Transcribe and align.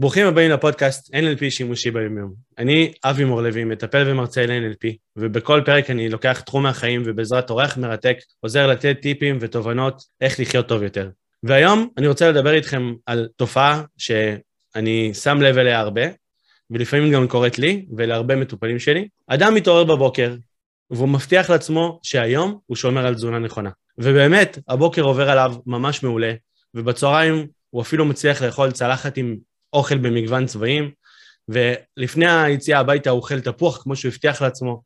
ברוכים 0.00 0.26
הבאים 0.26 0.50
לפודקאסט 0.50 1.14
NLP 1.14 1.50
שימושי 1.50 1.90
ביומיום. 1.90 2.32
אני 2.58 2.92
אבי 3.04 3.24
מורלוי, 3.24 3.64
מטפל 3.64 4.04
ומרצה 4.06 4.46
ל-NLP, 4.46 4.96
ובכל 5.16 5.62
פרק 5.64 5.90
אני 5.90 6.08
לוקח 6.08 6.40
תחום 6.40 6.62
מהחיים 6.62 7.02
ובעזרת 7.06 7.50
אורח 7.50 7.76
מרתק 7.76 8.16
עוזר 8.40 8.66
לתת 8.66 8.96
טיפים 9.02 9.38
ותובנות 9.40 10.02
איך 10.20 10.40
לחיות 10.40 10.68
טוב 10.68 10.82
יותר. 10.82 11.10
והיום 11.42 11.88
אני 11.98 12.06
רוצה 12.06 12.30
לדבר 12.30 12.54
איתכם 12.54 12.92
על 13.06 13.28
תופעה 13.36 13.82
שאני 13.98 15.14
שם 15.14 15.40
לב 15.40 15.58
אליה 15.58 15.80
הרבה, 15.80 16.02
ולפעמים 16.70 17.12
גם 17.12 17.28
קורית 17.28 17.58
לי 17.58 17.86
ולהרבה 17.96 18.36
מטופלים 18.36 18.78
שלי. 18.78 19.08
אדם 19.26 19.54
מתעורר 19.54 19.84
בבוקר, 19.84 20.34
והוא 20.90 21.08
מבטיח 21.08 21.50
לעצמו 21.50 22.00
שהיום 22.02 22.58
הוא 22.66 22.76
שומר 22.76 23.06
על 23.06 23.14
תזונה 23.14 23.38
נכונה. 23.38 23.70
ובאמת, 23.98 24.58
הבוקר 24.68 25.02
עובר 25.02 25.30
עליו 25.30 25.54
ממש 25.66 26.02
מעולה, 26.02 26.32
ובצהריים 26.74 27.46
הוא 27.70 27.82
אפילו 27.82 28.04
מצליח 28.04 28.42
לאכול 28.42 28.70
צלחת 28.70 29.16
עם 29.16 29.36
אוכל 29.72 29.98
במגוון 29.98 30.46
צבעים, 30.46 30.90
ולפני 31.48 32.30
היציאה 32.30 32.78
הביתה 32.78 33.10
הוא 33.10 33.16
אוכל 33.16 33.40
תפוח 33.40 33.82
כמו 33.82 33.96
שהוא 33.96 34.12
הבטיח 34.12 34.42
לעצמו, 34.42 34.82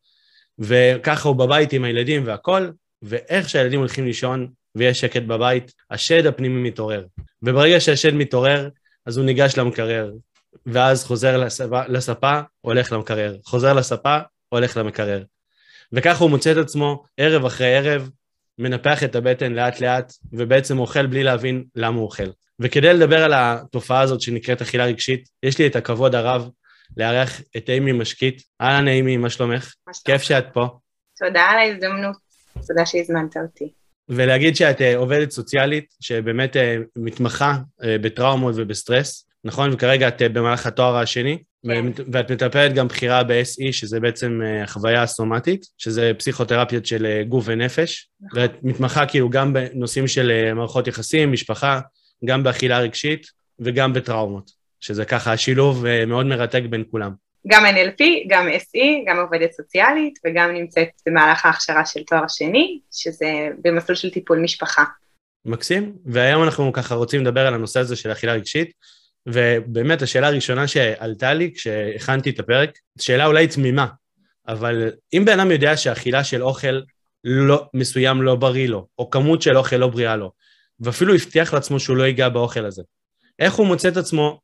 וככה 0.58 1.28
הוא 1.28 1.36
בבית 1.36 1.72
עם 1.72 1.84
הילדים 1.84 2.26
והכול, 2.26 2.72
ואיך 3.02 3.48
שהילדים 3.48 3.78
הולכים 3.78 4.04
לישון 4.04 4.48
ויש 4.74 5.00
שקט 5.00 5.22
בבית, 5.22 5.72
השד 5.90 6.26
הפנימי 6.26 6.68
מתעורר. 6.68 7.04
וברגע 7.42 7.80
שהשד 7.80 8.14
מתעורר, 8.14 8.68
אז 9.06 9.16
הוא 9.16 9.26
ניגש 9.26 9.58
למקרר, 9.58 10.12
ואז 10.66 11.04
חוזר 11.04 11.36
לספה, 11.36 11.86
לספה 11.88 12.40
הולך 12.60 12.92
למקרר, 12.92 13.36
חוזר 13.44 13.72
לספה, 13.72 14.18
הולך 14.48 14.76
למקרר. 14.76 15.22
וככה 15.92 16.24
הוא 16.24 16.30
מוצא 16.30 16.52
את 16.52 16.56
עצמו 16.56 17.04
ערב 17.16 17.44
אחרי 17.44 17.76
ערב, 17.76 18.10
מנפח 18.58 19.04
את 19.04 19.16
הבטן 19.16 19.52
לאט 19.52 19.80
לאט, 19.80 20.12
ובעצם 20.32 20.78
אוכל 20.78 21.06
בלי 21.06 21.22
להבין 21.22 21.64
למה 21.74 21.96
הוא 21.96 22.04
אוכל. 22.04 22.30
וכדי 22.60 22.94
לדבר 22.94 23.24
על 23.24 23.32
התופעה 23.34 24.00
הזאת 24.00 24.20
שנקראת 24.20 24.62
אכילה 24.62 24.84
רגשית, 24.84 25.28
יש 25.42 25.58
לי 25.58 25.66
את 25.66 25.76
הכבוד 25.76 26.14
הרב 26.14 26.48
לארח 26.96 27.40
את 27.56 27.70
אימי 27.70 27.92
משקיט. 27.92 28.42
אהלן 28.60 28.88
אימי, 28.88 29.16
מה 29.16 29.30
שלומך? 29.30 29.74
כיף 30.04 30.22
שאת 30.22 30.46
פה. 30.52 30.66
תודה 31.18 31.42
על 31.42 31.58
ההזדמנות, 31.58 32.16
תודה 32.66 32.86
שהזמנת 32.86 33.36
אותי. 33.36 33.72
ולהגיד 34.08 34.56
שאת 34.56 34.80
uh, 34.80 34.84
עובדת 34.96 35.30
סוציאלית, 35.30 35.94
שבאמת 36.00 36.56
uh, 36.56 36.58
מתמחה 36.96 37.56
uh, 37.82 37.84
בטראומות 38.00 38.54
ובסטרס, 38.58 39.26
נכון? 39.44 39.72
וכרגע 39.72 40.08
את 40.08 40.22
במהלך 40.22 40.66
התואר 40.66 40.96
השני, 40.96 41.38
כן. 41.66 41.86
ואת 42.12 42.30
מטפלת 42.32 42.74
גם 42.74 42.88
בחירה 42.88 43.22
ב-SE, 43.22 43.72
שזה 43.72 44.00
בעצם 44.00 44.40
החוויה 44.62 45.02
הסומטית, 45.02 45.66
שזה 45.78 46.12
פסיכותרפיות 46.18 46.86
של 46.86 47.22
גוף 47.28 47.44
ונפש, 47.48 48.08
נכון. 48.20 48.40
ואת 48.40 48.52
מתמחה 48.62 49.06
כאילו 49.06 49.30
גם 49.30 49.52
בנושאים 49.52 50.08
של 50.08 50.52
מערכות 50.54 50.86
יחסים, 50.86 51.32
משפחה, 51.32 51.80
גם 52.24 52.42
באכילה 52.42 52.78
רגשית 52.78 53.26
וגם 53.58 53.92
בטראומות, 53.92 54.50
שזה 54.80 55.04
ככה 55.04 55.32
השילוב 55.32 55.86
אה, 55.86 56.06
מאוד 56.06 56.26
מרתק 56.26 56.62
בין 56.70 56.84
כולם. 56.90 57.12
גם 57.46 57.64
NLP, 57.66 58.04
גם 58.28 58.48
SE, 58.48 59.06
גם 59.06 59.18
עובדת 59.18 59.52
סוציאלית 59.52 60.18
וגם 60.24 60.50
נמצאת 60.52 60.88
במהלך 61.06 61.46
ההכשרה 61.46 61.86
של 61.86 62.02
תואר 62.02 62.28
שני, 62.28 62.80
שזה 62.92 63.48
במסלול 63.62 63.96
של 63.96 64.10
טיפול 64.10 64.38
משפחה. 64.38 64.84
מקסים, 65.44 65.92
והיום 66.06 66.42
אנחנו 66.42 66.72
ככה 66.72 66.94
רוצים 66.94 67.20
לדבר 67.20 67.46
על 67.46 67.54
הנושא 67.54 67.80
הזה 67.80 67.96
של 67.96 68.12
אכילה 68.12 68.32
רגשית, 68.32 68.72
ובאמת 69.26 70.02
השאלה 70.02 70.26
הראשונה 70.26 70.68
שעלתה 70.68 71.34
לי 71.34 71.52
כשהכנתי 71.54 72.30
את 72.30 72.38
הפרק, 72.38 72.78
שאלה 72.98 73.26
אולי 73.26 73.48
תמימה, 73.48 73.86
אבל 74.48 74.90
אם 75.12 75.24
בן 75.24 75.40
אדם 75.40 75.50
יודע 75.50 75.76
שאכילה 75.76 76.24
של 76.24 76.42
אוכל 76.42 76.80
לא, 77.24 77.66
מסוים 77.74 78.22
לא 78.22 78.34
בריא 78.34 78.68
לו, 78.68 78.86
או 78.98 79.10
כמות 79.10 79.42
של 79.42 79.56
אוכל 79.56 79.76
לא 79.76 79.88
בריאה 79.88 80.16
לו, 80.16 80.32
ואפילו 80.84 81.14
הבטיח 81.14 81.54
לעצמו 81.54 81.80
שהוא 81.80 81.96
לא 81.96 82.02
ייגע 82.02 82.28
באוכל 82.28 82.64
הזה. 82.64 82.82
איך 83.38 83.54
הוא 83.54 83.66
מוצא 83.66 83.88
את 83.88 83.96
עצמו 83.96 84.40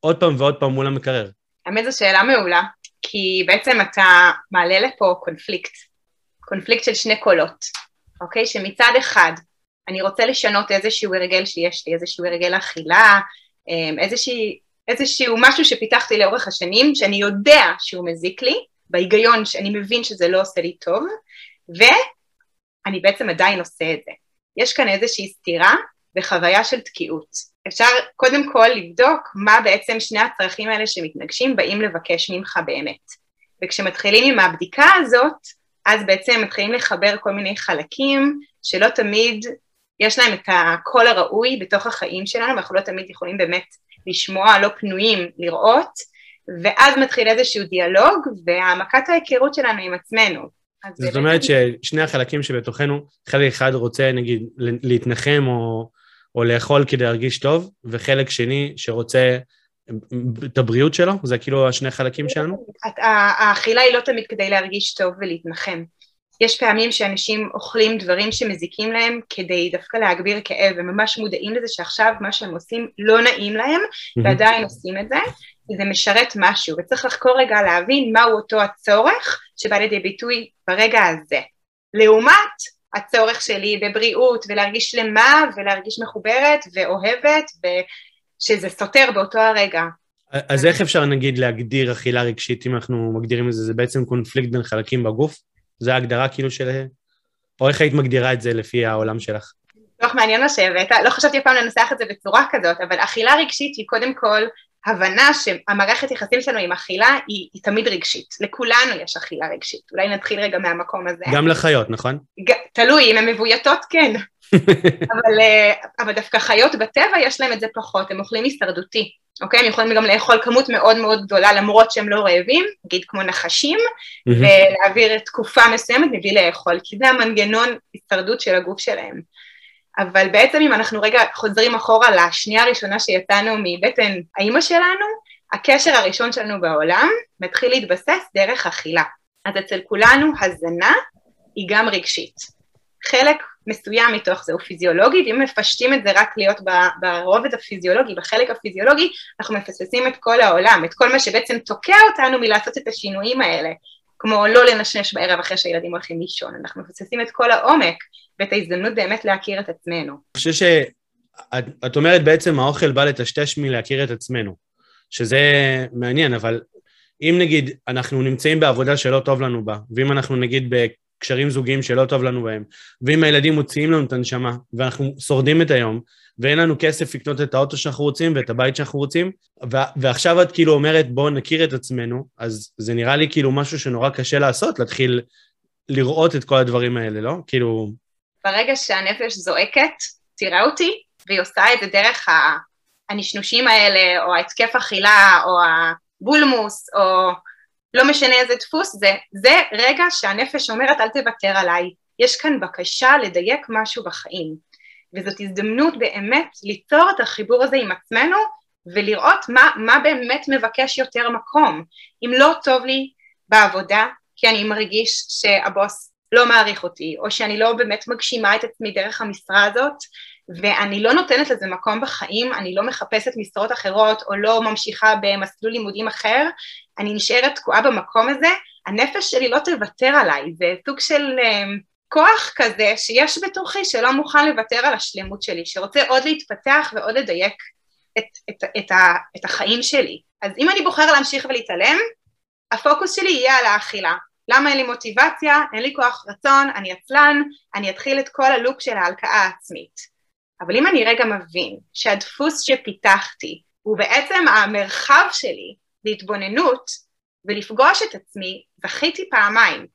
עוד 0.00 0.20
פעם 0.20 0.34
ועוד 0.38 0.60
פעם 0.60 0.72
מול 0.72 0.86
המקרר? 0.86 1.30
האמת 1.66 1.84
זו 1.84 1.98
שאלה 1.98 2.22
מעולה, 2.22 2.62
כי 3.02 3.44
בעצם 3.46 3.80
אתה 3.80 4.30
מעלה 4.50 4.80
לפה 4.80 5.14
קונפליקט, 5.20 5.72
קונפליקט 6.40 6.84
של 6.84 6.94
שני 6.94 7.20
קולות, 7.20 7.64
אוקיי? 8.20 8.46
שמצד 8.46 8.92
אחד 8.98 9.32
אני 9.88 10.02
רוצה 10.02 10.26
לשנות 10.26 10.70
איזשהו 10.70 11.14
הרגל 11.14 11.44
שיש 11.44 11.84
לי, 11.86 11.94
איזשהו 11.94 12.24
הרגל 12.24 12.56
אכילה, 12.56 13.20
אמ, 13.68 13.98
איזושהי, 13.98 14.58
איזשהו 14.88 15.36
משהו 15.38 15.64
שפיתחתי 15.64 16.18
לאורך 16.18 16.48
השנים, 16.48 16.94
שאני 16.94 17.16
יודע 17.16 17.64
שהוא 17.78 18.08
מזיק 18.10 18.42
לי, 18.42 18.56
בהיגיון 18.90 19.44
שאני 19.44 19.70
מבין 19.70 20.04
שזה 20.04 20.28
לא 20.28 20.40
עושה 20.40 20.60
לי 20.60 20.76
טוב, 20.76 21.06
ואני 21.68 23.00
בעצם 23.00 23.28
עדיין 23.28 23.58
עושה 23.58 23.92
את 23.92 23.98
זה. 24.04 24.12
יש 24.58 24.72
כאן 24.72 24.88
איזושהי 24.88 25.28
סתירה 25.28 25.74
וחוויה 26.16 26.64
של 26.64 26.80
תקיעות. 26.80 27.58
אפשר 27.68 27.84
קודם 28.16 28.52
כל 28.52 28.68
לבדוק 28.68 29.28
מה 29.34 29.60
בעצם 29.64 30.00
שני 30.00 30.20
הצרכים 30.20 30.68
האלה 30.68 30.86
שמתנגשים 30.86 31.56
באים 31.56 31.82
לבקש 31.82 32.30
ממך 32.30 32.60
באמת. 32.66 33.28
וכשמתחילים 33.64 34.32
עם 34.32 34.38
הבדיקה 34.38 34.86
הזאת, 34.96 35.58
אז 35.86 36.06
בעצם 36.06 36.40
מתחילים 36.42 36.72
לחבר 36.72 37.16
כל 37.20 37.32
מיני 37.32 37.56
חלקים 37.56 38.40
שלא 38.62 38.88
תמיד 38.88 39.46
יש 40.00 40.18
להם 40.18 40.32
את 40.32 40.48
הקול 40.48 41.06
הראוי 41.06 41.58
בתוך 41.60 41.86
החיים 41.86 42.26
שלנו, 42.26 42.54
ואנחנו 42.54 42.74
לא 42.74 42.80
תמיד 42.80 43.10
יכולים 43.10 43.38
באמת 43.38 43.64
לשמוע, 44.06 44.58
לא 44.58 44.68
פנויים 44.78 45.30
לראות, 45.38 45.92
ואז 46.62 46.98
מתחיל 46.98 47.28
איזשהו 47.28 47.64
דיאלוג 47.64 48.26
והעמקת 48.46 49.08
ההיכרות 49.08 49.54
שלנו 49.54 49.82
עם 49.82 49.94
עצמנו. 49.94 50.57
זאת 50.94 51.16
אומרת 51.16 51.40
ששני 51.42 52.02
החלקים 52.02 52.42
שבתוכנו, 52.42 53.06
חלק 53.28 53.52
אחד 53.52 53.74
רוצה 53.74 54.12
נגיד 54.12 54.42
להתנחם 54.58 55.44
או, 55.46 55.90
או 56.34 56.44
לאכול 56.44 56.84
כדי 56.84 57.04
להרגיש 57.04 57.38
טוב, 57.38 57.70
וחלק 57.84 58.30
שני 58.30 58.72
שרוצה 58.76 59.38
את 60.44 60.58
הבריאות 60.58 60.94
שלו, 60.94 61.12
זה 61.22 61.38
כאילו 61.38 61.68
השני 61.68 61.90
חלקים 61.90 62.28
שלנו? 62.28 62.66
האכילה 63.38 63.80
היא 63.80 63.94
לא 63.94 64.00
תמיד 64.00 64.24
כדי 64.28 64.50
להרגיש 64.50 64.94
טוב 64.94 65.14
ולהתנחם. 65.20 65.84
יש 66.40 66.58
פעמים 66.60 66.92
שאנשים 66.92 67.50
אוכלים 67.54 67.98
דברים 67.98 68.32
שמזיקים 68.32 68.92
להם 68.92 69.20
כדי 69.30 69.70
דווקא 69.70 69.96
להגביר 69.96 70.40
כאב, 70.44 70.78
הם 70.78 70.86
ממש 70.86 71.18
מודעים 71.18 71.54
לזה 71.54 71.66
שעכשיו 71.68 72.12
מה 72.20 72.32
שהם 72.32 72.54
עושים 72.54 72.88
לא 72.98 73.20
נעים 73.22 73.56
להם, 73.56 73.80
ועדיין 74.24 74.64
עושים 74.64 74.98
את 74.98 75.08
זה, 75.08 75.18
כי 75.68 75.76
זה 75.76 75.84
משרת 75.84 76.32
משהו, 76.36 76.76
וצריך 76.78 77.04
לחקור 77.04 77.38
רגע 77.38 77.62
להבין 77.62 78.12
מהו 78.12 78.32
אותו 78.32 78.62
הצורך 78.62 79.40
שבא 79.58 79.76
לידי 79.76 79.98
ביטוי 79.98 80.48
ברגע 80.68 81.00
הזה. 81.04 81.40
לעומת 81.94 82.78
הצורך 82.94 83.42
שלי 83.42 83.80
בבריאות 83.82 84.44
ולהרגיש 84.48 84.90
שלמה 84.90 85.44
ולהרגיש 85.56 85.98
מחוברת 86.02 86.60
ואוהבת 86.74 87.50
ושזה 88.42 88.68
סותר 88.68 89.08
באותו 89.14 89.38
הרגע. 89.38 89.82
אז 90.32 90.66
איך 90.66 90.80
אפשר 90.80 91.04
נגיד 91.04 91.38
להגדיר 91.38 91.92
אכילה 91.92 92.22
רגשית 92.22 92.66
אם 92.66 92.74
אנחנו 92.74 93.12
מגדירים 93.12 93.48
את 93.48 93.52
זה? 93.52 93.62
זה 93.62 93.74
בעצם 93.74 94.04
קונפליקט 94.04 94.52
בין 94.52 94.62
חלקים 94.62 95.04
בגוף? 95.04 95.36
זה 95.78 95.94
ההגדרה 95.94 96.28
כאילו 96.28 96.50
של... 96.50 96.84
או 97.60 97.68
איך 97.68 97.80
היית 97.80 97.92
מגדירה 97.92 98.32
את 98.32 98.40
זה 98.40 98.54
לפי 98.54 98.86
העולם 98.86 99.20
שלך? 99.20 99.52
לא 100.02 100.08
מעניין 100.14 100.40
מה 100.40 100.48
שהבאת, 100.48 100.88
לא 101.04 101.10
חשבתי 101.10 101.40
פעם 101.42 101.56
לנסח 101.56 101.88
את 101.92 101.98
זה 101.98 102.04
בצורה 102.10 102.44
כזאת, 102.50 102.76
אבל 102.88 102.98
אכילה 102.98 103.34
רגשית 103.34 103.76
היא 103.76 103.84
קודם 103.88 104.14
כל 104.14 104.42
הבנה 104.86 105.30
שהמערכת 105.34 106.10
יחסים 106.10 106.40
שלנו 106.40 106.58
עם 106.58 106.72
אכילה 106.72 107.18
היא, 107.28 107.48
היא 107.54 107.62
תמיד 107.62 107.88
רגשית, 107.88 108.26
לכולנו 108.40 109.00
יש 109.02 109.16
אכילה 109.16 109.48
רגשית, 109.54 109.80
אולי 109.92 110.08
נתחיל 110.08 110.40
רגע 110.40 110.58
מהמקום 110.58 111.08
הזה. 111.08 111.24
גם 111.32 111.48
לחיות, 111.48 111.90
נכון? 111.90 112.18
ג, 112.48 112.52
תלוי, 112.72 113.12
אם 113.12 113.16
הן 113.16 113.28
מבויתות 113.28 113.78
כן, 113.90 114.12
אבל, 115.12 115.40
אה, 115.40 115.72
אבל 115.98 116.12
דווקא 116.12 116.38
חיות 116.38 116.74
בטבע 116.74 117.18
יש 117.20 117.40
להן 117.40 117.52
את 117.52 117.60
זה 117.60 117.66
פחות, 117.74 118.10
הם 118.10 118.20
אוכלים 118.20 118.44
הישרדותי, 118.44 119.12
אוקיי? 119.42 119.60
הם 119.60 119.66
יכולים 119.66 119.94
גם 119.94 120.04
לאכול 120.04 120.38
כמות 120.42 120.68
מאוד 120.68 120.96
מאוד 120.96 121.24
גדולה 121.24 121.52
למרות 121.52 121.90
שהם 121.90 122.08
לא 122.08 122.20
רעבים, 122.20 122.64
נגיד 122.84 123.02
כמו 123.08 123.22
נחשים, 123.22 123.78
ולהעביר 124.26 125.18
תקופה 125.18 125.60
מסוימת 125.74 126.08
מבלי 126.12 126.34
לאכול, 126.34 126.80
כי 126.84 126.98
זה 126.98 127.08
המנגנון 127.08 127.68
הישרדות 127.94 128.40
של 128.40 128.54
הגוף 128.54 128.80
שלהם. 128.80 129.20
אבל 129.98 130.28
בעצם 130.28 130.58
אם 130.60 130.72
אנחנו 130.72 131.00
רגע 131.00 131.20
חוזרים 131.34 131.74
אחורה 131.74 132.10
לשנייה 132.10 132.62
הראשונה 132.62 132.98
שיצאנו 132.98 133.54
מבטן 133.58 134.12
האימא 134.36 134.60
שלנו, 134.60 135.06
הקשר 135.52 135.90
הראשון 135.94 136.32
שלנו 136.32 136.60
בעולם 136.60 137.08
מתחיל 137.40 137.70
להתבסס 137.70 138.24
דרך 138.36 138.66
אכילה. 138.66 139.02
אז 139.44 139.54
אצל 139.58 139.80
כולנו 139.88 140.32
הזנה 140.40 140.92
היא 141.56 141.66
גם 141.70 141.88
רגשית. 141.88 142.34
חלק 143.04 143.36
מסוים 143.66 144.14
מתוך 144.14 144.44
זה 144.44 144.52
הוא 144.52 144.60
פיזיולוגי, 144.60 145.22
ואם 145.26 145.40
מפשטים 145.40 145.94
את 145.94 146.02
זה 146.04 146.12
רק 146.14 146.30
להיות 146.36 146.60
ברובד 147.00 147.54
הפיזיולוגי, 147.54 148.14
בחלק 148.14 148.50
הפיזיולוגי, 148.50 149.10
אנחנו 149.40 149.54
מפספסים 149.54 150.06
את 150.06 150.16
כל 150.20 150.40
העולם, 150.40 150.82
את 150.84 150.94
כל 150.94 151.12
מה 151.12 151.18
שבעצם 151.18 151.58
תוקע 151.58 151.96
אותנו 152.10 152.38
מלעשות 152.38 152.78
את 152.78 152.88
השינויים 152.88 153.40
האלה, 153.40 153.70
כמו 154.18 154.46
לא 154.46 154.64
לנשנש 154.64 155.14
בערב 155.14 155.38
אחרי 155.40 155.56
שהילדים 155.56 155.90
הולכים 155.90 156.20
לישון, 156.20 156.54
אנחנו 156.60 156.82
מפספסים 156.82 157.20
את 157.20 157.30
כל 157.30 157.50
העומק 157.50 157.96
ואת 158.40 158.52
ההזדמנות 158.52 158.94
באמת 158.94 159.24
להכיר 159.24 159.60
את 159.60 159.68
עצמנו. 159.68 160.12
אני 160.12 160.36
חושב 160.36 160.52
שאת 160.52 161.96
אומרת 161.96 162.24
בעצם 162.24 162.60
האוכל 162.60 162.92
בא 162.92 163.04
לטשטש 163.04 163.58
מלהכיר 163.58 164.04
את 164.04 164.10
עצמנו, 164.10 164.56
שזה 165.10 165.40
מעניין, 165.92 166.34
אבל 166.34 166.60
אם 167.22 167.36
נגיד 167.38 167.70
אנחנו 167.88 168.22
נמצאים 168.22 168.60
בעבודה 168.60 168.96
שלא 168.96 169.20
טוב 169.20 169.40
לנו 169.40 169.64
בה, 169.64 169.78
ואם 169.90 170.12
אנחנו 170.12 170.36
נגיד 170.36 170.74
קשרים 171.18 171.50
זוגיים 171.50 171.82
שלא 171.82 172.06
טוב 172.06 172.22
לנו 172.22 172.42
בהם, 172.42 172.64
ואם 173.02 173.24
הילדים 173.24 173.54
מוציאים 173.54 173.92
לנו 173.92 174.04
את 174.04 174.12
הנשמה, 174.12 174.56
ואנחנו 174.72 175.14
שורדים 175.18 175.62
את 175.62 175.70
היום, 175.70 176.00
ואין 176.38 176.58
לנו 176.58 176.74
כסף 176.78 177.14
לקנות 177.14 177.40
את 177.40 177.54
האוטו 177.54 177.76
שאנחנו 177.76 178.04
רוצים 178.04 178.32
ואת 178.36 178.50
הבית 178.50 178.76
שאנחנו 178.76 178.98
רוצים, 178.98 179.30
ועכשיו 179.96 180.42
את 180.42 180.52
כאילו 180.52 180.72
אומרת 180.72 181.10
בואו 181.10 181.30
נכיר 181.30 181.64
את 181.64 181.72
עצמנו, 181.72 182.26
אז 182.38 182.72
זה 182.76 182.94
נראה 182.94 183.16
לי 183.16 183.28
כאילו 183.30 183.52
משהו 183.52 183.78
שנורא 183.78 184.10
קשה 184.10 184.38
לעשות, 184.38 184.78
להתחיל 184.78 185.20
לראות 185.88 186.36
את 186.36 186.44
כל 186.44 186.56
הדברים 186.56 186.96
האלה, 186.96 187.20
לא? 187.20 187.34
כאילו... 187.46 187.92
ברגע 188.44 188.76
שהנפש 188.76 189.32
זועקת, 189.32 189.94
תראה 190.36 190.62
אותי, 190.62 191.02
והיא 191.26 191.40
עושה 191.40 191.74
את 191.74 191.78
זה 191.80 191.86
דרך 191.86 192.28
הנשנושים 193.08 193.68
האלה, 193.68 194.24
או 194.24 194.34
ההתקף 194.34 194.76
אכילה, 194.76 195.40
או 195.44 195.58
הבולמוס, 195.62 196.86
או 196.94 197.30
לא 197.94 198.04
משנה 198.10 198.34
איזה 198.34 198.54
דפוס 198.54 198.96
זה, 198.96 199.14
זה 199.32 199.62
רגע 199.72 200.04
שהנפש 200.10 200.70
אומרת 200.70 201.00
אל 201.00 201.08
תוותר 201.08 201.52
עליי, 201.56 201.90
יש 202.18 202.36
כאן 202.36 202.60
בקשה 202.60 203.18
לדייק 203.18 203.66
משהו 203.68 204.04
בחיים, 204.04 204.54
וזאת 205.14 205.40
הזדמנות 205.40 205.98
באמת 205.98 206.50
ליצור 206.62 207.10
את 207.10 207.20
החיבור 207.20 207.64
הזה 207.64 207.76
עם 207.76 207.92
עצמנו 207.92 208.36
ולראות 208.94 209.48
מה, 209.48 209.70
מה 209.76 209.98
באמת 209.98 210.44
מבקש 210.48 210.98
יותר 210.98 211.30
מקום. 211.30 211.84
אם 212.24 212.30
לא 212.38 212.54
טוב 212.64 212.84
לי 212.84 213.10
בעבודה, 213.48 214.06
כי 214.36 214.48
אני 214.48 214.64
מרגיש 214.64 215.26
שהבוס 215.28 216.07
לא 216.32 216.46
מעריך 216.46 216.82
אותי, 216.82 217.16
או 217.18 217.30
שאני 217.30 217.58
לא 217.58 217.72
באמת 217.72 218.04
מגשימה 218.08 218.56
את 218.56 218.64
עצמי 218.64 218.90
דרך 218.90 219.20
המשרה 219.20 219.64
הזאת, 219.64 219.94
ואני 220.60 221.02
לא 221.02 221.12
נותנת 221.12 221.50
לזה 221.50 221.66
מקום 221.66 222.00
בחיים, 222.00 222.52
אני 222.52 222.74
לא 222.74 222.82
מחפשת 222.82 223.32
משרות 223.36 223.72
אחרות 223.72 224.22
או 224.22 224.36
לא 224.36 224.62
ממשיכה 224.62 225.14
במסלול 225.22 225.72
לימודים 225.72 226.08
אחר, 226.08 226.46
אני 226.98 227.14
נשארת 227.14 227.54
תקועה 227.54 227.82
במקום 227.82 228.28
הזה, 228.28 228.48
הנפש 228.86 229.30
שלי 229.30 229.48
לא 229.48 229.58
תוותר 229.58 230.06
עליי, 230.06 230.52
זה 230.54 230.74
סוג 230.88 231.00
של 231.00 231.36
um, 231.38 231.82
כוח 232.08 232.52
כזה 232.56 232.94
שיש 232.96 233.38
בתוכי 233.44 233.84
שלא 233.84 234.12
מוכן 234.12 234.48
לוותר 234.48 234.86
על 234.86 234.94
השלמות 234.94 235.42
שלי, 235.42 235.66
שרוצה 235.66 236.02
עוד 236.08 236.24
להתפתח 236.24 236.92
ועוד 236.94 237.14
לדייק 237.14 237.54
את, 238.18 238.24
את, 238.50 238.64
את, 238.64 238.70
את, 238.78 238.92
את 239.36 239.44
החיים 239.44 239.82
שלי. 239.82 240.20
אז 240.42 240.52
אם 240.58 240.70
אני 240.70 240.80
בוחר 240.80 241.12
להמשיך 241.12 241.46
ולהתעלם, 241.48 241.98
הפוקוס 242.70 243.16
שלי 243.16 243.30
יהיה 243.30 243.58
על 243.58 243.66
האכילה. 243.66 244.14
למה 244.48 244.70
אין 244.70 244.76
לי 244.76 244.82
מוטיבציה, 244.82 245.62
אין 245.74 245.82
לי 245.82 245.92
כוח 245.96 246.24
רצון, 246.28 246.70
אני 246.74 246.92
עצלן, 246.92 247.42
אני 247.74 247.90
אתחיל 247.90 248.20
את 248.20 248.28
כל 248.28 248.52
הלופ 248.52 248.76
של 248.80 248.96
ההלקאה 248.96 249.30
העצמית. 249.30 250.18
אבל 250.60 250.76
אם 250.76 250.86
אני 250.86 251.04
רגע 251.04 251.24
מבין 251.24 251.78
שהדפוס 251.92 252.60
שפיתחתי 252.62 253.62
הוא 253.82 253.98
בעצם 253.98 254.44
המרחב 254.48 255.28
שלי 255.32 255.76
להתבוננות 256.04 256.90
ולפגוש 257.44 258.02
את 258.02 258.14
עצמי, 258.14 258.62
זכיתי 258.82 259.28
פעמיים. 259.30 259.86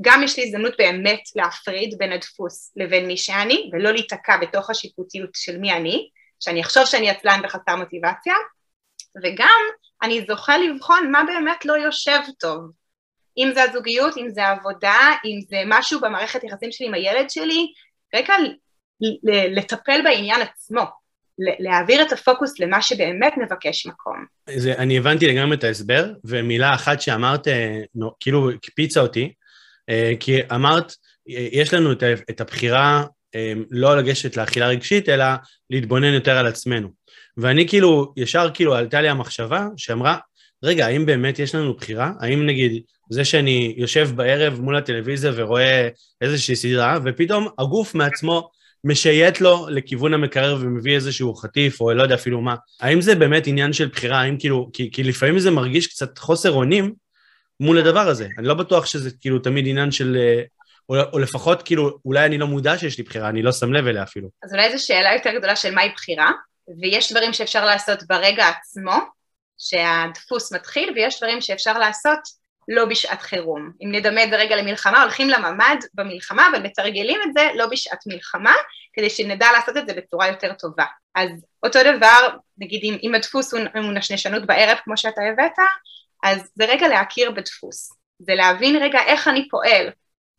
גם 0.00 0.22
יש 0.22 0.38
לי 0.38 0.44
הזדמנות 0.44 0.74
באמת 0.78 1.20
להפריד 1.36 1.94
בין 1.98 2.12
הדפוס 2.12 2.72
לבין 2.76 3.06
מי 3.06 3.16
שאני, 3.16 3.70
ולא 3.72 3.90
להיתקע 3.90 4.36
בתוך 4.36 4.70
השיפוטיות 4.70 5.30
של 5.34 5.58
מי 5.58 5.72
אני, 5.72 6.08
שאני 6.40 6.60
אחשוב 6.60 6.84
שאני 6.84 7.10
עצלן 7.10 7.40
וחסר 7.44 7.76
מוטיבציה, 7.76 8.34
וגם 9.24 9.60
אני 10.02 10.24
זוכה 10.28 10.58
לבחון 10.58 11.10
מה 11.10 11.22
באמת 11.26 11.64
לא 11.64 11.72
יושב 11.72 12.18
טוב. 12.38 12.70
אם 13.38 13.50
זה 13.54 13.62
הזוגיות, 13.62 14.16
אם 14.16 14.28
זה 14.30 14.44
העבודה, 14.44 14.98
אם 15.24 15.40
זה 15.48 15.56
משהו 15.66 16.00
במערכת 16.00 16.44
יחסים 16.44 16.72
שלי 16.72 16.86
עם 16.86 16.94
הילד 16.94 17.30
שלי, 17.30 17.72
רגע 18.14 18.34
לטפל 19.54 20.00
בעניין 20.04 20.42
עצמו, 20.42 20.82
להעביר 21.38 22.02
את 22.02 22.12
הפוקוס 22.12 22.60
למה 22.60 22.82
שבאמת 22.82 23.32
מבקש 23.36 23.86
מקום. 23.86 24.24
זה, 24.56 24.74
אני 24.78 24.98
הבנתי 24.98 25.26
לגמרי 25.26 25.56
את 25.56 25.64
ההסבר, 25.64 26.12
ומילה 26.24 26.74
אחת 26.74 27.00
שאמרת, 27.00 27.48
אה, 27.48 27.80
נו, 27.94 28.10
כאילו 28.20 28.50
הקפיצה 28.50 29.00
אותי, 29.00 29.32
אה, 29.88 30.12
כי 30.20 30.40
אמרת, 30.54 30.94
אה, 31.30 31.48
יש 31.52 31.74
לנו 31.74 31.92
את 32.30 32.40
הבחירה 32.40 33.04
לא 33.70 33.96
לגשת 33.96 34.36
לאכילה 34.36 34.68
רגשית, 34.68 35.08
אלא 35.08 35.24
להתבונן 35.70 36.12
יותר 36.14 36.38
על 36.38 36.46
עצמנו. 36.46 36.88
ואני 37.36 37.68
כאילו, 37.68 38.12
ישר 38.16 38.50
כאילו 38.54 38.74
עלתה 38.74 39.00
לי 39.00 39.08
המחשבה 39.08 39.66
שאמרה, 39.76 40.16
רגע, 40.62 40.86
האם 40.86 41.06
באמת 41.06 41.38
יש 41.38 41.54
לנו 41.54 41.74
בחירה? 41.74 42.12
האם 42.20 42.46
נגיד 42.46 42.82
זה 43.10 43.24
שאני 43.24 43.74
יושב 43.76 44.08
בערב 44.14 44.60
מול 44.60 44.76
הטלוויזיה 44.76 45.32
ורואה 45.34 45.88
איזושהי 46.20 46.56
סדרה, 46.56 46.98
ופתאום 47.04 47.48
הגוף 47.58 47.94
מעצמו 47.94 48.50
משייט 48.84 49.40
לו 49.40 49.66
לכיוון 49.70 50.14
המקרר 50.14 50.56
ומביא 50.60 50.94
איזשהו 50.94 51.34
חטיף, 51.34 51.80
או 51.80 51.92
לא 51.92 52.02
יודע 52.02 52.14
אפילו 52.14 52.40
מה. 52.40 52.54
האם 52.80 53.00
זה 53.00 53.14
באמת 53.14 53.46
עניין 53.46 53.72
של 53.72 53.88
בחירה? 53.88 54.20
האם 54.20 54.36
כאילו, 54.38 54.70
כי, 54.72 54.90
כי 54.92 55.02
לפעמים 55.02 55.38
זה 55.38 55.50
מרגיש 55.50 55.86
קצת 55.86 56.18
חוסר 56.18 56.52
אונים 56.52 56.94
מול 57.60 57.78
הדבר 57.78 58.08
הזה. 58.08 58.28
אני 58.38 58.46
לא 58.46 58.54
בטוח 58.54 58.86
שזה 58.86 59.10
כאילו 59.20 59.38
תמיד 59.38 59.66
עניין 59.68 59.90
של... 59.90 60.16
אה, 60.20 60.42
או, 60.88 60.96
או 61.12 61.18
לפחות 61.18 61.62
כאילו, 61.62 61.98
אולי 62.04 62.26
אני 62.26 62.38
לא 62.38 62.46
מודע 62.46 62.78
שיש 62.78 62.98
לי 62.98 63.04
בחירה, 63.04 63.28
אני 63.28 63.42
לא 63.42 63.52
שם 63.52 63.72
לב 63.72 63.86
אליה 63.86 64.02
אפילו. 64.02 64.28
אז 64.44 64.54
אולי 64.54 64.78
זו 64.78 64.86
שאלה 64.86 65.14
יותר 65.14 65.30
גדולה 65.38 65.56
של 65.56 65.74
מהי 65.74 65.88
בחירה, 65.94 66.30
ויש 66.80 67.12
דברים 67.12 67.32
שאפשר 67.32 67.64
לעשות 67.64 68.02
ברגע 68.08 68.44
עצמו, 68.48 68.92
שהדפוס 69.62 70.52
מתחיל, 70.52 70.92
ויש 70.94 71.18
דברים 71.18 71.40
שאפשר 71.40 71.78
לעשות 71.78 72.18
לא 72.68 72.84
בשעת 72.84 73.22
חירום. 73.22 73.70
אם 73.84 73.92
נדמה 73.92 74.24
את 74.24 74.30
זה 74.30 74.36
רגע 74.36 74.56
למלחמה, 74.56 75.02
הולכים 75.02 75.28
לממ"ד 75.30 75.76
במלחמה, 75.94 76.48
אבל 76.50 76.62
מתרגלים 76.62 77.20
את 77.28 77.32
זה 77.34 77.48
לא 77.54 77.66
בשעת 77.66 77.98
מלחמה, 78.06 78.54
כדי 78.92 79.10
שנדע 79.10 79.52
לעשות 79.52 79.76
את 79.76 79.86
זה 79.86 79.94
בצורה 79.94 80.28
יותר 80.28 80.52
טובה. 80.52 80.84
אז 81.14 81.30
אותו 81.62 81.78
דבר, 81.82 82.28
נגיד 82.58 82.80
אם, 82.84 82.98
אם 83.02 83.14
הדפוס 83.14 83.54
הוא, 83.54 83.60
הוא 83.74 83.92
נשנשות 83.92 84.46
בערב 84.46 84.78
כמו 84.84 84.96
שאתה 84.96 85.20
הבאת, 85.32 85.58
אז 86.24 86.50
זה 86.54 86.64
רגע 86.64 86.88
להכיר 86.88 87.30
בדפוס. 87.30 87.92
זה 88.18 88.34
להבין 88.34 88.82
רגע 88.82 88.98
איך 89.06 89.28
אני 89.28 89.48
פועל, 89.48 89.90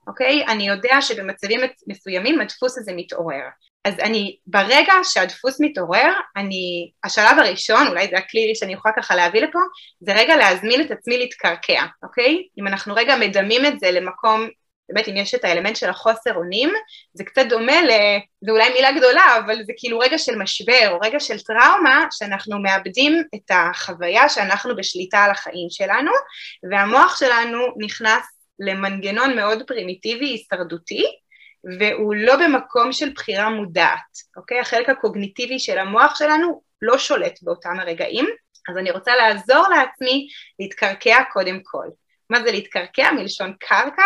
אוקיי? 0.08 0.46
אני 0.48 0.68
יודע 0.68 1.02
שבמצבים 1.02 1.60
מסוימים 1.88 2.42
הדפוס 2.42 2.78
הזה 2.78 2.92
מתעורר. 2.96 3.44
אז 3.86 3.94
אני, 4.00 4.38
ברגע 4.48 4.94
שהדפוס 5.04 5.58
מתעורר, 5.62 6.14
אני, 6.38 6.92
השלב 7.04 7.40
הראשון, 7.40 7.88
אולי 7.88 8.08
זה 8.08 8.18
הכלי 8.18 8.56
שאני 8.56 8.74
יכולה 8.74 8.94
ככה 8.98 9.16
להביא 9.16 9.42
לפה, 9.42 9.60
זה 10.00 10.14
רגע 10.14 10.36
להזמין 10.36 10.82
את 10.82 10.92
עצמי 10.92 11.18
להתקרקע, 11.18 11.86
אוקיי? 12.04 12.48
אם 12.60 12.68
אנחנו 12.68 12.96
רגע 12.96 13.16
מדמים 13.16 13.66
את 13.66 13.80
זה 13.80 13.92
למקום, 13.92 14.48
באמת 14.90 15.08
אם 15.08 15.18
יש 15.18 15.36
את 15.36 15.46
האלמנט 15.46 15.76
של 15.76 15.90
החוסר 15.90 16.36
אונים, 16.36 16.70
זה 17.14 17.24
קצת 17.24 17.46
דומה 17.50 17.82
ל... 17.82 17.90
זה 18.42 18.52
אולי 18.52 18.74
מילה 18.74 18.92
גדולה, 18.92 19.38
אבל 19.38 19.64
זה 19.64 19.74
כאילו 19.78 20.00
רגע 20.00 20.18
של 20.18 20.36
משבר, 20.36 20.90
או 20.90 21.00
רגע 21.00 21.20
של 21.20 21.40
טראומה, 21.40 22.08
שאנחנו 22.12 22.60
מאבדים 22.60 23.24
את 23.36 23.52
החוויה 23.52 24.30
שאנחנו 24.30 24.76
בשליטה 24.76 25.24
על 25.24 25.32
החיים 25.32 25.68
שלנו, 25.70 26.12
והמוח 26.72 27.20
שלנו 27.20 27.60
נכנס 27.78 28.24
למנגנון 28.60 29.36
מאוד 29.36 29.64
פרימיטיבי, 29.68 30.26
הישרדותי, 30.26 31.06
והוא 31.80 32.16
לא 32.16 32.36
במקום 32.36 32.92
של 32.92 33.10
בחירה 33.16 33.50
מודעת, 33.50 34.18
אוקיי? 34.38 34.60
החלק 34.60 34.90
הקוגניטיבי 34.90 35.60
של 35.60 35.78
המוח 35.78 36.16
שלנו 36.16 36.62
לא 36.82 36.98
שולט 36.98 37.40
באותם 37.42 37.80
הרגעים, 37.80 38.26
אז 38.70 38.78
אני 38.78 38.92
רוצה 38.92 39.16
לעזור 39.16 39.68
לעצמי 39.70 40.28
להתקרקע 40.60 41.24
קודם 41.34 41.60
כל. 41.64 41.88
מה 42.30 42.44
זה 42.44 42.52
להתקרקע? 42.52 43.12
מלשון 43.12 43.54
קרקע, 43.60 44.04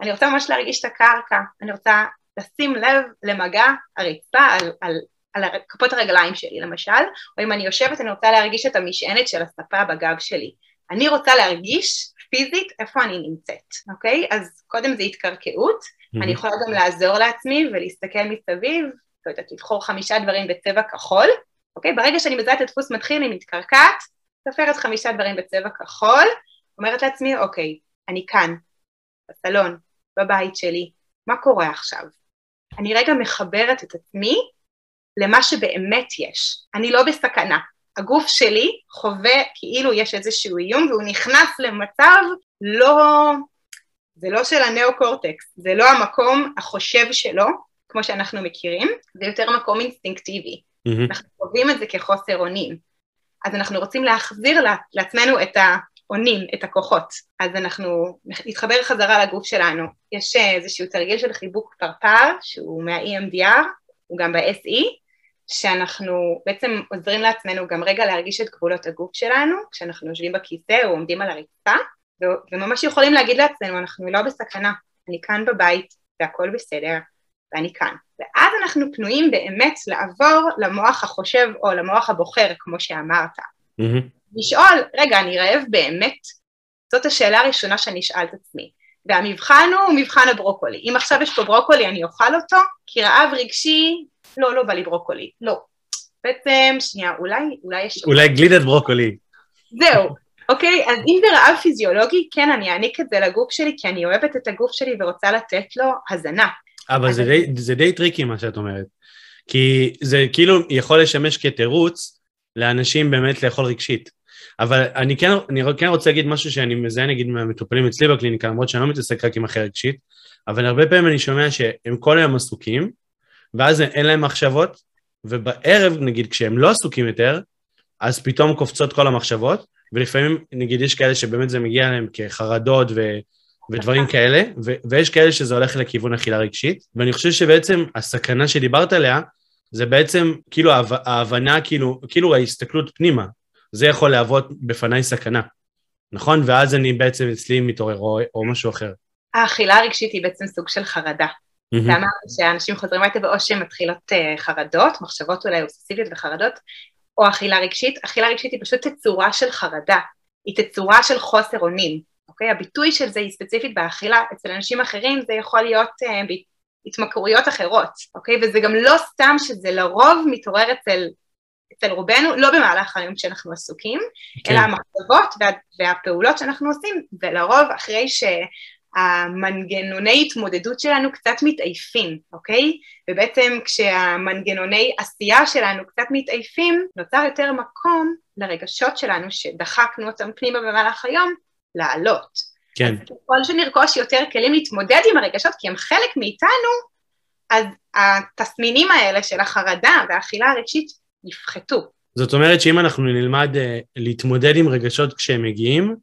אני 0.00 0.12
רוצה 0.12 0.30
ממש 0.30 0.50
להרגיש 0.50 0.84
את 0.84 0.84
הקרקע, 0.84 1.40
אני 1.62 1.72
רוצה 1.72 2.04
לשים 2.38 2.74
לב 2.74 3.04
למגע 3.22 3.66
הרצפה 3.96 4.38
על, 4.38 4.72
על, 4.80 4.94
על 5.32 5.44
כפות 5.68 5.92
הרגליים 5.92 6.34
שלי 6.34 6.60
למשל, 6.60 7.02
או 7.38 7.44
אם 7.44 7.52
אני 7.52 7.66
יושבת 7.66 8.00
אני 8.00 8.10
רוצה 8.10 8.30
להרגיש 8.30 8.66
את 8.66 8.76
המשענת 8.76 9.28
של 9.28 9.42
הספה 9.42 9.84
בגב 9.84 10.18
שלי. 10.18 10.54
אני 10.90 11.08
רוצה 11.08 11.34
להרגיש 11.34 12.12
פיזית 12.30 12.72
איפה 12.78 13.02
אני 13.04 13.18
נמצאת, 13.18 13.74
אוקיי? 13.90 14.26
אז 14.30 14.62
קודם 14.66 14.96
זה 14.96 15.02
התקרקעות, 15.02 15.84
mm-hmm. 16.14 16.22
אני 16.22 16.32
יכולה 16.32 16.52
גם 16.66 16.72
לעזור 16.72 17.18
לעצמי 17.18 17.68
ולהסתכל 17.68 18.22
מסביב, 18.24 18.84
לא 19.26 19.30
יודעת, 19.30 19.52
לבחור 19.52 19.84
חמישה 19.84 20.18
דברים 20.18 20.48
בצבע 20.48 20.82
כחול, 20.82 21.26
אוקיי? 21.76 21.92
ברגע 21.92 22.18
שאני 22.18 22.36
מזהה 22.36 22.54
את 22.54 22.60
הדפוס 22.60 22.92
מתחיל, 22.92 23.22
אני 23.22 23.34
מתקרקעת, 23.34 24.02
סופרת 24.48 24.76
חמישה 24.76 25.12
דברים 25.12 25.36
בצבע 25.36 25.68
כחול, 25.70 26.26
אומרת 26.78 27.02
לעצמי, 27.02 27.36
אוקיי, 27.36 27.78
אני 28.08 28.24
כאן, 28.28 28.54
בסלון, 29.30 29.76
בבית 30.18 30.56
שלי, 30.56 30.90
מה 31.26 31.36
קורה 31.36 31.70
עכשיו? 31.70 32.04
אני 32.78 32.94
רגע 32.94 33.14
מחברת 33.14 33.84
את 33.84 33.94
עצמי 33.94 34.36
למה 35.16 35.42
שבאמת 35.42 36.06
יש. 36.18 36.64
אני 36.74 36.90
לא 36.90 37.02
בסכנה, 37.02 37.58
הגוף 37.96 38.24
שלי 38.28 38.80
חווה 38.90 39.42
כאילו 39.54 39.92
יש 39.92 40.14
איזשהו 40.14 40.58
איום 40.58 40.86
והוא 40.90 41.02
נכנס 41.02 41.48
למצב 41.58 42.22
לא, 42.60 43.32
זה 44.20 44.28
לא 44.30 44.44
של 44.44 44.62
הנאו-קורטקס, 44.62 45.44
זה 45.56 45.74
לא 45.74 45.90
המקום 45.90 46.52
החושב 46.58 47.06
שלו, 47.12 47.46
כמו 47.88 48.04
שאנחנו 48.04 48.42
מכירים, 48.42 48.88
זה 49.14 49.26
יותר 49.26 49.56
מקום 49.56 49.80
אינסטינקטיבי. 49.80 50.60
Mm-hmm. 50.88 51.06
אנחנו 51.10 51.28
חווים 51.38 51.70
את 51.70 51.78
זה 51.78 51.86
כחוסר 51.86 52.36
אונים. 52.36 52.76
אז 53.44 53.54
אנחנו 53.54 53.78
רוצים 53.78 54.04
להחזיר 54.04 54.64
לעצמנו 54.94 55.42
את 55.42 55.56
האונים, 55.56 56.46
את 56.54 56.64
הכוחות. 56.64 57.14
אז 57.40 57.50
אנחנו 57.54 58.18
נתחבר 58.46 58.82
חזרה 58.82 59.24
לגוף 59.24 59.46
שלנו. 59.46 59.84
יש 60.12 60.36
איזשהו 60.36 60.86
תרגיל 60.86 61.18
של 61.18 61.32
חיבוק 61.32 61.74
פרפר, 61.78 62.32
שהוא 62.40 62.84
מה-EMDR, 62.84 63.66
הוא 64.06 64.18
גם 64.18 64.32
ב-SE, 64.32 65.00
שאנחנו 65.46 66.42
בעצם 66.46 66.80
עוזרים 66.94 67.20
לעצמנו 67.20 67.66
גם 67.66 67.84
רגע 67.84 68.06
להרגיש 68.06 68.40
את 68.40 68.50
גבולות 68.50 68.86
הגוף 68.86 69.10
שלנו, 69.12 69.56
כשאנחנו 69.72 70.08
יושבים 70.08 70.32
בכיסא 70.32 70.78
או 70.84 70.90
עומדים 70.90 71.22
על 71.22 71.30
הרצפה, 71.30 71.82
וממש 72.52 72.84
יכולים 72.84 73.12
להגיד 73.12 73.36
לעצמנו, 73.36 73.78
אנחנו 73.78 74.10
לא 74.10 74.22
בסכנה, 74.22 74.72
אני 75.08 75.20
כאן 75.22 75.44
בבית 75.44 75.94
והכל 76.20 76.50
בסדר, 76.50 76.98
ואני 77.54 77.72
כאן. 77.72 77.94
ואז 78.18 78.52
אנחנו 78.62 78.86
פנויים 78.92 79.30
באמת 79.30 79.74
לעבור 79.86 80.50
למוח 80.58 81.04
החושב 81.04 81.48
או 81.62 81.72
למוח 81.72 82.10
הבוחר, 82.10 82.52
כמו 82.58 82.80
שאמרת. 82.80 83.38
Mm-hmm. 83.80 84.02
לשאול, 84.36 84.84
רגע, 84.98 85.20
אני 85.20 85.38
רעב 85.38 85.62
באמת? 85.68 86.18
זאת 86.92 87.06
השאלה 87.06 87.40
הראשונה 87.40 87.78
שאני 87.78 88.00
אשאל 88.00 88.24
את 88.24 88.34
עצמי. 88.34 88.70
והמבחן 89.06 89.70
הוא 89.86 89.94
מבחן 89.96 90.28
הברוקולי. 90.28 90.78
אם 90.78 90.96
עכשיו 90.96 91.22
יש 91.22 91.36
פה 91.36 91.44
ברוקולי, 91.44 91.86
אני 91.86 92.04
אוכל 92.04 92.34
אותו? 92.34 92.56
כי 92.86 93.02
רעב 93.02 93.30
רגשי, 93.32 94.04
לא, 94.36 94.54
לא 94.54 94.62
בא 94.62 94.72
לי 94.72 94.82
ברוקולי. 94.82 95.30
לא. 95.40 95.60
בעצם, 96.24 96.76
שנייה, 96.80 97.12
אולי, 97.18 97.44
אולי 97.64 97.82
יש... 97.82 98.04
אולי 98.04 98.28
גלידת 98.28 98.62
ברוקולי. 98.62 99.16
זהו, 99.80 100.08
אוקיי? 100.50 100.84
אז 100.86 100.98
אם 100.98 101.20
זה 101.20 101.36
רעב 101.36 101.56
פיזיולוגי, 101.62 102.28
כן, 102.32 102.50
אני 102.50 102.70
אעניק 102.70 103.00
את 103.00 103.06
זה 103.10 103.20
לגוף 103.20 103.50
שלי, 103.50 103.76
כי 103.78 103.88
אני 103.88 104.04
אוהבת 104.04 104.36
את 104.36 104.48
הגוף 104.48 104.72
שלי 104.72 104.96
ורוצה 105.00 105.32
לתת 105.32 105.66
לו 105.76 105.84
הזנה. 106.10 106.48
אבל 106.90 107.12
זה, 107.12 107.24
די, 107.24 107.46
זה 107.56 107.74
די 107.74 107.92
טריקי 107.92 108.24
מה 108.24 108.38
שאת 108.38 108.56
אומרת. 108.56 108.86
כי 109.48 109.92
זה 110.02 110.26
כאילו 110.32 110.58
יכול 110.70 111.02
לשמש 111.02 111.36
כתירוץ 111.36 112.20
לאנשים 112.56 113.10
באמת 113.10 113.42
לאכול 113.42 113.64
רגשית. 113.64 114.10
אבל 114.60 114.84
אני 114.96 115.16
כן, 115.16 115.30
אני 115.50 115.62
כן 115.78 115.86
רוצה 115.86 116.10
להגיד 116.10 116.26
משהו 116.26 116.52
שאני 116.52 116.74
מזהה 116.74 117.06
נגיד 117.06 117.26
מהמטופלים 117.26 117.86
אצלי 117.86 118.08
בקליניקה, 118.08 118.48
למרות 118.48 118.68
שאני 118.68 118.82
לא 118.82 118.88
מתעסק 118.88 119.24
רק 119.24 119.36
עם 119.36 119.44
אכילה 119.44 119.62
רגשית, 119.62 119.96
אבל 120.48 120.66
הרבה 120.66 120.86
פעמים 120.86 121.06
אני 121.06 121.18
שומע 121.18 121.50
שהם 121.50 121.96
כל 122.00 122.18
היום 122.18 122.36
עסוקים, 122.36 122.90
ואז 123.54 123.80
אין 123.80 124.06
להם 124.06 124.20
מחשבות, 124.20 124.80
ובערב, 125.24 125.96
נגיד, 126.00 126.30
כשהם 126.30 126.58
לא 126.58 126.70
עסוקים 126.70 127.06
יותר, 127.06 127.40
אז 128.00 128.22
פתאום 128.22 128.54
קופצות 128.54 128.92
כל 128.92 129.06
המחשבות, 129.06 129.66
ולפעמים, 129.92 130.44
נגיד, 130.52 130.80
יש 130.80 130.94
כאלה 130.94 131.14
שבאמת 131.14 131.50
זה 131.50 131.58
מגיע 131.58 131.90
להם 131.90 132.06
כחרדות 132.12 132.90
ו... 132.94 133.18
ודברים 133.70 134.06
כאלה, 134.06 134.42
ו- 134.64 134.74
ויש 134.90 135.10
כאלה 135.10 135.32
שזה 135.32 135.54
הולך 135.54 135.76
לכיוון 135.76 136.14
אכילה 136.14 136.38
רגשית, 136.38 136.84
ואני 136.96 137.12
חושב 137.12 137.30
שבעצם 137.30 137.84
הסכנה 137.94 138.48
שדיברת 138.48 138.92
עליה, 138.92 139.20
זה 139.70 139.86
בעצם 139.86 140.34
כאילו 140.50 140.72
ההבנה, 141.06 141.60
כאילו, 141.60 142.00
כאילו 142.08 142.34
ההסתכלות 142.34 142.90
פנימה, 142.94 143.26
זה 143.72 143.86
יכול 143.86 144.10
להוות 144.10 144.48
בפניי 144.62 145.02
סכנה, 145.02 145.40
נכון? 146.12 146.42
ואז 146.46 146.74
אני 146.74 146.92
בעצם 146.92 147.28
אצלי 147.32 147.60
מתעורר 147.60 147.98
או, 147.98 148.20
או 148.34 148.44
משהו 148.44 148.70
אחר. 148.70 148.92
האכילה 149.34 149.76
הרגשית 149.78 150.12
היא 150.12 150.22
בעצם 150.22 150.46
סוג 150.46 150.68
של 150.68 150.84
חרדה. 150.84 151.26
Mm-hmm. 151.26 151.78
אתה 151.84 151.96
אמרת 151.96 152.30
שאנשים 152.36 152.76
חוזרים 152.76 153.02
הביתה 153.02 153.18
באו 153.18 153.40
שהן 153.40 153.62
מתחילות 153.62 154.12
uh, 154.12 154.40
חרדות, 154.40 154.92
מחשבות 155.00 155.46
אולי 155.46 155.62
אובססיביות 155.62 156.08
וחרדות, 156.12 156.52
או 157.20 157.28
אכילה 157.28 157.58
רגשית. 157.58 158.04
אכילה 158.04 158.28
רגשית 158.28 158.52
היא 158.52 158.60
פשוט 158.62 158.86
תצורה 158.86 159.32
של 159.32 159.50
חרדה, 159.50 159.98
היא 160.44 160.56
תצורה 160.56 161.02
של 161.02 161.18
חוסר 161.18 161.58
אונים, 161.58 162.00
אוקיי? 162.28 162.50
הביטוי 162.50 162.92
של 162.92 163.08
זה 163.08 163.20
היא 163.20 163.30
ספציפית 163.30 163.74
באכילה, 163.74 164.22
אצל 164.32 164.50
אנשים 164.50 164.80
אחרים 164.80 165.20
זה 165.26 165.32
יכול 165.32 165.62
להיות 165.62 165.88
uh, 165.88 166.32
התמכרויות 166.86 167.48
אחרות, 167.48 167.90
אוקיי? 168.14 168.36
וזה 168.42 168.60
גם 168.60 168.74
לא 168.74 168.96
סתם 168.98 169.36
שזה 169.38 169.70
לרוב 169.70 170.24
מתעורר 170.30 170.72
אצל 170.72 171.06
אצל 171.72 171.90
רובנו, 171.90 172.36
לא 172.36 172.50
במהלך 172.50 172.96
היום 172.96 173.14
כשאנחנו 173.14 173.52
עסוקים, 173.52 174.00
כן. 174.44 174.52
אלא 174.52 174.60
המחשבות 174.60 175.34
וה, 175.40 175.50
והפעולות 175.78 176.38
שאנחנו 176.38 176.68
עושים, 176.68 177.02
ולרוב 177.22 177.70
אחרי 177.76 178.08
שהמנגנוני 178.94 180.22
התמודדות 180.26 180.80
שלנו 180.80 181.12
קצת 181.12 181.36
מתעייפים, 181.42 182.18
אוקיי? 182.32 182.72
ובעצם 183.10 183.58
כשהמנגנוני 183.64 184.94
עשייה 184.98 185.46
שלנו 185.46 185.86
קצת 185.86 186.06
מתעייפים, 186.10 186.86
נוצר 186.96 187.22
יותר 187.24 187.52
מקום 187.52 188.14
לרגשות 188.36 188.98
שלנו 188.98 189.26
שדחקנו 189.30 190.06
אותם 190.06 190.30
פנימה 190.36 190.60
במהלך 190.60 191.04
היום, 191.04 191.34
לעלות. 191.74 192.50
כן. 192.74 192.94
אז 192.94 193.08
ככל 193.08 193.44
שנרכוש 193.44 193.96
יותר 193.96 194.24
כלים 194.32 194.52
להתמודד 194.52 195.00
עם 195.10 195.16
הרגשות, 195.16 195.52
כי 195.58 195.68
הם 195.68 195.76
חלק 195.76 196.16
מאיתנו, 196.16 196.90
אז 197.50 197.64
התסמינים 197.94 198.90
האלה 198.90 199.22
של 199.22 199.40
החרדה 199.40 200.04
והאכילה 200.08 200.50
הרגשית 200.50 200.86
יפחתו. 201.24 201.80
זאת 202.14 202.34
אומרת 202.34 202.60
שאם 202.60 202.78
אנחנו 202.78 203.04
נלמד 203.04 203.50
uh, 203.54 203.58
להתמודד 203.96 204.56
עם 204.56 204.68
רגשות 204.68 205.14
כשהם 205.14 205.42
מגיעים, 205.42 205.96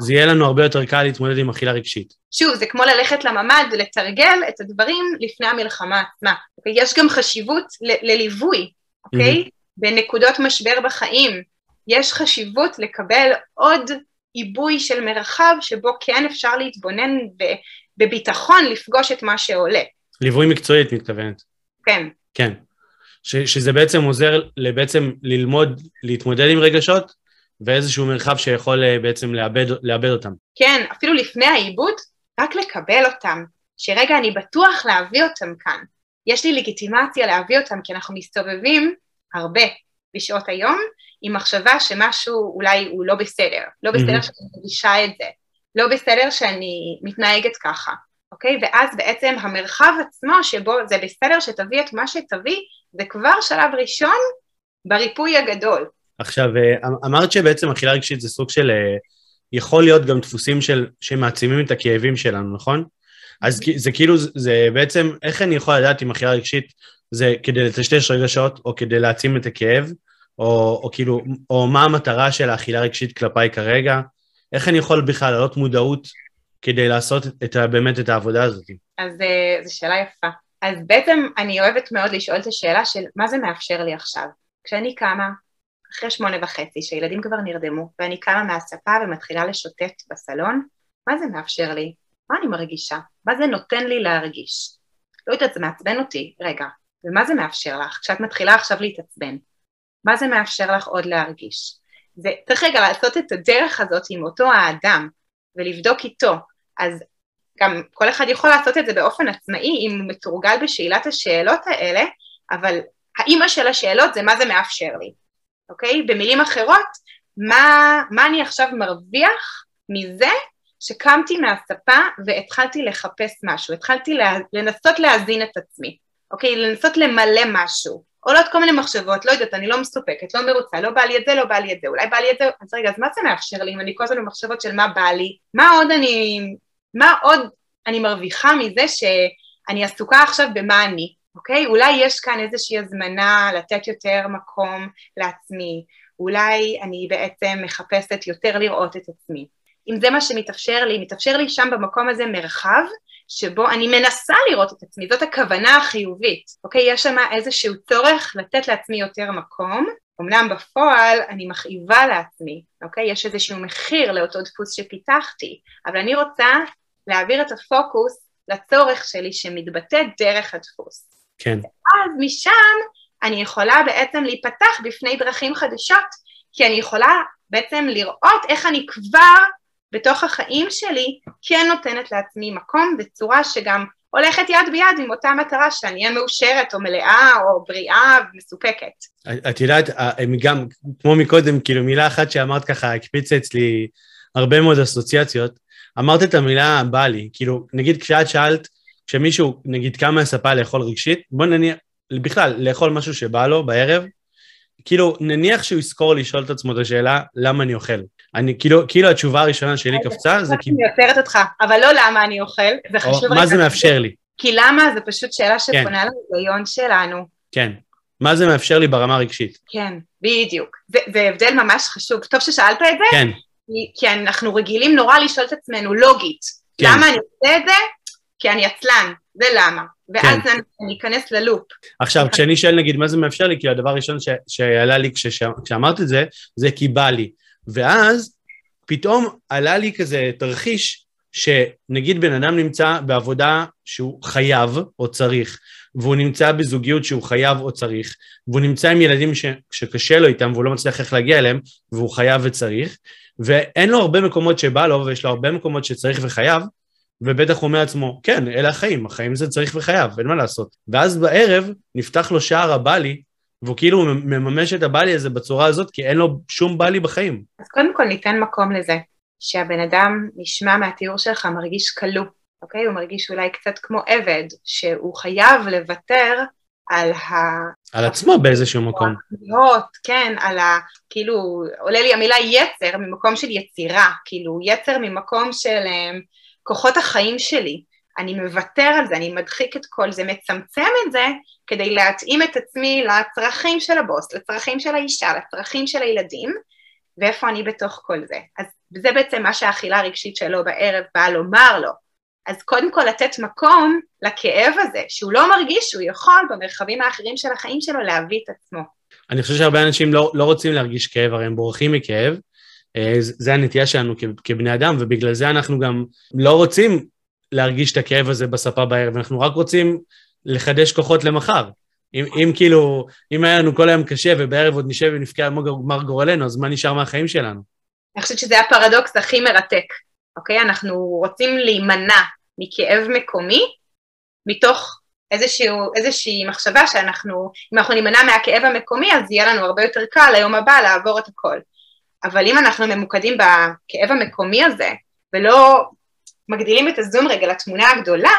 זה 0.00 0.12
יהיה 0.12 0.26
לנו 0.26 0.44
הרבה 0.44 0.62
יותר 0.62 0.84
קל 0.84 1.02
להתמודד 1.02 1.38
עם 1.38 1.50
אכילה 1.50 1.72
רגשית. 1.72 2.14
שוב, 2.30 2.54
זה 2.54 2.66
כמו 2.66 2.82
ללכת 2.84 3.24
לממ"ד 3.24 3.64
ולתרגל 3.72 4.38
את 4.48 4.60
הדברים 4.60 5.04
לפני 5.20 5.46
המלחמה 5.46 6.00
עצמה. 6.00 6.34
אוקיי? 6.58 6.72
יש 6.76 6.94
גם 6.98 7.08
חשיבות 7.08 7.64
ל- 7.80 8.12
לליווי, 8.12 8.70
אוקיי? 9.04 9.42
Okay? 9.42 9.46
Mm-hmm. 9.46 9.50
בנקודות 9.76 10.38
משבר 10.38 10.80
בחיים. 10.84 11.42
יש 11.88 12.12
חשיבות 12.12 12.78
לקבל 12.78 13.30
עוד 13.54 13.90
עיבוי 14.32 14.80
של 14.80 15.00
מרחב 15.00 15.56
שבו 15.60 15.88
כן 16.00 16.24
אפשר 16.30 16.56
להתבונן 16.56 17.18
בביטחון 17.96 18.64
לפגוש 18.64 19.12
את 19.12 19.22
מה 19.22 19.38
שעולה. 19.38 19.82
ליווי 20.20 20.46
מקצועי 20.46 20.82
את 20.82 20.92
מתכוונת. 20.92 21.42
כן. 21.84 22.08
כן. 22.34 22.52
ש, 23.22 23.36
שזה 23.36 23.72
בעצם 23.72 24.02
עוזר 24.02 24.42
בעצם 24.74 25.12
ללמוד, 25.22 25.80
להתמודד 26.02 26.50
עם 26.50 26.58
רגשות, 26.58 27.12
ואיזשהו 27.66 28.06
מרחב 28.06 28.36
שיכול 28.36 28.84
אה, 28.84 28.98
בעצם 28.98 29.34
לאבד, 29.34 29.66
לאבד 29.82 30.10
אותם. 30.10 30.32
כן, 30.54 30.84
אפילו 30.92 31.14
לפני 31.14 31.46
העיבוד, 31.46 31.94
רק 32.40 32.54
לקבל 32.54 33.04
אותם, 33.06 33.44
שרגע 33.76 34.18
אני 34.18 34.30
בטוח 34.30 34.86
להביא 34.86 35.22
אותם 35.24 35.54
כאן. 35.58 35.78
יש 36.26 36.44
לי 36.44 36.52
לגיטימציה 36.52 37.26
להביא 37.26 37.58
אותם, 37.58 37.78
כי 37.84 37.92
אנחנו 37.92 38.14
מסתובבים 38.14 38.94
הרבה 39.34 39.60
בשעות 40.16 40.48
היום, 40.48 40.78
עם 41.22 41.36
מחשבה 41.36 41.80
שמשהו 41.80 42.54
אולי 42.54 42.86
הוא 42.86 43.04
לא 43.04 43.14
בסדר, 43.14 43.62
לא 43.82 43.90
בסדר 43.90 44.18
mm-hmm. 44.18 44.22
שאני 44.22 44.48
מרגישה 44.56 45.04
את 45.04 45.10
זה, 45.18 45.28
לא 45.74 45.88
בסדר 45.88 46.30
שאני 46.30 46.98
מתנהגת 47.02 47.56
ככה, 47.62 47.92
אוקיי? 48.32 48.58
ואז 48.62 48.96
בעצם 48.96 49.34
המרחב 49.40 49.92
עצמו 50.08 50.44
שבו 50.44 50.74
זה 50.86 50.98
בסדר 50.98 51.40
שתביא 51.40 51.80
את 51.80 51.92
מה 51.92 52.06
שתביא, 52.06 52.58
זה 52.92 53.04
כבר 53.08 53.40
שלב 53.40 53.70
ראשון 53.78 54.18
בריפוי 54.84 55.36
הגדול. 55.36 55.88
עכשיו, 56.20 56.56
אה, 56.56 56.88
אמ-, 56.88 57.04
אמרת 57.04 57.32
שבעצם 57.32 57.70
אכילה 57.70 57.92
רגשית 57.92 58.20
זה 58.20 58.28
סוג 58.28 58.50
של, 58.50 58.70
אה, 58.70 58.96
יכול 59.52 59.84
להיות 59.84 60.06
גם 60.06 60.20
דפוסים 60.20 60.60
של, 60.60 60.86
שמעצימים 61.00 61.64
את 61.64 61.70
הכאבים 61.70 62.16
שלנו, 62.16 62.54
נכון? 62.54 62.84
אז 63.42 63.60
זה 63.76 63.92
כאילו, 63.92 64.16
זה 64.16 64.68
בעצם, 64.74 65.10
איך 65.22 65.42
אני 65.42 65.54
יכול 65.54 65.74
לדעת 65.74 66.02
אם 66.02 66.10
אכילה 66.10 66.32
רגשית 66.32 66.72
זה 67.10 67.34
כדי 67.42 67.64
לטשטש 67.64 68.10
רגשות, 68.10 68.60
או 68.64 68.74
כדי 68.74 68.98
להעצים 68.98 69.36
את 69.36 69.46
הכאב, 69.46 69.92
או, 70.38 70.80
או 70.82 70.90
כאילו, 70.92 71.20
או 71.50 71.66
מה 71.66 71.84
המטרה 71.84 72.32
של 72.32 72.50
האכילה 72.50 72.80
רגשית 72.80 73.18
כלפיי 73.18 73.50
כרגע? 73.50 74.00
איך 74.52 74.68
אני 74.68 74.78
יכול 74.78 75.00
בכלל 75.00 75.30
להעלות 75.30 75.56
מודעות 75.56 76.08
כדי 76.62 76.88
לעשות 76.88 77.26
את, 77.44 77.56
באמת 77.56 77.98
את 77.98 78.08
העבודה 78.08 78.42
הזאת? 78.42 78.64
אז 78.98 79.20
אה, 79.20 79.64
זו 79.64 79.76
שאלה 79.76 79.94
יפה. 80.00 80.28
אז 80.62 80.78
בעצם 80.86 81.26
אני 81.38 81.60
אוהבת 81.60 81.92
מאוד 81.92 82.12
לשאול 82.12 82.38
את 82.38 82.46
השאלה 82.46 82.84
של 82.84 83.02
מה 83.16 83.26
זה 83.26 83.38
מאפשר 83.38 83.84
לי 83.84 83.94
עכשיו. 83.94 84.24
כשאני 84.64 84.94
קמה, 84.94 85.28
אחרי 85.92 86.10
שמונה 86.10 86.36
וחצי, 86.42 86.82
שהילדים 86.82 87.22
כבר 87.22 87.36
נרדמו, 87.44 87.92
ואני 87.98 88.20
קמה 88.20 88.44
מהספה 88.44 88.92
ומתחילה 89.02 89.44
לשוטט 89.44 89.92
בסלון, 90.10 90.66
מה 91.08 91.18
זה 91.18 91.26
מאפשר 91.26 91.74
לי? 91.74 91.94
מה 92.30 92.38
אני 92.38 92.46
מרגישה? 92.46 92.98
מה 93.24 93.36
זה 93.36 93.46
נותן 93.46 93.86
לי 93.86 94.02
להרגיש? 94.02 94.76
לא 95.26 95.32
יודעת, 95.32 95.54
זה 95.54 95.60
מעצבן 95.60 95.98
אותי, 95.98 96.34
רגע, 96.40 96.66
ומה 97.04 97.24
זה 97.24 97.34
מאפשר 97.34 97.78
לך? 97.78 97.98
כשאת 98.02 98.20
מתחילה 98.20 98.54
עכשיו 98.54 98.80
להתעצבן, 98.80 99.36
מה 100.04 100.16
זה 100.16 100.26
מאפשר 100.26 100.76
לך 100.76 100.86
עוד 100.86 101.06
להרגיש? 101.06 101.76
זה 102.16 102.30
צריך 102.48 102.64
רגע 102.64 102.80
לעשות 102.80 103.16
את 103.16 103.32
הדרך 103.32 103.80
הזאת 103.80 104.02
עם 104.10 104.24
אותו 104.24 104.52
האדם 104.52 105.08
ולבדוק 105.56 106.04
איתו. 106.04 106.34
אז 106.78 107.02
גם 107.60 107.82
כל 107.94 108.08
אחד 108.08 108.24
יכול 108.28 108.50
לעשות 108.50 108.78
את 108.78 108.86
זה 108.86 108.92
באופן 108.92 109.28
עצמאי 109.28 109.86
אם 109.86 109.98
הוא 110.00 110.08
מתורגל 110.08 110.56
בשאלת 110.62 111.06
השאלות 111.06 111.60
האלה, 111.66 112.04
אבל 112.50 112.80
האימא 113.18 113.48
של 113.48 113.66
השאלות 113.66 114.14
זה 114.14 114.22
מה 114.22 114.36
זה 114.36 114.44
מאפשר 114.44 114.96
לי, 115.00 115.12
אוקיי? 115.70 116.02
במילים 116.02 116.40
אחרות, 116.40 116.86
מה, 117.36 118.02
מה 118.10 118.26
אני 118.26 118.42
עכשיו 118.42 118.68
מרוויח 118.72 119.64
מזה 119.88 120.30
שקמתי 120.80 121.36
מהספה 121.36 122.00
והתחלתי 122.26 122.82
לחפש 122.82 123.32
משהו, 123.44 123.74
התחלתי 123.74 124.14
לה, 124.14 124.38
לנסות 124.52 124.98
להזין 124.98 125.42
את 125.42 125.56
עצמי, 125.56 125.96
אוקיי? 126.32 126.56
לנסות 126.56 126.96
למלא 126.96 127.42
משהו. 127.52 128.10
עולות 128.20 128.46
כל 128.52 128.60
מיני 128.60 128.72
מחשבות, 128.72 129.24
לא 129.24 129.30
יודעת, 129.30 129.54
אני 129.54 129.66
לא 129.66 129.80
מסופקת, 129.80 130.34
לא 130.34 130.46
מרוצה, 130.46 130.80
לא 130.80 130.90
בא 130.90 131.00
לי 131.00 131.16
את 131.16 131.22
זה, 131.26 131.34
לא 131.34 131.44
בא 131.44 131.54
לי 131.54 131.72
את 131.72 131.78
זה, 131.82 131.88
אולי 131.88 132.06
בא 132.06 132.16
לי 132.16 132.30
את 132.30 132.36
זה, 132.38 132.44
אז 132.60 132.74
רגע, 132.74 132.90
אז 132.90 132.94
מה 132.98 133.08
זה 133.14 133.20
מאפשר 133.24 133.64
לי 133.64 133.74
אם 133.74 133.80
אני 133.80 133.92
כל 133.96 134.04
הזמן 134.04 134.16
במחשבות 134.16 134.60
של 134.60 134.74
מה 134.74 134.88
בא 134.88 135.10
לי, 135.16 135.36
מה 135.54 135.70
עוד 135.70 135.90
אני 135.90 136.40
מה 136.94 137.14
עוד 137.22 137.48
אני 137.86 137.98
מרוויחה 137.98 138.54
מזה 138.54 138.88
שאני 138.88 139.84
עסוקה 139.84 140.22
עכשיו 140.22 140.48
במה 140.54 140.84
אני, 140.84 141.14
אוקיי? 141.34 141.66
אולי 141.66 141.92
יש 141.92 142.20
כאן 142.20 142.40
איזושהי 142.40 142.78
הזמנה 142.78 143.50
לתת 143.54 143.88
יותר 143.88 144.28
מקום 144.28 144.88
לעצמי, 145.16 145.84
אולי 146.18 146.78
אני 146.82 147.06
בעצם 147.10 147.58
מחפשת 147.62 148.26
יותר 148.26 148.58
לראות 148.58 148.96
את 148.96 149.02
עצמי. 149.08 149.48
אם 149.88 150.00
זה 150.00 150.10
מה 150.10 150.20
שמתאפשר 150.20 150.84
לי, 150.84 150.98
מתאפשר 150.98 151.36
לי 151.36 151.48
שם 151.48 151.68
במקום 151.72 152.08
הזה 152.08 152.26
מרחב 152.26 152.82
שבו 153.28 153.68
אני 153.68 153.88
מנסה 153.88 154.34
לראות 154.50 154.72
את 154.72 154.82
עצמי, 154.82 155.06
זאת 155.10 155.22
הכוונה 155.22 155.76
החיובית, 155.76 156.44
אוקיי? 156.64 156.82
יש 156.92 157.02
שם 157.02 157.16
איזשהו 157.32 157.74
צורך 157.88 158.32
לתת 158.36 158.68
לעצמי 158.68 159.00
יותר 159.00 159.30
מקום, 159.30 159.86
אמנם 160.20 160.48
בפועל 160.50 161.18
אני 161.28 161.46
מכאיבה 161.46 162.06
לעצמי, 162.06 162.62
אוקיי? 162.82 163.10
יש 163.10 163.26
איזשהו 163.26 163.58
מחיר 163.58 164.12
לאותו 164.12 164.42
דפוס 164.42 164.72
שפיתחתי, 164.76 165.60
אבל 165.86 165.96
אני 165.96 166.14
רוצה 166.14 166.48
להעביר 167.06 167.42
את 167.42 167.52
הפוקוס 167.52 168.26
לצורך 168.48 169.04
שלי 169.04 169.32
שמתבטא 169.32 170.02
דרך 170.18 170.54
הדפוס. 170.54 171.09
כן. 171.40 171.58
אז 171.58 172.10
משם 172.18 172.50
אני 173.22 173.42
יכולה 173.42 173.82
בעצם 173.86 174.24
להיפתח 174.24 174.80
בפני 174.84 175.16
דרכים 175.16 175.54
חדשות, 175.54 176.30
כי 176.52 176.66
אני 176.66 176.74
יכולה 176.74 177.16
בעצם 177.50 177.86
לראות 177.88 178.44
איך 178.48 178.66
אני 178.66 178.86
כבר 178.88 179.36
בתוך 179.92 180.24
החיים 180.24 180.66
שלי 180.70 181.18
כן 181.42 181.66
נותנת 181.68 182.12
לעצמי 182.12 182.50
מקום 182.50 182.96
בצורה 182.98 183.44
שגם 183.44 183.84
הולכת 184.10 184.42
יד 184.48 184.72
ביד 184.72 184.98
עם 184.98 185.10
אותה 185.10 185.32
מטרה 185.40 185.70
שאני 185.70 186.04
אהיה 186.04 186.14
מאושרת 186.14 186.74
או 186.74 186.80
מלאה 186.80 187.30
או 187.42 187.64
בריאה 187.68 188.18
ומסופקת. 188.34 189.04
את 189.50 189.60
יודעת, 189.60 189.84
הם 189.96 190.36
גם, 190.40 190.66
כמו 191.00 191.16
מקודם, 191.16 191.60
כאילו 191.60 191.84
מילה 191.84 192.06
אחת 192.06 192.30
שאמרת 192.30 192.64
ככה 192.64 192.94
הקפיצה 192.94 193.36
אצלי 193.36 193.88
הרבה 194.34 194.60
מאוד 194.60 194.78
אסוציאציות. 194.78 195.52
אמרת 195.98 196.22
את 196.22 196.34
המילה 196.34 196.82
בא 196.90 197.06
לי, 197.06 197.28
כאילו, 197.32 197.66
נגיד 197.72 198.02
כשאת 198.02 198.28
שאלת, 198.28 198.68
כשמישהו, 199.10 199.62
נגיד, 199.64 199.96
קם 199.96 200.14
מהספה 200.14 200.54
לאכול 200.54 200.82
רגשית, 200.82 201.18
בוא 201.30 201.46
נניח, 201.46 201.76
בכלל, 202.12 202.54
לאכול 202.58 202.90
משהו 202.90 203.14
שבא 203.14 203.46
לו 203.46 203.66
בערב, 203.66 204.04
כאילו, 204.84 205.16
נניח 205.20 205.62
שהוא 205.62 205.78
יזכור 205.78 206.14
לשאול 206.14 206.44
את 206.44 206.50
עצמו 206.50 206.72
את 206.72 206.76
השאלה, 206.78 207.20
למה 207.34 207.64
אני 207.64 207.74
אוכל? 207.74 208.00
אני, 208.34 208.58
כאילו, 208.58 208.82
כאילו 208.88 209.08
התשובה 209.08 209.40
הראשונה 209.40 209.76
שלי 209.76 209.98
קפצה, 210.04 210.44
זה 210.44 210.54
כאילו... 210.60 210.76
אני 210.76 210.90
עוצרת 210.90 211.18
אותך, 211.18 211.38
אבל 211.60 211.80
לא 211.80 211.92
למה 211.92 212.24
אני 212.24 212.40
אוכל, 212.40 212.72
זה 212.92 213.00
חשוב... 213.00 213.34
מה 213.34 213.46
זה 213.46 213.56
מאפשר 213.56 213.98
לי? 213.98 214.14
כי 214.38 214.52
למה 214.52 214.90
זה 214.94 215.00
פשוט 215.00 215.32
שאלה 215.32 215.58
שפונה 215.58 216.02
כן. 216.02 216.08
להיגיון 216.32 216.66
שלנו. 216.66 217.26
כן. 217.52 217.72
מה 218.20 218.36
זה 218.36 218.46
מאפשר 218.46 218.78
לי 218.78 218.88
ברמה 218.88 219.16
הרגשית? 219.16 219.58
כן, 219.72 219.94
בדיוק. 220.22 220.76
זה, 220.88 221.28
הבדל 221.28 221.54
ממש 221.54 221.88
חשוב. 221.88 222.20
טוב 222.20 222.40
ששאלת 222.40 222.82
את 222.82 222.98
זה, 222.98 223.04
כן. 223.10 223.28
כי, 223.66 223.92
כי 223.94 224.08
אנחנו 224.08 224.54
רגילים 224.54 224.96
נורא 224.96 225.18
לשאול 225.18 225.46
את 225.46 225.52
עצמנו 225.52 225.94
לוגית. 225.94 226.40
כן. 226.78 226.86
למה 226.86 227.08
אני 227.08 227.16
עושה 227.16 227.56
את 227.56 227.62
זה? 227.66 227.74
כי 228.40 228.50
אני 228.50 228.66
עצלן, 228.66 229.12
זה 229.34 229.46
למה. 229.56 229.82
ואז 230.14 230.38
כן. 230.44 230.50
אני, 230.80 230.98
אכנס 230.98 231.30
ללופ. 231.30 231.62
עכשיו, 232.00 232.26
כשאני 232.32 232.56
שואל 232.56 232.74
נגיד 232.76 232.96
מה 232.96 233.08
זה 233.08 233.16
מאפשר 233.16 233.46
לי, 233.46 233.60
כי 233.60 233.68
הדבר 233.68 233.90
הראשון 233.90 234.16
שעלה 234.48 234.98
לי 234.98 235.12
כשאמרת 235.64 236.00
את 236.00 236.08
זה, 236.08 236.24
זה 236.56 236.70
כי 236.70 236.88
בא 236.88 237.10
לי. 237.10 237.30
ואז 237.68 238.36
פתאום 238.86 239.26
עלה 239.48 239.78
לי 239.78 239.92
כזה 239.92 240.30
תרחיש 240.38 241.06
שנגיד 241.32 242.20
בן 242.20 242.32
אדם 242.32 242.56
נמצא 242.56 243.00
בעבודה 243.06 243.64
שהוא 243.84 244.22
חייב 244.22 244.78
או 244.98 245.10
צריך, 245.10 245.58
והוא 245.94 246.16
נמצא 246.16 246.52
בזוגיות 246.52 247.04
שהוא 247.04 247.22
חייב 247.22 247.58
או 247.60 247.72
צריך, 247.72 248.14
והוא 248.48 248.60
נמצא 248.60 248.90
עם 248.90 249.00
ילדים 249.00 249.34
ש, 249.34 249.44
שקשה 249.70 250.18
לו 250.18 250.26
איתם 250.26 250.52
והוא 250.52 250.64
לא 250.64 250.72
מצליח 250.72 251.00
איך 251.00 251.12
להגיע 251.12 251.38
אליהם, 251.38 251.60
והוא 251.92 252.10
חייב 252.10 252.40
וצריך, 252.44 252.96
ואין 253.38 253.90
לו 253.90 253.98
הרבה 253.98 254.20
מקומות 254.20 254.58
שבא 254.58 254.86
לו 254.86 255.06
ויש 255.06 255.24
לו 255.24 255.30
הרבה 255.30 255.50
מקומות 255.50 255.84
שצריך 255.84 256.18
וחייב, 256.22 256.62
ובטח 257.20 257.56
הוא 257.56 257.62
אומר 257.62 257.78
לעצמו, 257.78 258.20
כן, 258.22 258.48
אלה 258.48 258.68
החיים, 258.68 259.06
החיים 259.06 259.34
זה 259.34 259.48
צריך 259.48 259.72
וחייב, 259.74 260.18
אין 260.18 260.26
מה 260.26 260.34
לעשות. 260.34 260.76
ואז 260.88 261.18
בערב 261.18 261.70
נפתח 261.94 262.32
לו 262.32 262.40
שער 262.40 262.72
הבלי, 262.72 263.22
והוא 263.62 263.76
כאילו 263.76 264.04
מממש 264.04 264.72
את 264.72 264.82
הבלי 264.82 265.14
הזה 265.14 265.30
בצורה 265.30 265.66
הזאת, 265.66 265.90
כי 265.90 266.06
אין 266.06 266.16
לו 266.16 266.40
שום 266.48 266.78
בלי 266.78 267.00
בחיים. 267.00 267.42
אז 267.58 267.68
קודם 267.68 267.94
כל 267.96 268.04
ניתן 268.04 268.40
מקום 268.40 268.72
לזה, 268.72 268.98
שהבן 269.40 269.80
אדם 269.80 270.28
נשמע 270.36 270.76
מהתיאור 270.76 271.18
שלך 271.18 271.46
מרגיש 271.46 271.90
כלוא, 271.90 272.24
אוקיי? 272.62 272.84
הוא 272.84 272.94
מרגיש 272.94 273.30
אולי 273.30 273.50
קצת 273.50 273.78
כמו 273.82 274.00
עבד, 274.06 274.44
שהוא 274.64 275.16
חייב 275.16 275.68
לוותר 275.68 276.44
על 276.90 277.12
ה... 277.12 277.34
על 277.92 278.04
עצמו 278.04 278.38
באיזשהו 278.38 278.82
מקום. 278.82 279.14
להיות, 279.42 279.86
כן, 280.02 280.34
על 280.40 280.58
ה... 280.58 280.78
כאילו, 281.10 281.64
עולה 281.80 282.00
לי 282.00 282.14
המילה 282.14 282.36
יצר 282.38 282.98
ממקום 282.98 283.36
של 283.36 283.50
יצירה, 283.50 284.10
כאילו 284.24 284.58
יצר 284.62 284.98
ממקום 284.98 285.52
של 285.52 285.84
um, 285.84 286.20
כוחות 286.70 286.96
החיים 286.96 287.38
שלי. 287.38 287.82
אני 288.18 288.34
מוותר 288.34 288.82
על 288.98 289.06
זה, 289.06 289.16
אני 289.16 289.32
מדחיק 289.32 289.76
את 289.76 289.86
כל 289.88 290.12
זה, 290.12 290.24
מצמצם 290.24 290.90
את 291.06 291.12
זה 291.12 291.26
כדי 291.66 291.90
להתאים 291.90 292.42
את 292.42 292.56
עצמי 292.56 293.04
לצרכים 293.04 293.80
של 293.80 293.98
הבוס, 293.98 294.34
לצרכים 294.34 294.80
של 294.80 294.94
האישה, 294.94 295.32
לצרכים 295.38 295.86
של 295.86 296.02
הילדים, 296.02 296.54
ואיפה 297.18 297.48
אני 297.48 297.62
בתוך 297.62 298.00
כל 298.04 298.18
זה. 298.26 298.38
אז 298.58 298.66
זה 298.90 299.12
בעצם 299.12 299.42
מה 299.42 299.52
שהאכילה 299.54 299.98
הרגשית 299.98 300.36
שלו 300.36 300.64
בערב 300.64 301.04
באה 301.14 301.30
לומר 301.30 301.80
לו. 301.80 301.90
אז 302.46 302.62
קודם 302.62 302.92
כל 302.92 303.02
לתת 303.08 303.38
מקום 303.38 304.00
לכאב 304.22 304.74
הזה, 304.78 305.02
שהוא 305.08 305.32
לא 305.32 305.48
מרגיש 305.48 305.84
שהוא 305.90 306.02
יכול 306.02 306.42
במרחבים 306.50 307.02
האחרים 307.02 307.36
של 307.36 307.48
החיים 307.52 307.80
שלו 307.80 308.00
להביא 308.00 308.40
את 308.44 308.54
עצמו. 308.56 308.80
אני 309.30 309.42
חושב 309.42 309.54
שהרבה 309.54 309.82
אנשים 309.82 310.14
לא, 310.14 310.30
לא 310.34 310.44
רוצים 310.44 310.72
להרגיש 310.72 311.06
כאב, 311.06 311.32
הרי 311.32 311.46
הם 311.46 311.56
בורחים 311.56 311.92
מכאב. 311.92 312.36
אה, 312.96 313.14
זה 313.18 313.54
הנטייה 313.54 313.86
שלנו 313.86 314.14
כבני 314.44 314.74
אדם, 314.74 314.96
ובגלל 315.00 315.34
זה 315.34 315.50
אנחנו 315.50 315.78
גם 315.78 316.04
לא 316.34 316.56
רוצים 316.56 317.06
להרגיש 317.52 317.92
את 317.92 317.96
הכאב 317.96 318.28
הזה 318.28 318.46
בספה 318.46 318.84
בערב, 318.84 319.16
אנחנו 319.16 319.40
רק 319.40 319.52
רוצים 319.52 320.00
לחדש 320.44 320.92
כוחות 320.92 321.24
למחר. 321.24 321.68
אם, 322.14 322.24
אם 322.42 322.52
כאילו, 322.54 323.06
אם 323.32 323.44
היה 323.44 323.58
לנו 323.58 323.74
כל 323.74 323.88
היום 323.88 324.04
קשה 324.04 324.34
ובערב 324.38 324.74
עוד 324.74 324.84
נשב 324.88 325.12
ונבכה 325.14 325.46
על 325.46 325.52
גמר 325.84 326.02
גורלנו, 326.02 326.44
אז 326.44 326.56
מה 326.56 326.68
נשאר 326.68 326.92
מהחיים 326.92 327.28
שלנו? 327.28 327.60
אני 328.16 328.22
חושבת 328.22 328.38
שזה 328.38 328.60
הפרדוקס 328.60 329.16
הכי 329.16 329.40
מרתק, 329.40 329.84
אוקיי? 330.36 330.60
אנחנו 330.60 330.96
רוצים 331.06 331.58
להימנע 331.58 332.22
מכאב 332.58 333.08
מקומי, 333.08 333.60
מתוך 334.46 335.00
איזשהו, 335.30 335.90
איזושהי 335.96 336.44
מחשבה 336.44 336.86
שאנחנו, 336.86 337.50
אם 337.72 337.78
אנחנו 337.78 337.94
נימנע 337.94 338.22
מהכאב 338.22 338.64
המקומי, 338.64 339.12
אז 339.14 339.30
יהיה 339.30 339.54
לנו 339.54 339.66
הרבה 339.66 339.82
יותר 339.82 340.00
קל 340.10 340.30
ליום 340.32 340.54
הבא 340.54 340.80
לעבור 340.82 341.18
את 341.18 341.28
הכל. 341.28 341.58
אבל 342.24 342.46
אם 342.46 342.58
אנחנו 342.58 342.86
ממוקדים 342.86 343.36
בכאב 343.36 344.10
המקומי 344.10 344.64
הזה, 344.64 344.90
ולא 345.32 345.84
מגדילים 346.48 346.88
את 346.88 346.98
הזום 346.98 347.28
רגע 347.28 347.46
לתמונה 347.46 347.90
הגדולה, 347.90 348.32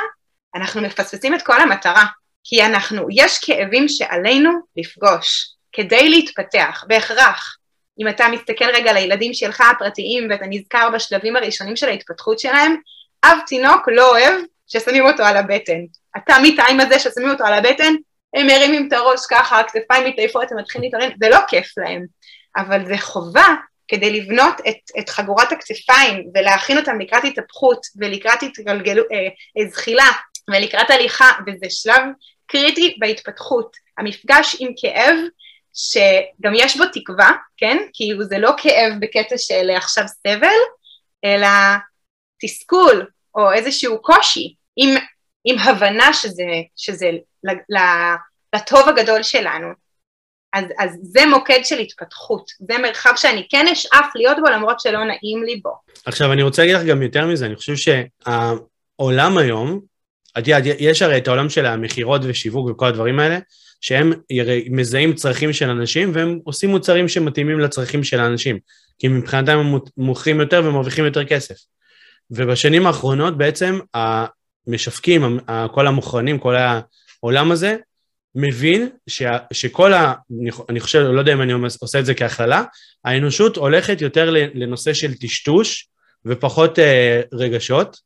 אנחנו 0.56 0.82
מפספסים 0.82 1.36
את 1.36 1.42
כל 1.42 1.62
המטרה. 1.62 2.06
כי 2.44 2.66
אנחנו, 2.66 3.08
יש 3.12 3.40
כאבים 3.46 3.88
שעלינו 3.88 4.52
לפגוש 4.78 5.56
כדי 5.72 6.10
להתפתח, 6.10 6.84
בהכרח. 6.88 7.58
אם 8.00 8.08
אתה 8.08 8.28
מסתכל 8.28 8.66
רגע 8.66 8.90
על 8.90 8.98
הילדים 8.98 9.34
שלך 9.34 9.62
הפרטיים 9.62 10.28
ואתה 10.30 10.46
נזכר 10.50 10.90
בשלבים 10.94 11.36
הראשונים 11.36 11.76
של 11.76 11.90
ההתפתחות 11.90 12.40
שלהם, 12.40 12.76
אב 13.24 13.38
תינוק 13.48 13.90
לא 13.90 14.10
אוהב 14.10 14.34
ששמים 14.68 15.06
אותו 15.06 15.24
על 15.24 15.38
הבטן. 15.38 15.80
אתה 16.18 16.36
מטיים 16.44 16.80
הזה 16.80 17.00
ששמים 17.00 17.30
אותו 17.30 17.44
על 17.44 17.54
הבטן, 17.54 17.94
הם 18.36 18.48
מרימים 18.48 18.88
את 18.88 18.94
הראש 18.94 19.20
ככה, 19.30 19.60
הכתפיים 19.60 20.08
מתעייפות, 20.08 20.52
הם 20.52 20.58
מתחילים 20.58 20.92
להתערן, 20.92 21.12
זה 21.20 21.30
לא 21.30 21.40
כיף 21.48 21.78
להם, 21.78 22.06
אבל 22.58 22.86
זה 22.86 22.98
חובה 22.98 23.56
כדי 23.92 24.22
לבנות 24.22 24.56
את, 24.70 24.92
את 25.00 25.10
חגורת 25.10 25.52
הכתפיים 25.52 26.30
ולהכין 26.34 26.78
אותם 26.78 27.00
לקראת 27.00 27.24
התהפכות 27.24 27.86
ולקראת 27.96 28.44
התגלגלו, 28.44 29.04
אה, 29.12 29.18
אה, 29.58 29.70
זחילה 29.70 30.08
ולקראת 30.50 30.90
הליכה, 30.90 31.32
וזה 31.48 31.66
שלב 31.70 32.02
קריטי 32.46 32.98
בהתפתחות. 33.00 33.76
המפגש 33.98 34.56
עם 34.60 34.72
כאב, 34.78 35.16
שגם 35.74 36.54
יש 36.56 36.78
בו 36.78 36.84
תקווה, 36.94 37.32
כן? 37.58 37.78
כאילו 37.94 38.24
זה 38.24 38.38
לא 38.38 38.52
כאב 38.58 38.94
בקטע 39.00 39.38
של 39.38 39.70
עכשיו 39.70 40.04
סבל, 40.08 40.60
אלא 41.26 41.48
תסכול 42.42 43.08
או 43.36 43.54
איזשהו 43.54 44.02
קושי, 44.02 44.56
עם, 44.76 44.90
עם 45.46 45.60
הבנה 45.60 46.14
שזה, 46.14 46.44
שזה 46.76 47.10
לטוב 48.56 48.90
הגדול 48.90 49.24
שלנו. 49.24 49.68
אז, 50.54 50.66
אז 50.80 50.98
זה 51.04 51.22
מוקד 51.30 51.60
של 51.64 51.80
התפתחות, 51.80 52.52
זה 52.60 52.78
מרחב 52.78 53.14
שאני 53.16 53.48
כן 53.50 53.66
אשאף 53.72 54.06
להיות 54.16 54.38
בו 54.42 54.50
למרות 54.50 54.80
שלא 54.80 55.04
נעים 55.04 55.44
לי 55.44 55.62
בו. 55.64 55.74
עכשיו 56.06 56.34
אני 56.34 56.44
רוצה 56.44 56.62
להגיד 56.62 56.76
לך 56.76 56.84
גם 56.84 57.02
יותר 57.02 57.26
מזה, 57.28 57.46
אני 57.46 57.56
חושב 57.56 57.76
שהעולם 57.76 59.38
היום, 59.38 59.80
את 60.38 60.48
יודעת, 60.48 60.64
יש 60.80 61.02
הרי 61.02 61.18
את 61.18 61.28
העולם 61.28 61.50
של 61.50 61.66
המכירות 61.66 62.22
ושיווק 62.24 62.70
וכל 62.70 62.86
הדברים 62.86 63.20
האלה, 63.20 63.40
שהם 63.82 64.14
מזהים 64.70 65.14
צרכים 65.14 65.54
של 65.54 65.70
אנשים 65.70 66.12
והם 66.14 66.40
עושים 66.44 66.70
מוצרים 66.70 67.08
שמתאימים 67.08 67.60
לצרכים 67.60 68.04
של 68.04 68.20
האנשים, 68.20 68.60
כי 69.00 69.08
מבחינתם 69.08 69.58
הם 69.58 69.80
מוכרים 69.98 70.40
יותר 70.40 70.62
ומרוויחים 70.66 71.06
יותר 71.06 71.26
כסף. 71.26 71.56
ובשנים 72.32 72.88
האחרונות 72.88 73.38
בעצם 73.38 73.80
המשווקים, 73.94 75.40
כל 75.72 75.88
המוכרנים, 75.88 76.40
כל 76.40 76.56
העולם 76.56 77.52
הזה, 77.52 77.76
מבין 78.36 78.90
ש, 79.08 79.22
שכל 79.54 79.94
ה... 79.94 80.14
אני 80.70 80.80
חושב, 80.80 81.00
לא 81.00 81.20
יודע 81.20 81.34
אם 81.34 81.42
אני 81.42 81.54
עושה 81.82 82.00
את 82.00 82.06
זה 82.06 82.14
כהכללה, 82.14 82.64
האנושות 83.06 83.56
הולכת 83.58 84.02
יותר 84.02 84.30
לנושא 84.54 84.94
של 84.94 85.14
טשטוש 85.14 85.88
ופחות 86.26 86.80
אה, 86.80 87.22
רגשות, 87.34 87.98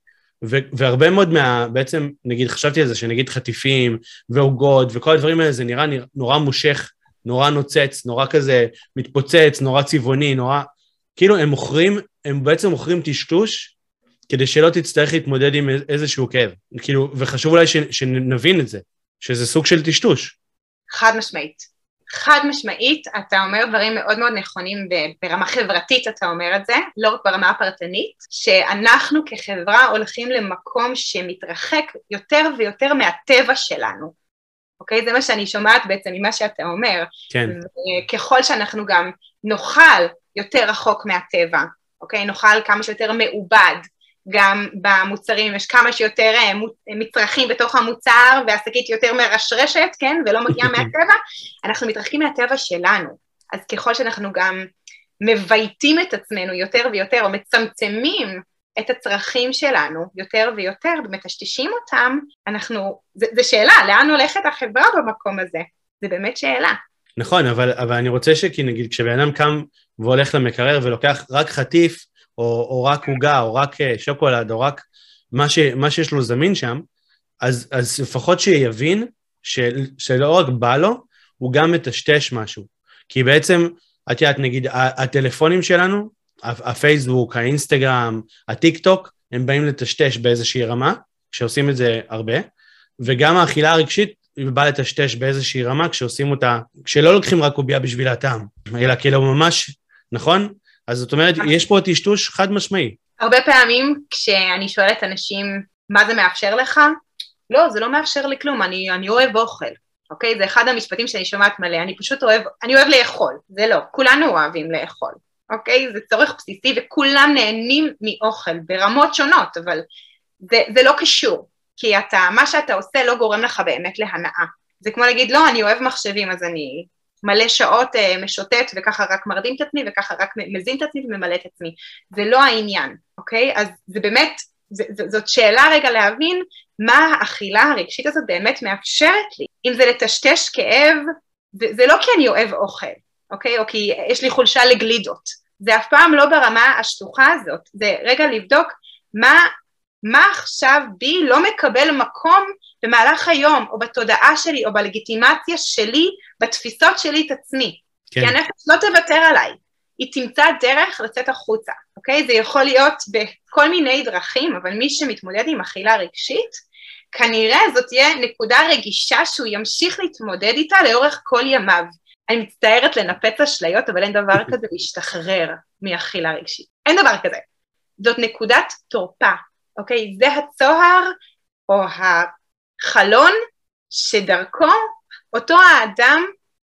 ו, 0.46 0.58
והרבה 0.74 1.10
מאוד 1.10 1.30
מה... 1.30 1.68
בעצם, 1.68 2.10
נגיד, 2.26 2.48
חשבתי 2.48 2.82
על 2.82 2.88
זה, 2.88 2.96
שנגיד 2.96 3.30
חטיפים 3.30 3.98
ועוגות 4.30 4.90
וכל 4.94 5.16
הדברים 5.16 5.40
האלה, 5.40 5.52
זה 5.52 5.64
נראה 5.64 5.86
נורא 6.16 6.38
מושך, 6.38 6.92
נורא 7.26 7.50
נוצץ, 7.50 8.06
נורא 8.06 8.26
כזה 8.26 8.68
מתפוצץ, 8.96 9.62
נורא 9.62 9.82
צבעוני, 9.82 10.36
נורא... 10.36 10.62
כאילו, 11.16 11.38
הם 11.38 11.50
מוכרים, 11.50 12.00
הם 12.26 12.44
בעצם 12.44 12.70
מוכרים 12.70 13.02
טשטוש 13.02 13.76
כדי 14.30 14.48
שלא 14.48 14.70
תצטרך 14.70 15.14
להתמודד 15.14 15.56
עם 15.56 15.70
איזשהו 15.90 16.30
כאב. 16.30 16.52
כאילו, 16.82 17.12
וחשוב 17.16 17.54
אולי 17.54 17.68
ש, 17.68 17.78
שנבין 17.92 18.60
את 18.60 18.68
זה. 18.68 18.80
שזה 19.26 19.48
סוג 19.48 19.66
של 19.66 19.86
טשטוש. 19.86 20.38
חד 20.92 21.18
משמעית. 21.18 21.58
חד 22.10 22.40
משמעית, 22.50 23.08
אתה 23.18 23.44
אומר 23.44 23.66
דברים 23.66 23.96
מאוד 23.96 24.20
מאוד 24.20 24.34
נכונים 24.34 24.78
ברמה 25.22 25.46
חברתית, 25.46 26.08
אתה 26.08 26.26
אומר 26.26 26.56
את 26.56 26.66
זה, 26.66 26.74
לא 26.98 27.10
רק 27.10 27.22
ברמה 27.26 27.50
הפרטנית, 27.50 28.16
שאנחנו 28.30 29.22
כחברה 29.26 29.86
הולכים 29.86 30.32
למקום 30.32 30.92
שמתרחק 30.96 31.86
יותר 32.12 32.50
ויותר 32.58 32.94
מהטבע 32.94 33.56
שלנו. 33.56 34.14
אוקיי? 34.80 35.06
זה 35.06 35.14
מה 35.14 35.22
שאני 35.22 35.48
שומעת 35.48 35.82
בעצם 35.88 36.10
ממה 36.14 36.32
שאתה 36.32 36.64
אומר. 36.64 37.04
כן. 37.32 37.50
ככל 38.12 38.44
שאנחנו 38.44 38.86
גם 38.86 39.12
נאכל 39.44 40.06
יותר 40.36 40.70
רחוק 40.70 41.06
מהטבע, 41.06 41.64
אוקיי? 42.02 42.26
נאכל 42.26 42.62
כמה 42.66 42.84
שיותר 42.84 43.12
מעובד, 43.12 43.76
גם 44.30 44.68
במוצרים, 44.82 45.56
יש 45.56 45.66
כמה 45.66 45.92
שיותר 45.92 46.34
אה, 46.36 46.52
מצרכים 46.96 47.48
בתוך 47.48 47.76
המוצר 47.76 48.44
והשקית 48.48 48.90
יותר 48.90 49.14
מרשרשת, 49.14 49.90
כן, 50.00 50.22
ולא 50.26 50.46
מגיעה 50.50 50.70
מהטבע, 50.78 51.14
אנחנו 51.66 51.88
מתרחקים 51.88 52.22
מהטבע 52.22 52.58
שלנו. 52.58 53.10
אז 53.54 53.60
ככל 53.72 53.94
שאנחנו 53.94 54.30
גם 54.34 54.66
מבייתים 55.22 56.00
את 56.00 56.14
עצמנו 56.14 56.54
יותר 56.54 56.88
ויותר, 56.92 57.22
או 57.24 57.30
מצמצמים 57.30 58.42
את 58.80 58.90
הצרכים 58.90 59.54
שלנו 59.54 60.06
יותר 60.16 60.50
ויותר, 60.58 60.94
ומטשטשים 61.06 61.72
אותם, 61.82 62.20
אנחנו, 62.48 63.02
זו 63.16 63.50
שאלה, 63.50 63.74
לאן 63.88 64.10
הולכת 64.10 64.40
החברה 64.46 64.84
במקום 64.98 65.40
הזה? 65.40 65.60
זו 66.02 66.10
באמת 66.10 66.38
שאלה. 66.38 66.74
נכון, 67.18 67.46
אבל, 67.48 67.72
אבל 67.72 67.96
אני 67.96 68.10
רוצה 68.10 68.36
שכי 68.36 68.64
נגיד 68.64 68.92
כשבן 68.92 69.20
אדם 69.20 69.32
קם 69.32 69.64
והולך 70.00 70.36
למקרר 70.36 70.80
ולוקח 70.84 71.26
רק 71.32 71.50
חטיף, 71.50 72.06
או, 72.38 72.67
או 72.69 72.84
רק 72.84 73.10
עוגה, 73.10 73.41
או 73.41 73.54
רק 73.54 73.82
אה, 73.82 73.95
שוקולד, 73.98 74.52
או 74.52 74.60
רק 74.60 74.82
מה, 75.32 75.50
ש, 75.50 75.60
מה 75.60 75.91
שיש 75.91 76.12
לו 76.12 76.21
זמין 76.21 76.56
שם, 76.56 76.80
אז, 77.41 77.67
אז 77.71 78.00
לפחות 78.00 78.39
שיבין 78.39 79.06
של, 79.43 79.86
שלא 79.98 80.32
רק 80.32 80.45
בא 80.50 80.78
לו, 80.78 81.04
הוא 81.38 81.54
גם 81.54 81.71
מטשטש 81.71 82.32
משהו. 82.32 82.65
כי 83.10 83.24
בעצם, 83.24 83.67
את 84.12 84.21
יודעת, 84.21 84.39
נגיד, 84.39 84.67
הטלפונים 84.71 85.62
שלנו, 85.62 86.10
הפייסבוק, 86.43 87.36
האינסטגרם, 87.36 88.21
הטיק 88.48 88.78
טוק, 88.78 89.12
הם 89.32 89.45
באים 89.45 89.65
לטשטש 89.65 90.17
באיזושהי 90.17 90.65
רמה, 90.65 90.93
כשעושים 91.32 91.69
את 91.69 91.78
זה 91.78 92.02
הרבה, 92.10 92.34
וגם 93.00 93.38
האכילה 93.38 93.71
הרגשית 93.71 94.13
באה 94.38 94.67
לטשטש 94.67 95.15
באיזושהי 95.15 95.63
רמה 95.63 95.89
כשעושים 95.89 96.32
אותה, 96.32 96.60
כשלא 96.84 97.13
לוקחים 97.13 97.43
רק 97.43 97.54
קובייה 97.54 97.80
בשביל 97.80 98.08
הטעם, 98.08 98.45
אלא 98.76 98.95
כאילו 98.95 99.21
ממש, 99.21 99.78
נכון? 100.12 100.54
אז 100.88 100.98
זאת 100.98 101.13
אומרת, 101.13 101.36
יש 101.50 101.65
פה 101.65 101.80
טשטוש 101.86 102.30
חד 102.30 102.52
משמעי. 102.52 102.95
הרבה 103.19 103.38
פעמים 103.45 104.02
כשאני 104.10 104.69
שואלת 104.69 105.04
אנשים, 105.04 105.45
מה 105.89 106.06
זה 106.06 106.13
מאפשר 106.13 106.56
לך? 106.56 106.82
לא, 107.50 107.69
זה 107.69 107.80
לא 107.80 107.91
מאפשר 107.91 108.28
לי 108.28 108.39
כלום, 108.39 108.62
אני, 108.62 108.91
אני 108.91 109.10
אוהב 109.10 109.38
אוכל, 109.38 109.65
אוקיי? 110.12 110.38
זה 110.38 110.45
אחד 110.45 110.67
המשפטים 110.67 111.08
שאני 111.08 111.26
שומעת 111.26 111.60
מלא, 111.60 111.78
אני 111.78 111.98
פשוט 111.98 112.24
אוהב, 112.24 112.41
אני 112.63 112.76
אוהב 112.76 112.88
לאכול, 112.88 113.38
זה 113.50 113.67
לא, 113.67 113.78
כולנו 113.91 114.30
אוהבים 114.30 114.71
לאכול, 114.71 115.12
אוקיי? 115.52 115.88
זה 115.93 116.00
צורך 116.10 116.36
בסיסי 116.38 116.76
וכולם 116.78 117.32
נהנים 117.36 117.93
מאוכל 118.02 118.60
ברמות 118.60 119.15
שונות, 119.15 119.58
אבל 119.65 119.80
זה, 120.39 120.62
זה 120.76 120.84
לא 120.84 120.93
קשור, 120.98 121.50
כי 121.78 121.98
אתה, 121.98 122.30
מה 122.36 122.45
שאתה 122.45 122.74
עושה 122.74 123.04
לא 123.04 123.15
גורם 123.15 123.41
לך 123.41 123.62
באמת 123.65 124.00
להנאה. 124.00 124.45
זה 124.80 124.91
כמו 124.91 125.04
להגיד, 125.04 125.32
לא, 125.32 125.50
אני 125.50 125.63
אוהב 125.63 125.82
מחשבים, 125.82 126.32
אז 126.32 126.43
אני 126.43 126.86
מלא 127.26 127.48
שעות 127.48 127.96
uh, 127.96 128.24
משוטט 128.24 128.72
וככה 128.76 129.06
רק 129.10 129.28
מרדים 129.28 129.56
את 129.56 129.62
עצמי 129.62 129.84
וככה 129.88 130.16
רק 130.20 130.30
מזין 130.38 130.78
את 130.78 130.82
עצמי 130.82 131.02
וממלא 131.06 131.36
את 131.36 131.46
עצמי. 131.46 131.76
זה 132.16 132.26
לא 132.26 132.44
העניין, 132.44 132.96
אוקיי? 133.18 133.54
אז 133.56 133.68
זה 133.88 134.00
באמת, 134.00 134.32
זה, 134.70 134.84
זה, 134.90 135.04
זאת 135.10 135.28
שאלה 135.28 135.64
רגע 135.72 135.92
להבין 135.92 136.44
מה 136.80 137.14
האכילה 137.20 137.64
הרגשית 137.64 138.08
הזאת 138.08 138.24
באמת 138.28 138.62
מאפשרת 138.62 139.40
לי. 139.40 139.46
אם 139.66 139.74
זה 139.74 139.86
לטשטש 139.86 140.50
כאב, 140.50 140.98
זה, 141.54 141.66
זה 141.76 141.88
לא 141.88 141.96
כי 142.02 142.12
אני 142.18 142.28
אוהב 142.28 142.54
אוכל, 142.54 142.88
אוקיי? 143.32 143.60
או 143.60 143.64
כי 143.68 143.92
יש 144.10 144.24
לי 144.24 144.30
חולשה 144.30 144.66
לגלידות. 144.66 145.30
זה 145.60 145.76
אף 145.76 145.86
פעם 145.90 146.14
לא 146.14 146.26
ברמה 146.26 146.80
השטוחה 146.80 147.34
הזאת. 147.34 147.62
זה 147.74 147.96
רגע 148.04 148.28
לבדוק 148.28 148.68
מה, 149.14 149.46
מה 150.06 150.26
עכשיו 150.32 150.82
בי 150.98 151.24
לא 151.24 151.44
מקבל 151.44 151.91
מקום 151.91 152.44
במהלך 152.84 153.28
היום, 153.28 153.65
או 153.72 153.80
בתודעה 153.80 154.38
שלי, 154.38 154.65
או 154.65 154.74
בלגיטימציה 154.74 155.58
שלי, 155.58 156.10
בתפיסות 156.39 157.00
שלי 157.00 157.28
את 157.28 157.32
עצמי. 157.32 157.80
כן. 158.12 158.22
כי 158.22 158.28
הנפש 158.28 158.68
לא 158.68 158.76
תוותר 158.76 159.15
עליי, 159.15 159.52
היא 159.98 160.13
תמצא 160.13 160.46
דרך 160.62 161.02
לצאת 161.04 161.30
החוצה, 161.30 161.72
אוקיי? 161.98 162.28
זה 162.28 162.34
יכול 162.34 162.63
להיות 162.63 162.94
בכל 163.12 163.70
מיני 163.70 164.04
דרכים, 164.04 164.56
אבל 164.56 164.74
מי 164.74 164.89
שמתמודד 164.89 165.44
עם 165.48 165.62
אכילה 165.62 165.96
רגשית, 165.96 166.52
כנראה 167.12 167.60
זאת 167.76 167.86
תהיה 167.88 168.15
נקודה 168.15 168.58
רגישה 168.70 169.26
שהוא 169.26 169.48
ימשיך 169.52 170.00
להתמודד 170.00 170.54
איתה 170.56 170.78
לאורך 170.84 171.22
כל 171.24 171.41
ימיו. 171.46 171.84
אני 172.30 172.38
מצטערת 172.38 172.98
לנפץ 172.98 173.41
אשליות, 173.41 173.89
אבל 173.89 174.04
אין 174.04 174.13
דבר 174.13 174.44
כזה 174.54 174.68
להשתחרר 174.72 175.50
מאכילה 175.82 176.34
רגשית. 176.34 176.68
אין 176.86 176.96
דבר 177.02 177.15
כזה. 177.24 177.38
זאת 177.98 178.20
נקודת 178.20 178.74
תורפה, 178.88 179.32
אוקיי? 179.78 180.16
זה 180.20 180.28
הצוהר 180.34 181.12
או 181.70 181.82
חלון 182.82 183.32
שדרכו 183.90 184.66
אותו 185.34 185.56
האדם 185.60 186.26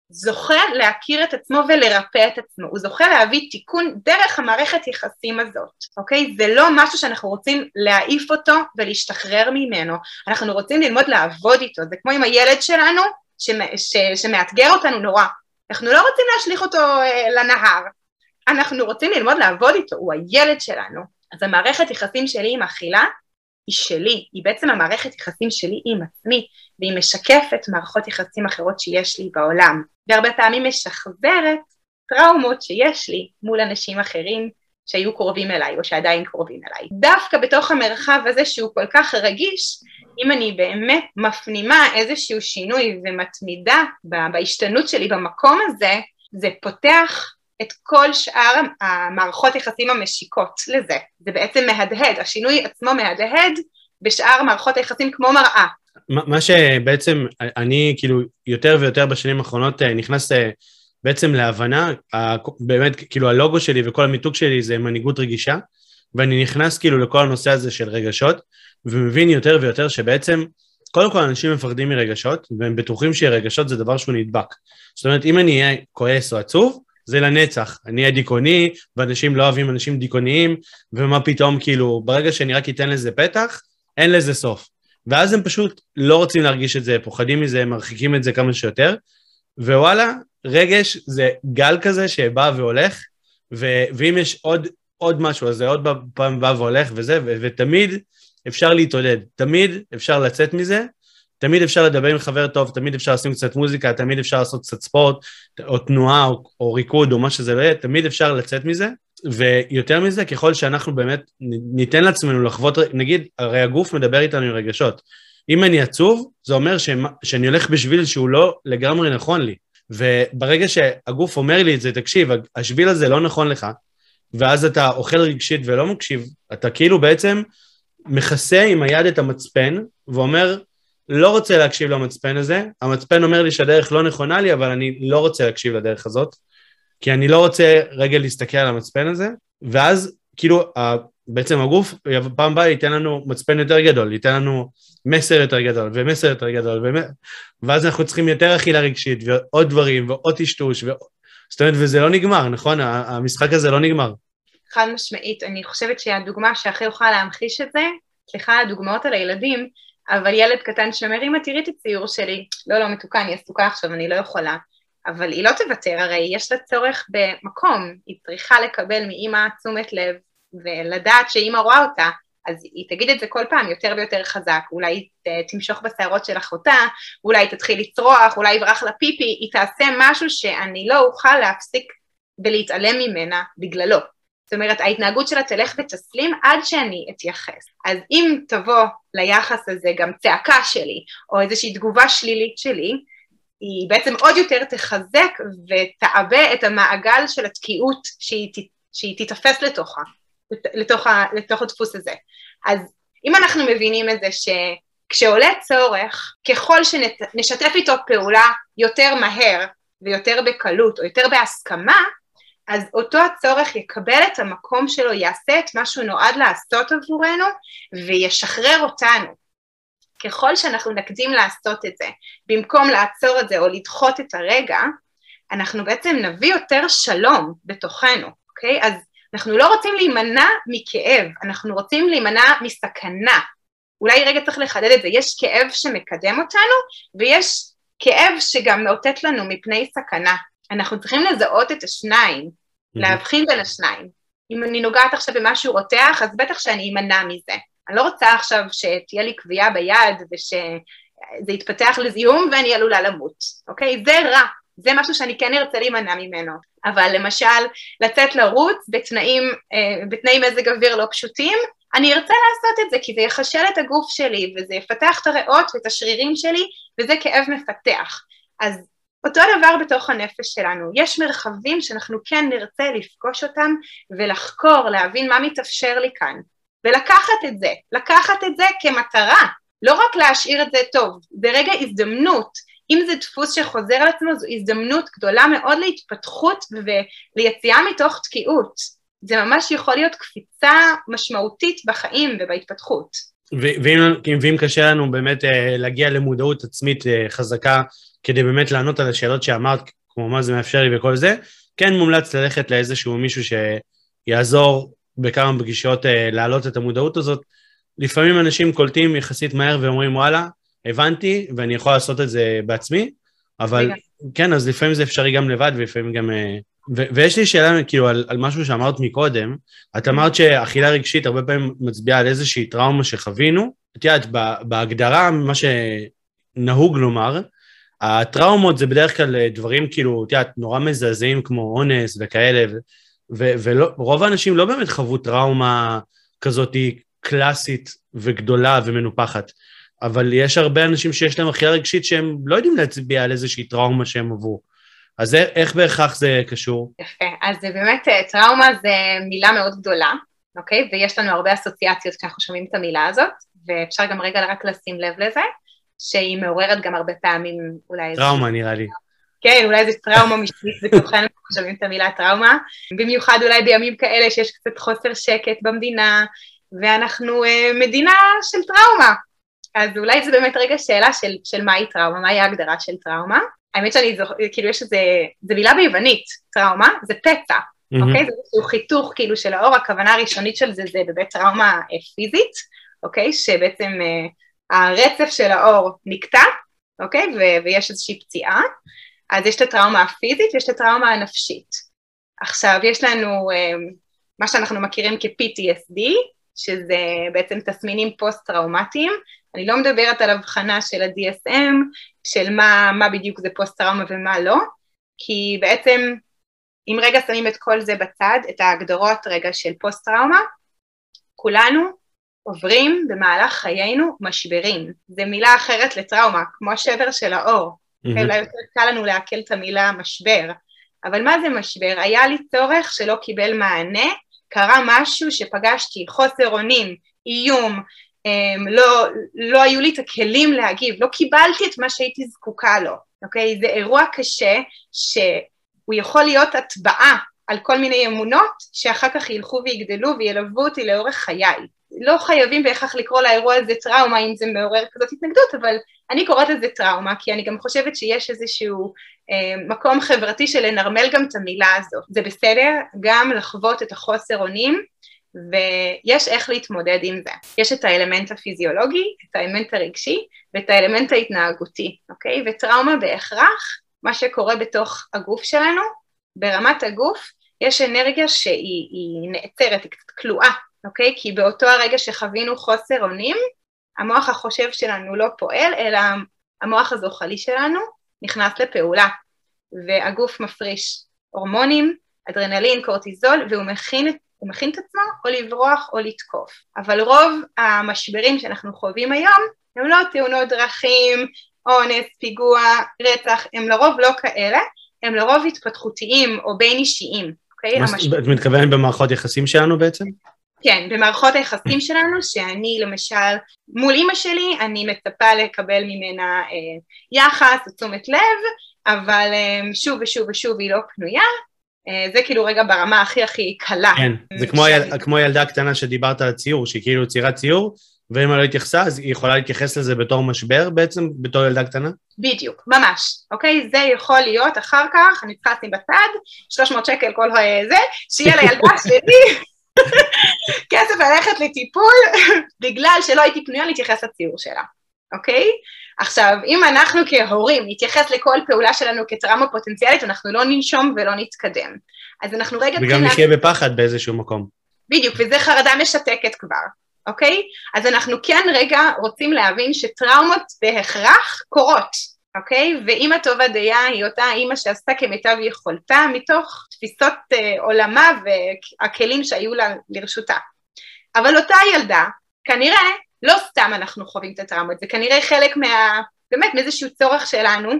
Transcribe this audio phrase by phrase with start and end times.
[0.08, 5.70] זוכה להכיר את עצמו ולרפא את עצמו, הוא זוכה להביא תיקון דרך המערכת יחסים הזאת,
[5.96, 6.34] אוקיי?
[6.38, 9.94] זה לא משהו שאנחנו רוצים להעיף אותו ולהשתחרר ממנו,
[10.28, 13.02] אנחנו רוצים ללמוד לעבוד איתו, זה כמו עם הילד שלנו
[13.38, 13.50] ש,
[14.14, 15.24] שמאתגר אותנו נורא,
[15.70, 17.82] אנחנו לא רוצים להשליך אותו אה, לנהר,
[18.48, 23.04] אנחנו רוצים ללמוד לעבוד איתו, הוא הילד שלנו, אז המערכת יחסים שלי עם אכילה
[23.66, 26.46] היא שלי, היא בעצם המערכת יחסים שלי עם עצמי,
[26.80, 31.58] והיא משקפת מערכות יחסים אחרות שיש לי בעולם, והרבה פעמים משחזרת
[32.08, 34.50] טראומות שיש לי מול אנשים אחרים
[34.86, 36.88] שהיו קרובים אליי או שעדיין קרובים אליי.
[36.92, 39.80] דווקא בתוך המרחב הזה שהוא כל כך רגיש,
[40.24, 43.84] אם אני באמת מפנימה איזשהו שינוי ומתמידה
[44.32, 46.00] בהשתנות שלי במקום הזה,
[46.32, 50.96] זה פותח את כל שאר המערכות יחסים המשיקות לזה.
[51.20, 53.52] זה בעצם מהדהד, השינוי עצמו מהדהד
[54.02, 55.66] בשאר מערכות היחסים כמו מראה.
[56.08, 60.50] מה שבעצם אני כאילו יותר ויותר בשנים האחרונות אה, נכנס אה,
[61.04, 61.92] בעצם להבנה,
[62.60, 65.58] באמת כאילו הלוגו שלי וכל המיתוג שלי זה מנהיגות רגישה,
[66.14, 68.40] ואני נכנס כאילו לכל הנושא הזה של רגשות,
[68.86, 70.44] ומבין יותר ויותר שבעצם
[70.90, 74.54] קודם כל אנשים מפחדים מרגשות, והם בטוחים שרגשות זה דבר שהוא נדבק.
[74.96, 77.78] זאת אומרת, אם אני אהיה כועס או עצוב, זה לנצח.
[77.86, 80.56] אני אהיה דיכאוני, ואנשים לא אוהבים אנשים דיכאוניים,
[80.92, 83.60] ומה פתאום, כאילו, ברגע שאני רק אתן לזה פתח,
[83.96, 84.68] אין לזה סוף.
[85.06, 88.94] ואז הם פשוט לא רוצים להרגיש את זה, פוחדים מזה, מרחיקים את זה כמה שיותר,
[89.58, 90.12] ווואלה,
[90.46, 93.02] רגש זה גל כזה שבא והולך,
[93.54, 97.98] ו- ואם יש עוד, עוד משהו, אז זה עוד פעם בא והולך וזה, ו- ותמיד
[98.48, 100.84] אפשר להתעודד, תמיד אפשר לצאת מזה,
[101.38, 104.82] תמיד אפשר לדבר עם חבר טוב, תמיד אפשר לשים קצת מוזיקה, תמיד אפשר לעשות קצת
[104.82, 105.16] ספורט,
[105.66, 108.88] או תנועה, או, או ריקוד, או מה שזה לא יהיה, תמיד אפשר לצאת מזה.
[109.32, 111.30] ויותר מזה, ככל שאנחנו באמת
[111.74, 115.02] ניתן לעצמנו לחוות, נגיד, הרי הגוף מדבר איתנו עם רגשות.
[115.48, 116.90] אם אני עצוב, זה אומר ש...
[117.24, 119.54] שאני הולך בשביל שהוא לא לגמרי נכון לי.
[119.90, 123.66] וברגע שהגוף אומר לי את זה, תקשיב, השביל הזה לא נכון לך,
[124.34, 127.42] ואז אתה אוכל רגשית ולא מקשיב, אתה כאילו בעצם
[128.06, 130.58] מכסה עם היד את המצפן, ואומר,
[131.08, 135.18] לא רוצה להקשיב למצפן הזה, המצפן אומר לי שהדרך לא נכונה לי, אבל אני לא
[135.18, 136.36] רוצה להקשיב לדרך הזאת,
[137.00, 139.28] כי אני לא רוצה רגע להסתכל על המצפן הזה,
[139.62, 140.72] ואז כאילו
[141.28, 141.94] בעצם הגוף
[142.36, 144.70] פעם הבאה ייתן לנו מצפן יותר גדול, ייתן לנו
[145.04, 147.02] מסר יותר גדול ומסר יותר גדול, ומ...
[147.62, 150.90] ואז אנחנו צריכים יותר אכילה רגשית ועוד דברים ועוד טשטוש, ו...
[151.50, 152.80] זאת אומרת, וזה לא נגמר, נכון?
[152.80, 154.12] המשחק הזה לא נגמר.
[154.72, 157.80] חד משמעית, אני חושבת שהדוגמה שהכי יכולה להמחיש את זה,
[158.30, 159.68] סליחה, הדוגמאות על הילדים,
[160.08, 163.92] אבל ילד קטן שאומר, אמא תראי את הציור שלי, לא, לא, מתוקה, אני עסוקה עכשיו,
[163.94, 164.56] אני לא יכולה.
[165.06, 170.16] אבל היא לא תוותר, הרי יש לה צורך במקום, היא צריכה לקבל מאימא תשומת לב
[170.64, 172.10] ולדעת שאימא רואה אותה,
[172.46, 176.36] אז היא תגיד את זה כל פעם יותר ויותר חזק, אולי היא תמשוך בשערות של
[176.36, 176.86] אחותה,
[177.24, 181.92] אולי היא תתחיל לצרוח, אולי יברח לה פיפי, היא תעשה משהו שאני לא אוכל להפסיק
[182.44, 183.98] ולהתעלם ממנה בגללו.
[184.46, 187.66] זאת אומרת, ההתנהגות שלה תלך ותסלים עד שאני אתייחס.
[187.84, 192.92] אז אם תבוא ליחס הזה גם צעקה שלי, או איזושהי תגובה שלילית שלי,
[193.60, 195.30] היא בעצם עוד יותר תחזק
[195.68, 198.52] ותעבה את המעגל של התקיעות שהיא,
[198.92, 200.02] שהיא תתאפס לתוכה,
[200.74, 202.12] לתוך, ה, לתוך הדפוס הזה.
[202.66, 202.78] אז
[203.24, 208.46] אם אנחנו מבינים את זה שכשעולה צורך, ככל שנשתף איתו פעולה
[208.78, 209.66] יותר מהר
[210.02, 212.02] ויותר בקלות או יותר בהסכמה,
[212.68, 217.44] אז אותו הצורך יקבל את המקום שלו, יעשה את מה שהוא נועד לעשות עבורנו
[218.06, 219.46] וישחרר אותנו.
[220.24, 222.08] ככל שאנחנו נקדים לעשות את זה,
[222.46, 224.78] במקום לעצור את זה או לדחות את הרגע,
[225.52, 228.82] אנחנו בעצם נביא יותר שלום בתוכנו, אוקיי?
[228.82, 228.92] אז
[229.34, 233.40] אנחנו לא רוצים להימנע מכאב, אנחנו רוצים להימנע מסכנה.
[234.00, 236.76] אולי רגע צריך לחדד את זה, יש כאב שמקדם אותנו
[237.18, 237.64] ויש
[237.98, 240.36] כאב שגם מאותת לנו מפני סכנה.
[240.70, 242.50] אנחנו צריכים לזהות את השניים,
[242.94, 244.08] להבחין בין השניים.
[244.50, 247.52] אם אני נוגעת עכשיו במשהו רותח, אז בטח שאני אמנע מזה.
[247.88, 254.02] אני לא רוצה עכשיו שתהיה לי קביעה ביד ושזה יתפתח לזיהום ואני עלולה למות, אוקיי?
[254.06, 254.42] זה רע,
[254.76, 256.52] זה משהו שאני כן ארצה להימנע ממנו.
[256.84, 257.46] אבל למשל,
[258.00, 261.58] לצאת לרוץ בתנאים, אה, בתנאי מזג אוויר לא פשוטים,
[261.94, 265.70] אני ארצה לעשות את זה כי זה יחשל את הגוף שלי וזה יפתח את הריאות
[265.74, 266.64] ואת השרירים שלי
[267.00, 268.24] וזה כאב מפתח.
[268.60, 268.74] אז
[269.26, 273.74] אותו דבר בתוך הנפש שלנו, יש מרחבים שאנחנו כן נרצה לפגוש אותם
[274.18, 276.34] ולחקור, להבין מה מתאפשר לי כאן.
[276.84, 279.46] ולקחת את זה, לקחת את זה כמטרה,
[279.82, 282.50] לא רק להשאיר את זה טוב, זה רגע הזדמנות,
[282.90, 286.64] אם זה דפוס שחוזר על עצמו זו הזדמנות גדולה מאוד להתפתחות
[287.36, 288.74] וליציאה מתוך תקיעות,
[289.20, 293.36] זה ממש יכול להיות קפיצה משמעותית בחיים ובהתפתחות.
[293.52, 293.98] ואם,
[294.40, 297.82] ואם קשה לנו באמת אה, להגיע למודעות עצמית אה, חזקה
[298.26, 301.36] כדי באמת לענות על השאלות שאמרת, כמו מה זה מאפשר לי וכל זה,
[301.76, 303.42] כן מומלץ ללכת לאיזשהו מישהו
[304.28, 307.40] שיעזור בכמה פגישות אה, להעלות את המודעות הזאת.
[307.98, 310.48] לפעמים אנשים קולטים יחסית מהר ואומרים וואלה,
[310.84, 313.10] הבנתי ואני יכול לעשות את זה בעצמי,
[313.60, 313.90] אבל
[314.34, 316.30] כן, אז לפעמים זה אפשרי גם לבד ולפעמים גם...
[316.30, 316.56] אה,
[316.96, 319.56] ו- ויש לי שאלה כאילו על, על משהו שאמרת מקודם,
[319.98, 324.26] את אמרת שאכילה רגשית הרבה פעמים מצביעה על איזושהי טראומה שחווינו, את יודעת,
[324.62, 327.40] בהגדרה, מה שנהוג לומר,
[328.00, 332.72] הטראומות זה בדרך כלל דברים כאילו, את יודעת, נורא מזעזעים כמו אונס וכאלה,
[333.30, 336.00] ורוב האנשים לא באמת חוו טראומה
[336.40, 336.76] כזאת
[337.20, 339.52] קלאסית וגדולה ומנופחת,
[340.02, 344.04] אבל יש הרבה אנשים שיש להם אכילה רגשית שהם לא יודעים להצביע על איזושהי טראומה
[344.06, 344.60] שהם עברו.
[345.18, 346.92] אז איך בהכרח זה קשור?
[347.00, 348.90] יפה, אז באמת, אה, טראומה זה
[349.28, 350.12] מילה מאוד גדולה,
[350.56, 350.88] אוקיי?
[350.92, 353.32] ויש לנו הרבה אסוציאציות כשאנחנו שומעים את המילה הזאת,
[353.68, 355.40] ואפשר גם רגע רק לשים לב לזה,
[355.98, 357.56] שהיא מעוררת גם הרבה פעמים
[357.90, 358.16] אולי...
[358.16, 358.86] טראומה נראה לי.
[359.40, 362.58] כן, אולי זה טראומה משנית אנחנו שומעים את המילה טראומה,
[362.96, 366.24] במיוחד אולי בימים כאלה שיש קצת חוסר שקט במדינה,
[366.82, 367.48] ואנחנו uh,
[367.80, 369.14] מדינה של טראומה.
[369.74, 373.40] אז אולי זה באמת רגע שאלה של, של מהי טראומה, מהי ההגדרה של טראומה.
[373.74, 374.98] האמת שאני זוכרת, כאילו יש איזה,
[375.42, 378.00] זה מילה ביוונית, טראומה, זה פצע, mm-hmm.
[378.00, 378.24] אוקיי?
[378.24, 382.52] זה איזשהו חיתוך כאילו של האור, הכוונה הראשונית של זה זה באמת טראומה אה, פיזית,
[383.02, 383.32] אוקיי?
[383.32, 384.30] שבעצם אה,
[384.70, 386.42] הרצף של העור נקטע,
[387.02, 387.26] אוקיי?
[387.36, 388.60] ו- ויש איזושהי פציעה.
[389.30, 391.68] אז יש את הטראומה הפיזית ויש את הטראומה הנפשית.
[392.40, 393.90] עכשיו, יש לנו אמ,
[394.38, 396.00] מה שאנחנו מכירים כ-PTSD,
[396.54, 396.98] שזה
[397.32, 399.12] בעצם תסמינים פוסט-טראומטיים.
[399.54, 401.74] אני לא מדברת על האבחנה של ה-DSM,
[402.24, 404.56] של מה, מה בדיוק זה פוסט-טראומה ומה לא,
[405.18, 406.14] כי בעצם,
[406.88, 410.40] אם רגע שמים את כל זה בצד, את ההגדרות רגע של פוסט-טראומה,
[411.34, 411.90] כולנו
[412.46, 414.92] עוברים במהלך חיינו משברים.
[415.08, 417.70] זה מילה אחרת לטראומה, כמו השבר של האור.
[417.70, 418.10] Mm-hmm.
[418.20, 420.50] אולי יותר קל לנו לעכל את המילה משבר.
[421.04, 421.94] אבל מה זה משבר?
[421.96, 424.08] היה לי צורך שלא קיבל מענה,
[424.48, 427.82] קרה משהו שפגשתי, חוסר אונים, איום,
[428.26, 432.94] אמ, לא, לא היו לי את הכלים להגיב, לא קיבלתי את מה שהייתי זקוקה לו,
[433.24, 433.58] אוקיי?
[433.60, 434.60] זה אירוע קשה
[434.92, 441.14] שהוא יכול להיות הטבעה על כל מיני אמונות שאחר כך ילכו ויגדלו וילוו אותי לאורך
[441.14, 441.66] חיי.
[442.00, 445.76] לא חייבים בהכרח לקרוא לאירוע הזה טראומה אם זה מעורר כזאת התנגדות, אבל
[446.10, 448.94] אני קוראת לזה טראומה, כי אני גם חושבת שיש איזשהו
[449.30, 452.00] אה, מקום חברתי של לנרמל גם את המילה הזו.
[452.08, 454.82] זה בסדר גם לחוות את החוסר אונים,
[455.50, 457.30] ויש איך להתמודד עם זה.
[457.58, 462.44] יש את האלמנט הפיזיולוגי, את האלמנט הרגשי ואת האלמנט ההתנהגותי, אוקיי?
[462.46, 465.82] וטראומה בהכרח, מה שקורה בתוך הגוף שלנו,
[466.36, 467.30] ברמת הגוף
[467.60, 470.50] יש אנרגיה שהיא נעצרת, היא קצת כלואה,
[470.84, 471.14] אוקיי?
[471.16, 473.36] כי באותו הרגע שחווינו חוסר אונים,
[473.98, 475.98] המוח החושב שלנו לא פועל, אלא
[476.62, 477.80] המוח הזוחלי שלנו
[478.22, 479.08] נכנס לפעולה,
[479.86, 481.96] והגוף מפריש הורמונים,
[482.30, 486.52] אדרנלין, קורטיזול, והוא מכין, מכין את עצמו או לברוח או לתקוף.
[486.76, 489.42] אבל רוב המשברים שאנחנו חווים היום
[489.76, 491.26] הם לא תאונות דרכים,
[491.68, 492.60] אונס, פיגוע,
[493.02, 494.58] רצח, הם לרוב לא כאלה,
[495.02, 497.84] הם לרוב התפתחותיים או בין אישיים, אוקיי?
[497.84, 498.18] Okay?
[498.18, 500.04] את מתכוונת במערכות יחסים שלנו בעצם?
[500.62, 503.36] כן, במערכות היחסים שלנו, שאני למשל,
[503.68, 506.78] מול אימא שלי, אני מצפה לקבל ממנה אה,
[507.12, 508.38] יחס תשומת לב,
[508.86, 511.22] אבל אה, שוב ושוב ושוב היא לא פנויה,
[511.88, 513.92] אה, זה כאילו רגע ברמה הכי הכי קלה.
[513.96, 517.76] כן, זה כמו, היל, כמו הילדה הקטנה שדיברת על הציור, שהיא כאילו ציירה ציור,
[518.10, 521.90] ואם היא לא התייחסה, אז היא יכולה להתייחס לזה בתור משבר בעצם, בתור ילדה קטנה?
[522.18, 523.68] בדיוק, ממש, אוקיי?
[523.72, 526.08] זה יכול להיות אחר כך, אני צריכה לשים בצד,
[526.48, 527.30] 300 שקל כל
[527.68, 527.76] זה,
[528.10, 529.38] שיהיה לילדה שלי
[530.70, 531.94] כסף ללכת לטיפול,
[532.62, 534.62] בגלל שלא הייתי פנויה להתייחס לציור שלה,
[535.14, 535.50] אוקיי?
[535.98, 541.76] עכשיו, אם אנחנו כהורים נתייחס לכל פעולה שלנו כטראומה פוטנציאלית, אנחנו לא ננשום ולא נתקדם.
[542.22, 542.78] אז אנחנו רגע...
[542.82, 544.46] וגם נחיה בפחד באיזשהו מקום.
[544.88, 546.56] בדיוק, וזה חרדה משתקת כבר,
[547.06, 547.42] אוקיי?
[547.74, 552.80] אז אנחנו כן רגע רוצים להבין שטראומות בהכרח קורות, אוקיי?
[552.86, 559.54] ואימא טובה דייה היא אותה אימא שעשתה כמיטב יכולתה מתוך תפיסות אה, עולמה והכלים שהיו
[559.54, 560.36] לה לרשותה.
[561.16, 562.04] אבל אותה ילדה,
[562.44, 562.90] כנראה,
[563.22, 566.02] לא סתם אנחנו חווים את הטראומות, זה כנראה חלק מה...
[566.30, 567.72] באמת מאיזשהו צורך שלנו,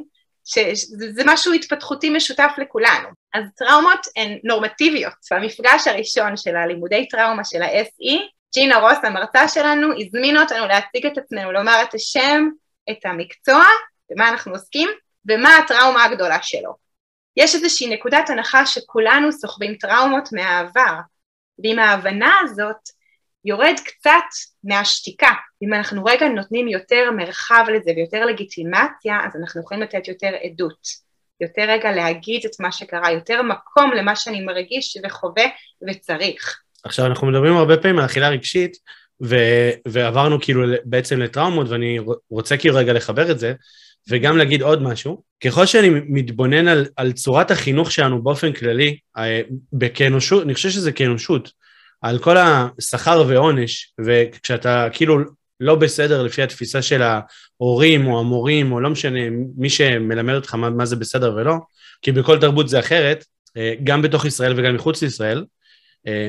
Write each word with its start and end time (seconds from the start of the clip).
שזה 0.45 1.23
משהו 1.27 1.53
התפתחותי 1.53 2.11
משותף 2.11 2.51
לכולנו. 2.59 3.09
אז 3.35 3.43
טראומות 3.57 4.07
הן 4.17 4.39
נורמטיביות. 4.45 5.13
במפגש 5.31 5.89
הראשון 5.89 6.37
של 6.37 6.57
הלימודי 6.57 7.09
טראומה 7.09 7.45
של 7.45 7.63
ה-SE, 7.63 8.13
ג'ינה 8.55 8.79
רוס, 8.79 8.99
המרצה 9.03 9.49
שלנו, 9.49 9.89
הזמינה 9.99 10.43
אותנו 10.43 10.67
להציג 10.67 11.07
את 11.07 11.19
עצמנו, 11.19 11.53
לומר 11.53 11.83
את 11.83 11.95
השם, 11.95 12.49
את 12.91 12.99
המקצוע, 13.05 13.65
במה 14.11 14.29
אנחנו 14.29 14.53
עוסקים, 14.53 14.89
ומה 15.29 15.57
הטראומה 15.57 16.05
הגדולה 16.05 16.39
שלו. 16.43 16.75
יש 17.37 17.55
איזושהי 17.55 17.95
נקודת 17.95 18.31
הנחה 18.31 18.67
שכולנו 18.67 19.33
סוחבים 19.33 19.75
טראומות 19.75 20.29
מהעבר, 20.33 20.95
ועם 21.65 21.79
ההבנה 21.79 22.33
הזאת 22.45 22.77
יורד 23.45 23.75
קצת 23.85 24.11
מהשתיקה. 24.65 25.33
אם 25.63 25.75
אנחנו 25.75 26.05
רגע 26.05 26.29
נותנים 26.29 26.69
יותר 26.69 27.11
מרחב 27.11 27.65
לזה 27.75 27.91
ויותר 27.97 28.27
לגיטימציה, 28.27 29.19
אז 29.27 29.41
אנחנו 29.41 29.61
יכולים 29.61 29.83
לתת 29.83 30.09
יותר 30.09 30.31
עדות, 30.43 31.07
יותר 31.41 31.63
רגע 31.63 31.93
להגיד 31.93 32.43
את 32.47 32.61
מה 32.61 32.73
שקרה, 32.73 33.13
יותר 33.13 33.43
מקום 33.43 33.93
למה 33.93 34.17
שאני 34.17 34.41
מרגיש 34.41 34.97
וחווה 35.05 35.45
וצריך. 35.89 36.61
עכשיו, 36.85 37.07
אנחנו 37.07 37.27
מדברים 37.27 37.57
הרבה 37.57 37.77
פעמים 37.77 37.99
על 37.99 38.05
אכילה 38.05 38.29
רגשית, 38.29 38.77
ו- 39.23 39.71
ועברנו 39.89 40.41
כאילו 40.41 40.63
בעצם 40.85 41.21
לטראומות, 41.21 41.69
ואני 41.69 41.99
רוצה 42.31 42.57
כאילו 42.57 42.75
רגע 42.75 42.93
לחבר 42.93 43.31
את 43.31 43.39
זה, 43.39 43.55
וגם 44.09 44.37
להגיד 44.37 44.63
עוד 44.63 44.83
משהו. 44.83 45.23
ככל 45.45 45.67
שאני 45.67 45.89
מתבונן 46.09 46.69
על, 46.69 46.87
על 46.97 47.13
צורת 47.13 47.51
החינוך 47.51 47.93
שלנו 47.93 48.23
באופן 48.23 48.53
כללי, 48.53 48.99
אה, 49.17 49.41
בכאנושות, 49.73 50.43
אני 50.43 50.55
חושב 50.55 50.71
שזה 50.71 50.93
כאנושות, 50.93 51.51
על 52.03 52.19
כל 52.19 52.37
השכר 52.37 53.25
ועונש, 53.29 53.93
וכשאתה 54.05 54.89
כאילו 54.93 55.19
לא 55.61 55.75
בסדר 55.75 56.23
לפי 56.23 56.43
התפיסה 56.43 56.83
של 56.83 57.03
ההורים 57.03 58.07
או 58.07 58.21
המורים, 58.21 58.73
או 58.73 58.81
לא 58.81 58.91
משנה, 58.91 59.21
מי 59.57 59.71
שמלמד 59.71 60.35
אותך 60.35 60.55
מה, 60.55 60.71
מה 60.71 60.87
זה 60.87 60.97
בסדר 60.97 61.35
ולא, 61.37 61.55
כי 62.03 62.13
בכל 62.13 62.39
תרבות 62.41 62.69
זה 62.69 62.79
אחרת, 62.79 63.25
אה, 63.57 63.75
גם 63.85 64.03
בתוך 64.03 64.25
ישראל 64.25 64.53
וגם 64.57 64.75
מחוץ 64.75 65.03
לישראל, 65.03 65.45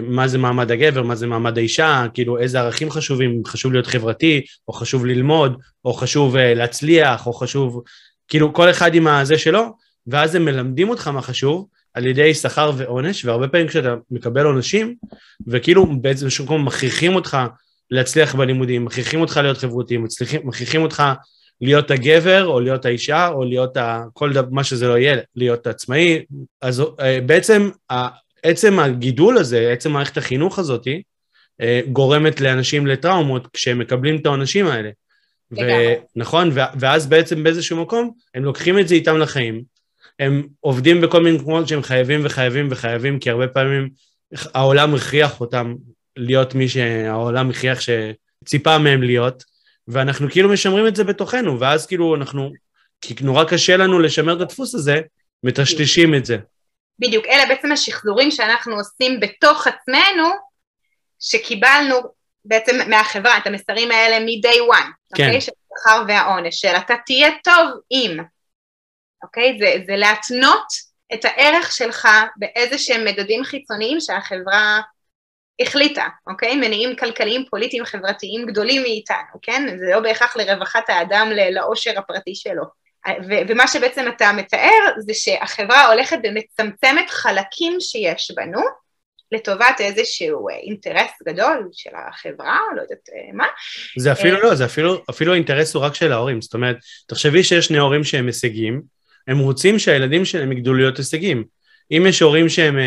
מה 0.01 0.27
זה 0.27 0.37
מעמד 0.37 0.71
הגבר, 0.71 1.03
מה 1.03 1.15
זה 1.15 1.27
מעמד 1.27 1.57
האישה, 1.57 2.05
כאילו 2.13 2.37
איזה 2.37 2.59
ערכים 2.59 2.89
חשובים, 2.89 3.41
חשוב 3.45 3.73
להיות 3.73 3.87
חברתי, 3.87 4.41
או 4.67 4.73
חשוב 4.73 5.05
ללמוד, 5.05 5.57
או 5.85 5.93
חשוב 5.93 6.35
uh, 6.35 6.39
להצליח, 6.39 7.27
או 7.27 7.33
חשוב, 7.33 7.83
כאילו 8.27 8.53
כל 8.53 8.69
אחד 8.69 8.95
עם 8.95 9.07
הזה 9.07 9.37
שלו, 9.37 9.63
ואז 10.07 10.35
הם 10.35 10.45
מלמדים 10.45 10.89
אותך 10.89 11.07
מה 11.07 11.21
חשוב, 11.21 11.67
על 11.93 12.05
ידי 12.05 12.33
שכר 12.33 12.71
ועונש, 12.77 13.25
והרבה 13.25 13.47
פעמים 13.47 13.67
כשאתה 13.67 13.95
מקבל 14.11 14.45
עונשים, 14.45 14.95
וכאילו 15.47 16.01
באיזשהו 16.01 16.45
מקום 16.45 16.65
מכריחים 16.65 17.15
אותך 17.15 17.37
להצליח 17.91 18.35
בלימודים, 18.35 18.85
מכריחים 18.85 19.21
אותך 19.21 19.37
להיות 19.37 19.57
חברותי, 19.57 19.97
מכריחים 20.43 20.81
אותך 20.81 21.03
להיות 21.61 21.91
הגבר, 21.91 22.45
או 22.45 22.59
להיות 22.59 22.85
האישה, 22.85 23.27
או 23.27 23.43
להיות 23.43 23.77
ה... 23.77 24.03
כל 24.13 24.33
דבר, 24.33 24.47
מה 24.51 24.63
שזה 24.63 24.87
לא 24.87 24.97
יהיה, 24.97 25.17
להיות 25.35 25.67
עצמאי, 25.67 26.25
אז 26.61 26.83
אה, 26.99 27.19
בעצם 27.25 27.69
עצם 28.43 28.80
הגידול 28.80 29.38
הזה, 29.38 29.71
עצם 29.71 29.91
מערכת 29.91 30.17
החינוך 30.17 30.60
הזאת, 30.60 30.88
אה, 31.62 31.82
גורמת 31.91 32.41
לאנשים 32.41 32.88
לטראומות 32.88 33.47
כשהם 33.54 33.80
מקבלים 33.80 34.17
את 34.17 34.26
העונשים 34.26 34.67
האלה. 34.67 34.89
נכון, 36.15 36.50
ואז 36.80 37.08
בעצם 37.08 37.43
באיזשהו 37.43 37.82
מקום 37.82 38.12
הם 38.36 38.43
לוקחים 38.43 38.80
את 38.80 38.88
זה 38.88 38.95
איתם 38.95 39.17
לחיים, 39.17 39.63
הם 40.19 40.47
עובדים 40.60 41.02
בכל 41.02 41.23
מיני 41.23 41.38
מקומות 41.38 41.67
שהם 41.67 41.84
חייבים 41.84 42.21
וחייבים 42.23 42.67
וחייבים, 42.71 43.19
כי 43.19 43.30
הרבה 43.30 43.47
פעמים 43.47 43.89
העולם 44.54 44.95
הכריח 44.95 45.41
אותם 45.41 45.76
להיות 46.17 46.56
מי 46.56 46.69
שהעולם 46.69 47.50
הכריח 47.50 47.80
שציפה 47.80 48.78
מהם 48.78 49.04
להיות, 49.04 49.43
ואנחנו 49.88 50.30
כאילו 50.30 50.50
משמרים 50.50 50.88
את 50.88 50.95
זה 50.95 51.04
בתוכנו, 51.04 51.60
ואז 51.60 51.86
כאילו 51.86 52.15
אנחנו, 52.15 52.52
כי 53.02 53.15
נורא 53.21 53.43
קשה 53.43 53.78
לנו 53.78 54.00
לשמר 54.00 54.36
את 54.36 54.41
הדפוס 54.41 54.76
הזה, 54.76 55.02
מטשטשים 55.43 56.15
את 56.15 56.26
זה. 56.26 56.38
בדיוק, 56.99 57.25
אלה 57.25 57.45
בעצם 57.45 57.71
השחזורים 57.71 58.31
שאנחנו 58.31 58.76
עושים 58.76 59.19
בתוך 59.19 59.67
עצמנו, 59.67 60.30
שקיבלנו 61.19 61.95
בעצם 62.45 62.89
מהחברה, 62.89 63.38
את 63.38 63.47
המסרים 63.47 63.91
האלה 63.91 64.19
מ-day 64.19 64.76
one, 64.76 64.91
כן. 65.15 65.24
אוקיי? 65.24 65.41
של 65.41 65.51
השכר 65.51 66.03
והעונש, 66.07 66.61
של 66.61 66.76
אתה 66.78 66.95
תהיה 67.05 67.30
טוב 67.43 67.69
אם, 67.91 68.17
אוקיי? 69.24 69.57
זה, 69.59 69.84
זה 69.88 69.95
להתנות 69.95 70.67
את 71.13 71.26
הערך 71.26 71.72
שלך 71.72 72.07
באיזה 72.38 72.78
שהם 72.78 73.05
מדדים 73.05 73.43
חיצוניים 73.43 73.99
שהחברה 73.99 74.82
החליטה, 75.61 76.07
אוקיי? 76.28 76.55
מניעים 76.55 76.95
כלכליים, 76.95 77.45
פוליטיים, 77.49 77.86
חברתיים 77.86 78.45
גדולים 78.45 78.82
מאיתנו, 78.82 79.39
כן? 79.41 79.78
זה 79.80 79.86
לא 79.93 79.99
בהכרח 79.99 80.36
לרווחת 80.38 80.89
האדם, 80.89 81.32
לאושר 81.51 81.99
הפרטי 81.99 82.36
שלו. 82.36 82.63
ומה 83.47 83.68
שבעצם 83.68 84.05
אתה 84.16 84.32
מתאר 84.34 84.91
זה 84.99 85.14
שהחברה 85.14 85.88
הולכת 85.88 86.18
ומצמצמת 86.24 87.10
חלקים 87.10 87.78
שיש 87.80 88.32
בנו, 88.36 88.62
לטובת 89.32 89.76
איזשהו 89.80 90.49
אינטרס 90.49 91.12
גדול 91.28 91.70
של 91.72 91.89
החברה, 92.08 92.58
לא 92.76 92.82
יודעת 92.82 93.10
מה. 93.34 93.45
זה 93.97 94.12
אפילו 94.12 94.41
לא, 94.41 94.55
זה 94.55 94.66
אפילו, 94.66 95.03
אפילו 95.10 95.34
האינטרס 95.34 95.76
הוא 95.76 95.84
רק 95.84 95.95
של 95.95 96.12
ההורים, 96.12 96.41
זאת 96.41 96.53
אומרת, 96.53 96.78
תחשבי 97.08 97.43
שיש 97.43 97.66
שני 97.66 97.78
הורים 97.78 98.03
שהם 98.03 98.28
הישגים, 98.28 98.82
הם 99.28 99.39
רוצים 99.39 99.80
שהילדים 99.80 100.26
שלהם 100.26 100.51
יגדלו 100.51 100.74
להיות 100.74 100.97
הישגים. 100.97 101.43
אם 101.91 102.03
יש 102.10 102.22
הורים 102.22 102.49
שהם 102.49 102.78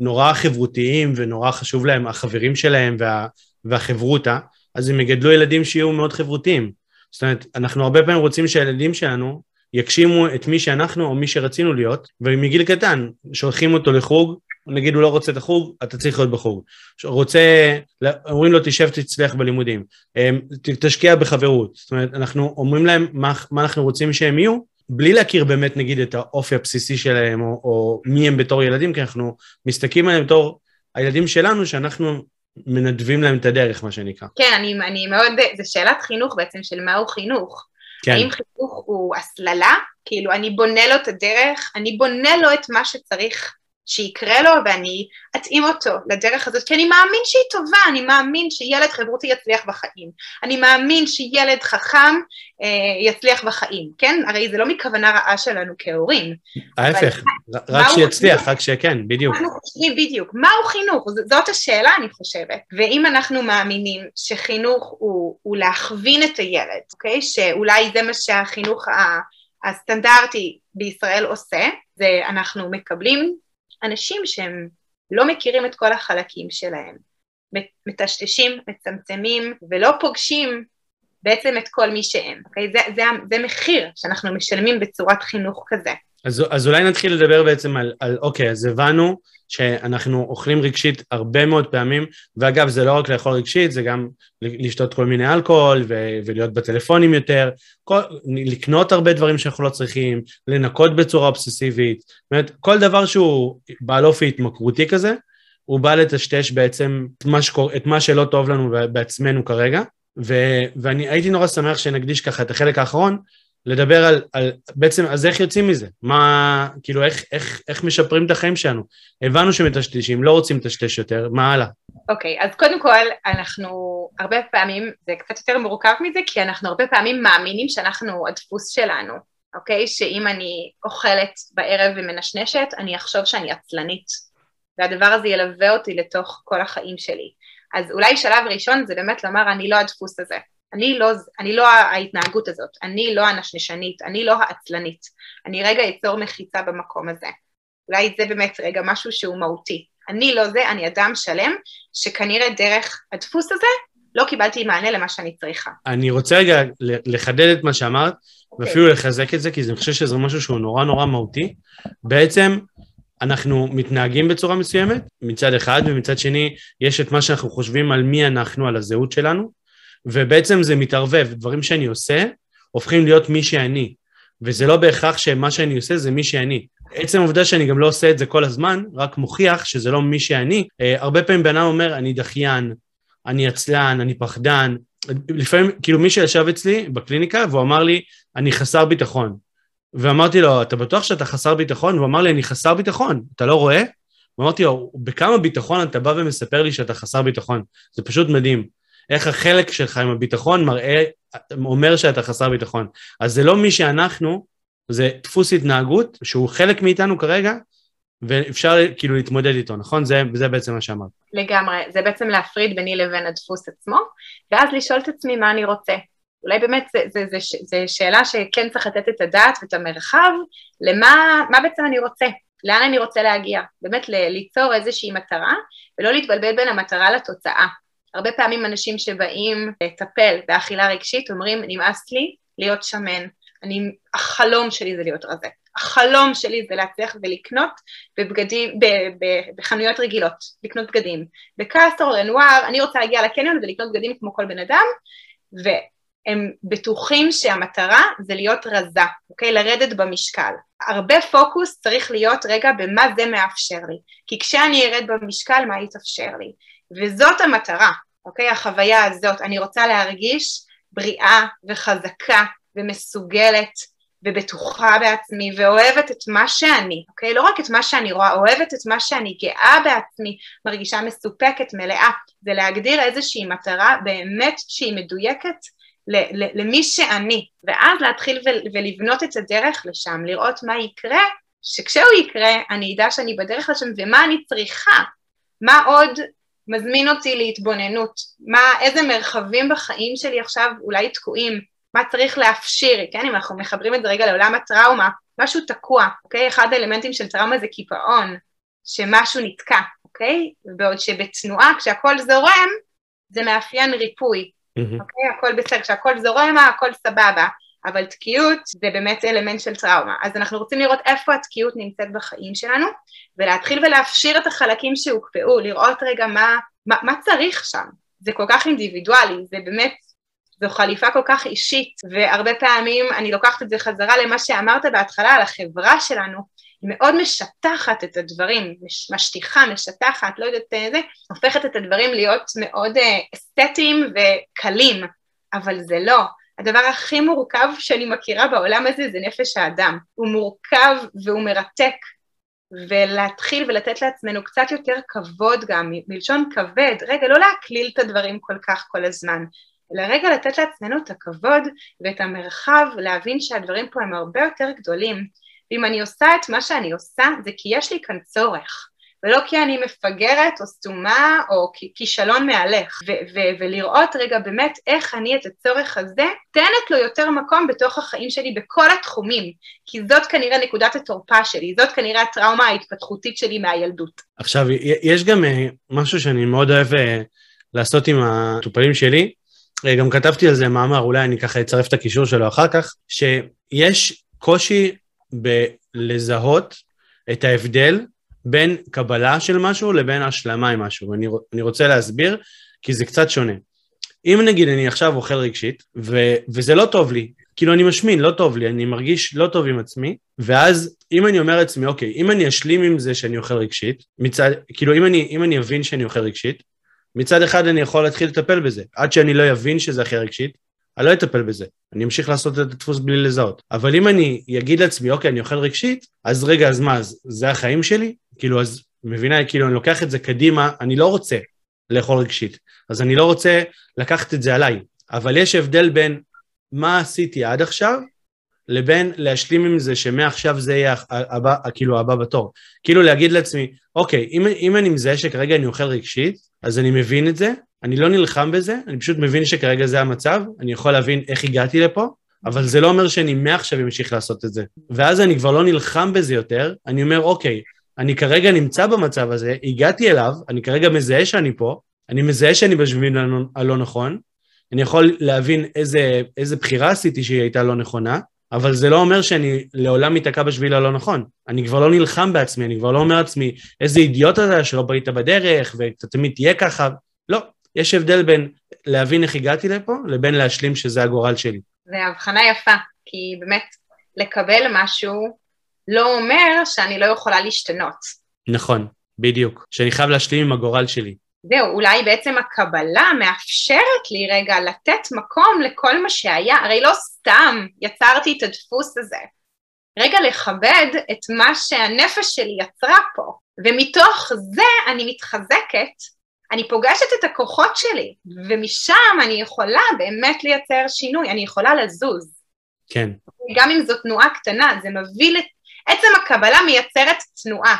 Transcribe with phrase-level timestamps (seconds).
[0.00, 3.26] נורא חברותיים ונורא חשוב להם החברים שלהם וה,
[3.64, 4.38] והחברותה,
[4.74, 6.72] אז הם יגדלו ילדים שיהיו מאוד חברותיים.
[7.10, 9.42] זאת אומרת, אנחנו הרבה פעמים רוצים שהילדים שלנו
[9.72, 15.02] יגשימו את מי שאנחנו או מי שרצינו להיות, ומגיל קטן שולחים אותו לחוג, נגיד הוא
[15.02, 16.62] לא רוצה את החוג, אתה צריך להיות בחוג.
[17.04, 17.78] רוצה,
[18.28, 19.84] אומרים לו תשב תצליח בלימודים,
[20.16, 24.58] אמ, תשקיע בחברות, זאת אומרת, אנחנו אומרים להם מה, מה אנחנו רוצים שהם יהיו,
[24.88, 29.00] בלי להכיר באמת נגיד את האופי הבסיסי שלהם, או, או מי הם בתור ילדים, כי
[29.00, 29.36] אנחנו
[29.66, 30.60] מסתכלים עליהם בתור
[30.94, 32.22] הילדים שלנו, שאנחנו
[32.66, 34.28] מנדבים להם את הדרך, מה שנקרא.
[34.36, 37.66] כן, אני, אני מאוד, זו שאלת חינוך בעצם, של מהו חינוך.
[38.06, 38.12] כן.
[38.12, 39.74] האם חינוך הוא הסללה?
[40.04, 43.55] כאילו, אני בונה לו את הדרך, אני בונה לו את מה שצריך
[43.86, 48.88] שיקרה לו ואני אתאים אותו לדרך הזאת, כי אני מאמין שהיא טובה, אני מאמין שילד
[48.90, 50.10] חברותי יצליח בחיים,
[50.42, 52.14] אני מאמין שילד חכם
[52.62, 52.68] אה,
[53.00, 54.22] יצליח בחיים, כן?
[54.28, 56.34] הרי זה לא מכוונה רעה שלנו כהורים.
[56.78, 57.22] ההפך,
[57.68, 59.36] רק שיצליח, רק שכן, בדיוק.
[59.36, 61.06] אנחנו חושבים בדיוק, מהו חינוך?
[61.30, 62.60] זאת השאלה, אני חושבת.
[62.72, 67.22] ואם אנחנו מאמינים שחינוך הוא, הוא להכווין את הילד, אוקיי?
[67.22, 68.84] שאולי זה מה שהחינוך
[69.64, 73.36] הסטנדרטי בישראל עושה, זה אנחנו מקבלים
[73.82, 74.68] אנשים שהם
[75.10, 76.96] לא מכירים את כל החלקים שלהם,
[77.86, 80.64] מטשטשים, מצמצמים ולא פוגשים
[81.26, 82.72] בעצם את כל מי שהם, אוקיי?
[82.72, 85.90] זה, זה, זה מחיר שאנחנו משלמים בצורת חינוך כזה.
[86.24, 89.16] אז, אז אולי נתחיל לדבר בעצם על, על אוקיי, אז הבנו
[89.48, 92.06] שאנחנו אוכלים רגשית הרבה מאוד פעמים,
[92.36, 94.08] ואגב, זה לא רק לאכול רגשית, זה גם
[94.42, 97.50] לשתות כל מיני אלכוהול ו- ולהיות בטלפונים יותר,
[97.84, 103.60] כל, לקנות הרבה דברים שאנחנו לא צריכים, לנקות בצורה אובססיבית, זאת אומרת, כל דבר שהוא
[103.80, 105.14] בעל אופי התמכרותי כזה,
[105.64, 107.76] הוא בא לטשטש בעצם את מה, שקור...
[107.76, 109.82] את מה שלא טוב לנו בעצמנו כרגע,
[110.24, 113.18] ו- ואני הייתי נורא שמח שנקדיש ככה את החלק האחרון
[113.66, 115.86] לדבר על, על בעצם, אז איך יוצאים מזה?
[116.02, 118.82] מה, כאילו, איך, איך, איך משפרים את החיים שלנו?
[119.22, 121.66] הבנו שמטשטשים, לא רוצים לטשטש יותר, מה הלאה?
[122.08, 123.68] אוקיי, okay, אז קודם כל, אנחנו
[124.18, 129.14] הרבה פעמים, זה קצת יותר מורכב מזה, כי אנחנו הרבה פעמים מאמינים שאנחנו הדפוס שלנו,
[129.54, 129.84] אוקיי?
[129.84, 129.86] Okay?
[129.86, 134.06] שאם אני אוכלת בערב ומנשנשת, אני אחשוב שאני עצלנית,
[134.78, 137.32] והדבר הזה ילווה אותי לתוך כל החיים שלי.
[137.74, 140.38] אז אולי שלב ראשון זה באמת לומר, אני לא הדפוס הזה.
[140.74, 141.10] אני לא,
[141.40, 145.00] אני לא ההתנהגות הזאת, אני לא הנשנשנית, אני לא העצלנית,
[145.46, 147.26] אני רגע אצור מחיצה במקום הזה.
[147.88, 149.86] אולי זה באמת רגע משהו שהוא מהותי.
[150.08, 151.52] אני לא זה, אני אדם שלם,
[151.92, 153.66] שכנראה דרך הדפוס הזה
[154.14, 155.70] לא קיבלתי מענה למה שאני צריכה.
[155.86, 158.16] אני רוצה רגע לחדד את מה שאמרת, okay.
[158.52, 158.66] אוקיי.
[158.66, 161.54] ואפילו לחזק את זה, כי אני חושב שזה משהו שהוא נורא נורא מהותי.
[162.04, 162.58] בעצם,
[163.22, 168.26] אנחנו מתנהגים בצורה מסוימת, מצד אחד, ומצד שני, יש את מה שאנחנו חושבים על מי
[168.26, 169.52] אנחנו, על הזהות שלנו,
[170.06, 172.24] ובעצם זה מתערבב, דברים שאני עושה
[172.70, 173.94] הופכים להיות מי שאני,
[174.42, 176.66] וזה לא בהכרח שמה שאני עושה זה מי שאני.
[176.94, 180.20] עצם העובדה שאני גם לא עושה את זה כל הזמן, רק מוכיח שזה לא מי
[180.20, 180.68] שאני.
[180.82, 182.74] Uh, הרבה פעמים בן אדם אומר, אני דחיין,
[183.26, 184.76] אני עצלן, אני פחדן.
[185.28, 188.02] לפעמים, כאילו מי שישב אצלי בקליניקה והוא אמר לי,
[188.36, 189.36] אני חסר ביטחון.
[189.96, 191.98] ואמרתי לו, אתה בטוח שאתה חסר ביטחון?
[191.98, 193.82] הוא אמר לי, אני חסר ביטחון, אתה לא רואה?
[194.38, 197.62] ואמרתי לו, בכמה ביטחון אתה בא ומספר לי שאתה חסר ביטחון?
[197.92, 198.66] זה פשוט מדהים.
[199.10, 201.04] איך החלק שלך עם הביטחון מראה,
[201.64, 202.86] אומר שאתה חסר ביטחון.
[203.20, 204.46] אז זה לא מי שאנחנו,
[204.88, 207.54] זה דפוס התנהגות שהוא חלק מאיתנו כרגע,
[208.22, 210.04] ואפשר כאילו להתמודד איתו, נכון?
[210.04, 211.10] זה, זה בעצם מה שאמרת.
[211.32, 213.98] לגמרי, זה בעצם להפריד ביני לבין הדפוס עצמו,
[214.52, 215.94] ואז לשאול את עצמי מה אני רוצה.
[216.46, 217.38] אולי באמת זו
[217.86, 220.30] שאלה שכן צריך לתת את הדעת ואת המרחב,
[220.80, 222.26] למה מה בעצם אני רוצה,
[222.64, 225.54] לאן אני רוצה להגיע, באמת ליצור איזושהי מטרה,
[225.98, 227.66] ולא להתבלבל בין המטרה לתוצאה.
[228.14, 233.26] הרבה פעמים אנשים שבאים לטפל באכילה רגשית אומרים, נמאס לי להיות שמן,
[233.62, 237.70] אני, החלום שלי זה להיות רזה, החלום שלי זה להצליח ולקנות
[238.18, 238.84] בבגדים, ב,
[239.20, 239.26] ב,
[239.56, 240.32] בחנויות רגילות,
[240.64, 241.26] לקנות בגדים.
[241.58, 244.84] בקסטור, לנואר, אני רוצה להגיע לקניון ולקנות בגדים כמו כל בן אדם,
[246.26, 249.00] והם בטוחים שהמטרה זה להיות רזה,
[249.30, 249.52] אוקיי?
[249.52, 250.52] לרדת במשקל.
[250.88, 256.30] הרבה פוקוס צריך להיות רגע במה זה מאפשר לי, כי כשאני ארד במשקל, מה יתאפשר
[256.38, 256.52] לי?
[257.00, 257.92] וזאת המטרה,
[258.24, 258.48] אוקיי?
[258.48, 260.62] החוויה הזאת, אני רוצה להרגיש
[260.92, 262.44] בריאה וחזקה
[262.76, 267.34] ומסוגלת ובטוחה בעצמי ואוהבת את מה שאני, אוקיי?
[267.34, 272.10] לא רק את מה שאני רואה, אוהבת את מה שאני גאה בעצמי, מרגישה מסופקת, מלאה,
[272.44, 275.56] זה להגדיר איזושהי מטרה באמת שהיא מדויקת
[276.54, 278.40] למי שאני, ואז להתחיל
[278.74, 281.22] ולבנות את הדרך לשם, לראות מה יקרה,
[281.62, 285.02] שכשהוא יקרה אני אדע שאני בדרך לשם ומה אני צריכה
[285.60, 286.20] מה עוד
[286.68, 291.60] מזמין אותי להתבוננות, מה, איזה מרחבים בחיים שלי עכשיו אולי תקועים,
[291.94, 295.08] מה צריך להפשיר, כן, אם אנחנו מחברים את זה רגע לעולם הטראומה,
[295.40, 296.48] משהו תקוע, אוקיי?
[296.48, 298.36] אחד האלמנטים של טראומה זה קיפאון,
[298.84, 300.52] שמשהו נתקע, אוקיי?
[300.76, 302.68] בעוד שבתנועה, כשהכול זורם,
[303.28, 304.50] זה מאפיין ריפוי.
[304.78, 305.28] אוקיי?
[305.38, 307.46] הכל בסדר, כשהכל זורם, הכל סבבה,
[307.86, 310.14] אבל תקיעות זה באמת אלמנט של טראומה.
[310.22, 312.86] אז אנחנו רוצים לראות איפה התקיעות נמצאת בחיים שלנו,
[313.38, 316.56] ולהתחיל ולהפשיר את החלקים שהוקפאו, לראות רגע מה,
[316.86, 317.84] מה, מה צריך שם.
[318.20, 319.94] זה כל כך אינדיבידואלי, זה באמת,
[320.60, 325.34] זו חליפה כל כך אישית, והרבה פעמים אני לוקחת את זה חזרה למה שאמרת בהתחלה
[325.34, 326.38] על החברה שלנו,
[326.86, 328.74] מאוד משטחת את הדברים,
[329.14, 335.04] משטיחה, משטחת, לא יודעת איזה, הופכת את הדברים להיות מאוד אה, אסתטיים וקלים,
[335.54, 336.22] אבל זה לא.
[336.58, 339.98] הדבר הכי מורכב שאני מכירה בעולם הזה זה נפש האדם.
[340.14, 341.94] הוא מורכב והוא מרתק,
[342.88, 348.56] ולהתחיל ולתת לעצמנו קצת יותר כבוד גם, מלשון כבד, רגע, לא להקליל את הדברים כל
[348.66, 349.44] כך כל הזמן,
[349.92, 351.62] אלא רגע לתת לעצמנו את הכבוד
[352.04, 355.26] ואת המרחב, להבין שהדברים פה הם הרבה יותר גדולים.
[355.70, 358.88] ואם אני עושה את מה שאני עושה, זה כי יש לי כאן צורך.
[359.24, 363.00] ולא כי אני מפגרת או סתומה או כישלון מהלך,
[363.60, 368.54] ולראות רגע באמת איך אני את הצורך הזה תנת לו יותר מקום בתוך החיים שלי
[368.56, 369.52] בכל התחומים,
[369.86, 374.20] כי זאת כנראה נקודת התורפה שלי, זאת כנראה הטראומה ההתפתחותית שלי מהילדות.
[374.38, 374.66] עכשיו,
[375.02, 377.22] יש גם אה, משהו שאני מאוד אוהב אה,
[377.74, 379.32] לעשות עם המטופלים שלי,
[379.86, 382.94] אה, גם כתבתי על זה מאמר, אולי אני ככה אצרף את הקישור שלו אחר כך,
[383.08, 384.96] שיש קושי
[385.42, 386.76] בלזהות
[387.32, 388.00] את ההבדל
[388.44, 392.36] בין קבלה של משהו לבין השלמה עם משהו, ואני רוצה להסביר,
[392.82, 393.52] כי זה קצת שונה.
[394.26, 398.30] אם נגיד אני עכשיו אוכל רגשית, ו, וזה לא טוב לי, כאילו אני משמין, לא
[398.30, 402.30] טוב לי, אני מרגיש לא טוב עם עצמי, ואז אם אני אומר לעצמי, אוקיי, אם
[402.30, 406.04] אני אשלים עם זה שאני אוכל רגשית, מצד, כאילו אם אני, אם אני אבין שאני
[406.04, 406.62] אוכל רגשית,
[407.14, 410.56] מצד אחד אני יכול להתחיל לטפל בזה, עד שאני לא אבין שזה הכי רגשית,
[410.98, 413.62] אני לא אטפל בזה, אני אמשיך לעשות את הדפוס בלי לזהות.
[413.70, 417.50] אבל אם אני אגיד לעצמי, אוקיי, אני אוכל רגשית, אז רגע, אז מה, אז זה
[417.50, 418.14] החיים שלי?
[418.38, 421.38] כאילו, אז מבינה, כאילו, אני לוקח את זה קדימה, אני לא רוצה
[421.90, 422.58] לאכול רגשית,
[422.90, 423.62] אז אני לא רוצה
[423.96, 424.80] לקחת את זה עליי.
[425.12, 426.20] אבל יש הבדל בין
[426.72, 428.00] מה עשיתי עד עכשיו,
[428.68, 432.52] לבין להשלים עם זה שמעכשיו זה יהיה הבא, כאילו הבא בתור.
[432.82, 437.28] כאילו להגיד לעצמי, אוקיי, אם, אם אני מזהה שכרגע אני אוכל רגשית, אז אני מבין
[437.28, 437.52] את זה,
[437.86, 441.80] אני לא נלחם בזה, אני פשוט מבין שכרגע זה המצב, אני יכול להבין איך הגעתי
[441.80, 442.08] לפה,
[442.44, 444.64] אבל זה לא אומר שאני מעכשיו אמשיך לעשות את זה.
[444.90, 447.62] ואז אני כבר לא נלחם בזה יותר, אני אומר, אוקיי,
[447.98, 452.76] אני כרגע נמצא במצב הזה, הגעתי אליו, אני כרגע מזהה שאני פה, אני מזהה שאני
[452.76, 453.18] בשביל
[453.56, 454.18] הלא נכון,
[454.72, 458.20] אני יכול להבין איזה, איזה בחירה עשיתי שהיא הייתה לא נכונה,
[458.52, 461.24] אבל זה לא אומר שאני לעולם מתעקע בשביל הלא נכון.
[461.48, 465.08] אני כבר לא נלחם בעצמי, אני כבר לא אומר לעצמי, איזה אידיוט אתה שלא ברית
[465.08, 466.88] בדרך, ואתה תמיד תהיה ככה.
[467.28, 467.42] לא,
[467.76, 468.52] יש הבדל בין
[468.86, 471.60] להבין איך הגעתי לפה, לבין להשלים שזה הגורל שלי.
[471.84, 472.74] זה הבחנה יפה,
[473.04, 473.64] כי באמת
[474.16, 475.38] לקבל משהו
[475.88, 477.96] לא אומר שאני לא יכולה להשתנות.
[478.48, 478.86] נכון,
[479.18, 479.66] בדיוק.
[479.70, 481.16] שאני חייב להשלים עם הגורל שלי.
[481.42, 487.66] זהו, אולי בעצם הקבלה מאפשרת לי רגע לתת מקום לכל מה שהיה, הרי לא סתם
[487.82, 489.16] יצרתי את הדפוס הזה.
[489.98, 493.32] רגע לכבד את מה שהנפש שלי יצרה פה,
[493.64, 496.16] ומתוך זה אני מתחזקת,
[496.52, 498.14] אני פוגשת את הכוחות שלי,
[498.48, 502.32] ומשם אני יכולה באמת לייצר שינוי, אני יכולה לזוז.
[502.90, 503.10] כן.
[503.56, 505.42] גם אם זו תנועה קטנה, זה מביא,
[505.86, 507.76] עצם הקבלה מייצרת תנועה,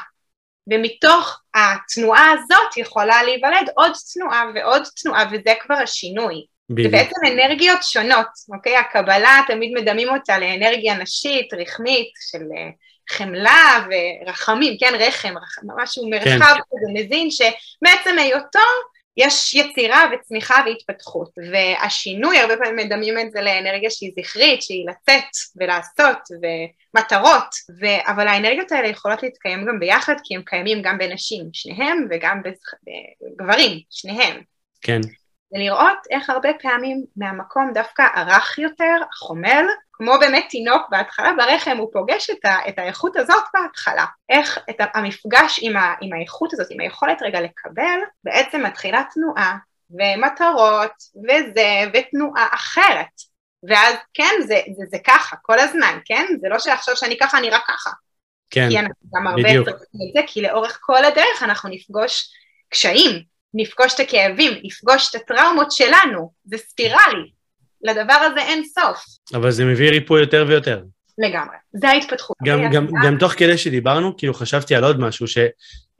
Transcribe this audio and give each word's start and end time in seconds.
ומתוך 0.70 1.40
התנועה 1.54 2.30
הזאת 2.30 2.76
יכולה 2.76 3.22
להיוולד 3.22 3.70
עוד 3.74 3.92
תנועה 4.14 4.44
ועוד 4.54 4.82
תנועה, 5.02 5.24
וזה 5.32 5.54
כבר 5.60 5.74
השינוי. 5.74 6.44
בדיוק. 6.70 6.92
זה 6.92 6.98
בעצם 6.98 7.32
אנרגיות 7.32 7.82
שונות, 7.82 8.26
אוקיי? 8.54 8.76
הקבלה, 8.76 9.40
תמיד 9.46 9.72
מדמים 9.74 10.08
אותה 10.08 10.38
לאנרגיה 10.38 10.98
נשית, 10.98 11.54
רחמית, 11.54 12.12
של 12.30 12.42
אה, 12.56 12.70
חמלה 13.10 13.86
ורחמים, 13.90 14.76
כן, 14.80 14.92
רחם, 14.98 15.34
רחם, 15.42 15.66
משהו 15.76 16.10
מרחב 16.10 16.54
כן. 16.54 16.60
כזה 16.60 16.92
מזין, 16.94 17.28
שמעצם 17.30 18.18
היותו 18.18 18.58
יש 19.16 19.54
יצירה 19.54 20.04
וצמיחה 20.12 20.62
והתפתחות, 20.66 21.30
והשינוי, 21.52 22.38
הרבה 22.38 22.56
פעמים 22.56 22.76
מדמים 22.76 23.18
את 23.18 23.32
זה 23.32 23.40
לאנרגיה 23.40 23.90
שהיא 23.90 24.12
זכרית, 24.20 24.62
שהיא 24.62 24.86
לצאת 24.88 25.30
ולעשות 25.56 26.18
ומטרות, 26.42 27.54
ו... 27.80 27.86
אבל 28.06 28.28
האנרגיות 28.28 28.72
האלה 28.72 28.88
יכולות 28.88 29.22
להתקיים 29.22 29.66
גם 29.66 29.80
ביחד, 29.80 30.14
כי 30.24 30.34
הם 30.34 30.42
קיימים 30.46 30.82
גם 30.82 30.98
בנשים, 30.98 31.48
שניהם, 31.52 32.06
וגם 32.10 32.42
בגברים, 32.42 33.80
שניהם. 33.90 34.40
כן. 34.82 35.00
ולראות 35.52 35.98
איך 36.10 36.30
הרבה 36.30 36.48
פעמים 36.62 37.04
מהמקום 37.16 37.70
דווקא 37.74 38.02
הרך 38.14 38.58
יותר, 38.58 38.94
החומל, 39.12 39.66
כמו 39.92 40.12
באמת 40.20 40.46
תינוק 40.50 40.82
בהתחלה 40.90 41.32
ברחם, 41.36 41.76
הוא 41.76 41.88
פוגש 41.92 42.30
את, 42.30 42.44
ה, 42.44 42.68
את 42.68 42.78
האיכות 42.78 43.16
הזאת 43.16 43.44
בהתחלה. 43.54 44.04
איך 44.28 44.58
את 44.70 44.76
המפגש 44.94 45.58
עם, 45.62 45.76
ה, 45.76 45.94
עם 46.00 46.12
האיכות 46.12 46.52
הזאת, 46.52 46.66
עם 46.70 46.80
היכולת 46.80 47.22
רגע 47.22 47.40
לקבל, 47.40 47.98
בעצם 48.24 48.62
מתחילה 48.62 49.02
תנועה 49.14 49.56
ומטרות 49.90 50.92
וזה, 51.16 51.90
ותנועה 51.94 52.48
אחרת. 52.52 53.06
ואז 53.68 53.94
כן, 54.14 54.32
זה, 54.40 54.60
זה, 54.76 54.84
זה 54.90 54.98
ככה, 55.06 55.36
כל 55.42 55.58
הזמן, 55.58 55.98
כן? 56.04 56.26
זה 56.40 56.48
לא 56.48 56.58
שעכשיו 56.58 56.96
שאני 56.96 57.18
ככה, 57.18 57.38
אני 57.38 57.50
רק 57.50 57.62
ככה. 57.68 57.90
כן, 58.50 58.68
כי 58.70 58.78
אנחנו 58.78 59.10
גם 59.14 59.26
הרבה 59.26 59.42
בדיוק. 59.42 59.68
צריכים 59.68 60.00
את 60.08 60.12
זה, 60.14 60.20
כי 60.26 60.42
לאורך 60.42 60.78
כל 60.82 61.04
הדרך 61.04 61.42
אנחנו 61.42 61.70
נפגוש 61.70 62.30
קשיים, 62.68 63.22
נפגוש 63.56 63.94
את 63.94 64.00
הכאבים, 64.00 64.52
נפגוש 64.64 65.10
את 65.10 65.14
הטראומות 65.14 65.72
שלנו, 65.72 66.30
זה 66.44 66.56
ספירלי, 66.58 67.30
לדבר 67.82 68.12
הזה 68.12 68.40
אין 68.40 68.64
סוף. 68.64 69.04
אבל 69.34 69.50
זה 69.50 69.64
מביא 69.64 69.90
ריפוי 69.90 70.20
יותר 70.20 70.44
ויותר. 70.48 70.82
לגמרי, 71.18 71.56
זה 71.72 71.88
ההתפתחות. 71.88 72.36
גם, 72.44 72.60
גם, 72.72 72.86
גם 73.04 73.18
תוך 73.18 73.32
כדי 73.32 73.58
שדיברנו, 73.58 74.16
כאילו 74.16 74.34
חשבתי 74.34 74.74
על 74.74 74.84
עוד 74.84 75.00
משהו, 75.00 75.26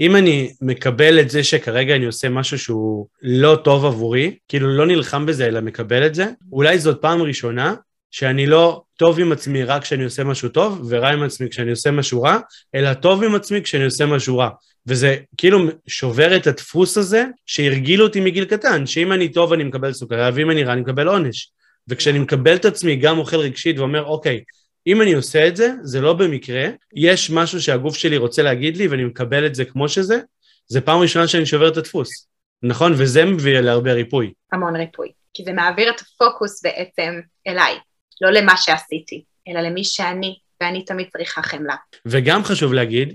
אם 0.01 0.17
אני 0.17 0.53
מקבל 0.61 1.21
את 1.21 1.31
זה 1.31 1.45
שכרגע 1.45 1.97
אני 1.97 2.07
עושה 2.07 2.29
משהו 2.29 2.59
שהוא 2.59 3.07
לא 3.23 3.59
טוב 3.65 3.85
עבורי, 3.85 4.37
כאילו 4.49 4.77
לא 4.77 4.87
נלחם 4.87 5.27
בזה 5.27 5.47
אלא 5.47 5.61
מקבל 5.61 6.07
את 6.07 6.15
זה, 6.15 6.27
אולי 6.53 6.79
זאת 6.79 7.03
פעם 7.03 7.23
ראשונה 7.23 7.75
שאני 8.11 8.47
לא 8.47 8.83
טוב 8.97 9.21
עם 9.21 9.33
עצמי 9.33 9.65
רק 9.65 9.83
כשאני 9.83 10.05
עושה 10.05 10.25
משהו 10.25 10.49
טוב, 10.49 10.87
ורע 10.89 11.09
עם 11.09 11.23
עצמי 11.23 11.49
כשאני 11.51 11.71
עושה 11.71 11.91
משהו 11.91 12.23
רע, 12.23 12.39
אלא 12.75 12.95
טוב 12.95 13.25
עם 13.25 13.35
עצמי 13.35 13.63
כשאני 13.63 13.85
עושה 13.85 14.07
משהו 14.07 14.39
רע. 14.39 14.49
וזה 14.87 15.17
כאילו 15.37 15.59
שובר 15.87 16.37
את 16.37 16.47
הדפוס 16.47 16.99
הזה 16.99 17.25
שהרגילו 17.47 18.07
אותי 18.07 18.21
מגיל 18.21 18.45
קטן, 18.45 18.87
שאם 18.87 19.13
אני 19.13 19.29
טוב 19.29 19.53
אני 19.53 19.65
מקבל 19.65 19.93
סוכריה, 19.93 20.31
ואם 20.35 20.51
אני 20.51 20.65
רע 20.65 20.73
אני 20.73 20.81
מקבל 20.81 21.09
עונש. 21.09 21.51
וכשאני 21.89 22.19
מקבל 22.19 22.57
את 22.57 22.65
עצמי 22.65 22.97
גם 22.97 23.19
אוכל 23.19 23.37
רגשית 23.37 23.79
ואומר, 23.79 24.05
אוקיי, 24.05 24.41
אם 24.87 25.03
אני 25.03 25.13
עושה 25.13 25.49
את 25.49 25.57
זה, 25.57 25.73
זה 25.83 26.01
לא 26.01 26.13
במקרה, 26.13 26.69
יש 26.95 27.31
משהו 27.31 27.63
שהגוף 27.63 27.97
שלי 27.97 28.17
רוצה 28.17 28.43
להגיד 28.43 28.77
לי 28.77 28.89
ואני 28.89 29.05
מקבל 29.05 29.47
את 29.47 29.55
זה 29.55 29.65
כמו 29.65 29.89
שזה, 29.89 30.19
זה 30.67 30.81
פעם 30.81 31.01
ראשונה 31.01 31.29
שאני 31.29 31.47
שובר 31.47 31.69
את 31.69 31.77
הדפוס, 31.77 32.29
נכון? 32.63 32.93
וזה 32.97 33.25
מביא 33.25 33.61
להרבה 33.61 33.93
ריפוי. 33.93 34.33
המון 34.53 34.77
ריפוי, 34.77 35.09
כי 35.35 35.45
זה 35.45 35.53
מעביר 35.53 35.91
את 35.91 36.01
הפוקוס 36.01 36.63
בעצם 36.63 37.21
אליי, 37.47 37.75
לא 38.21 38.31
למה 38.31 38.57
שעשיתי, 38.57 39.25
אלא 39.49 39.61
למי 39.61 39.85
שאני, 39.85 40.39
ואני 40.61 40.85
תמיד 40.85 41.07
צריכה 41.13 41.43
חמלה. 41.43 41.77
וגם 42.07 42.45
חשוב 42.45 42.73
להגיד, 42.73 43.15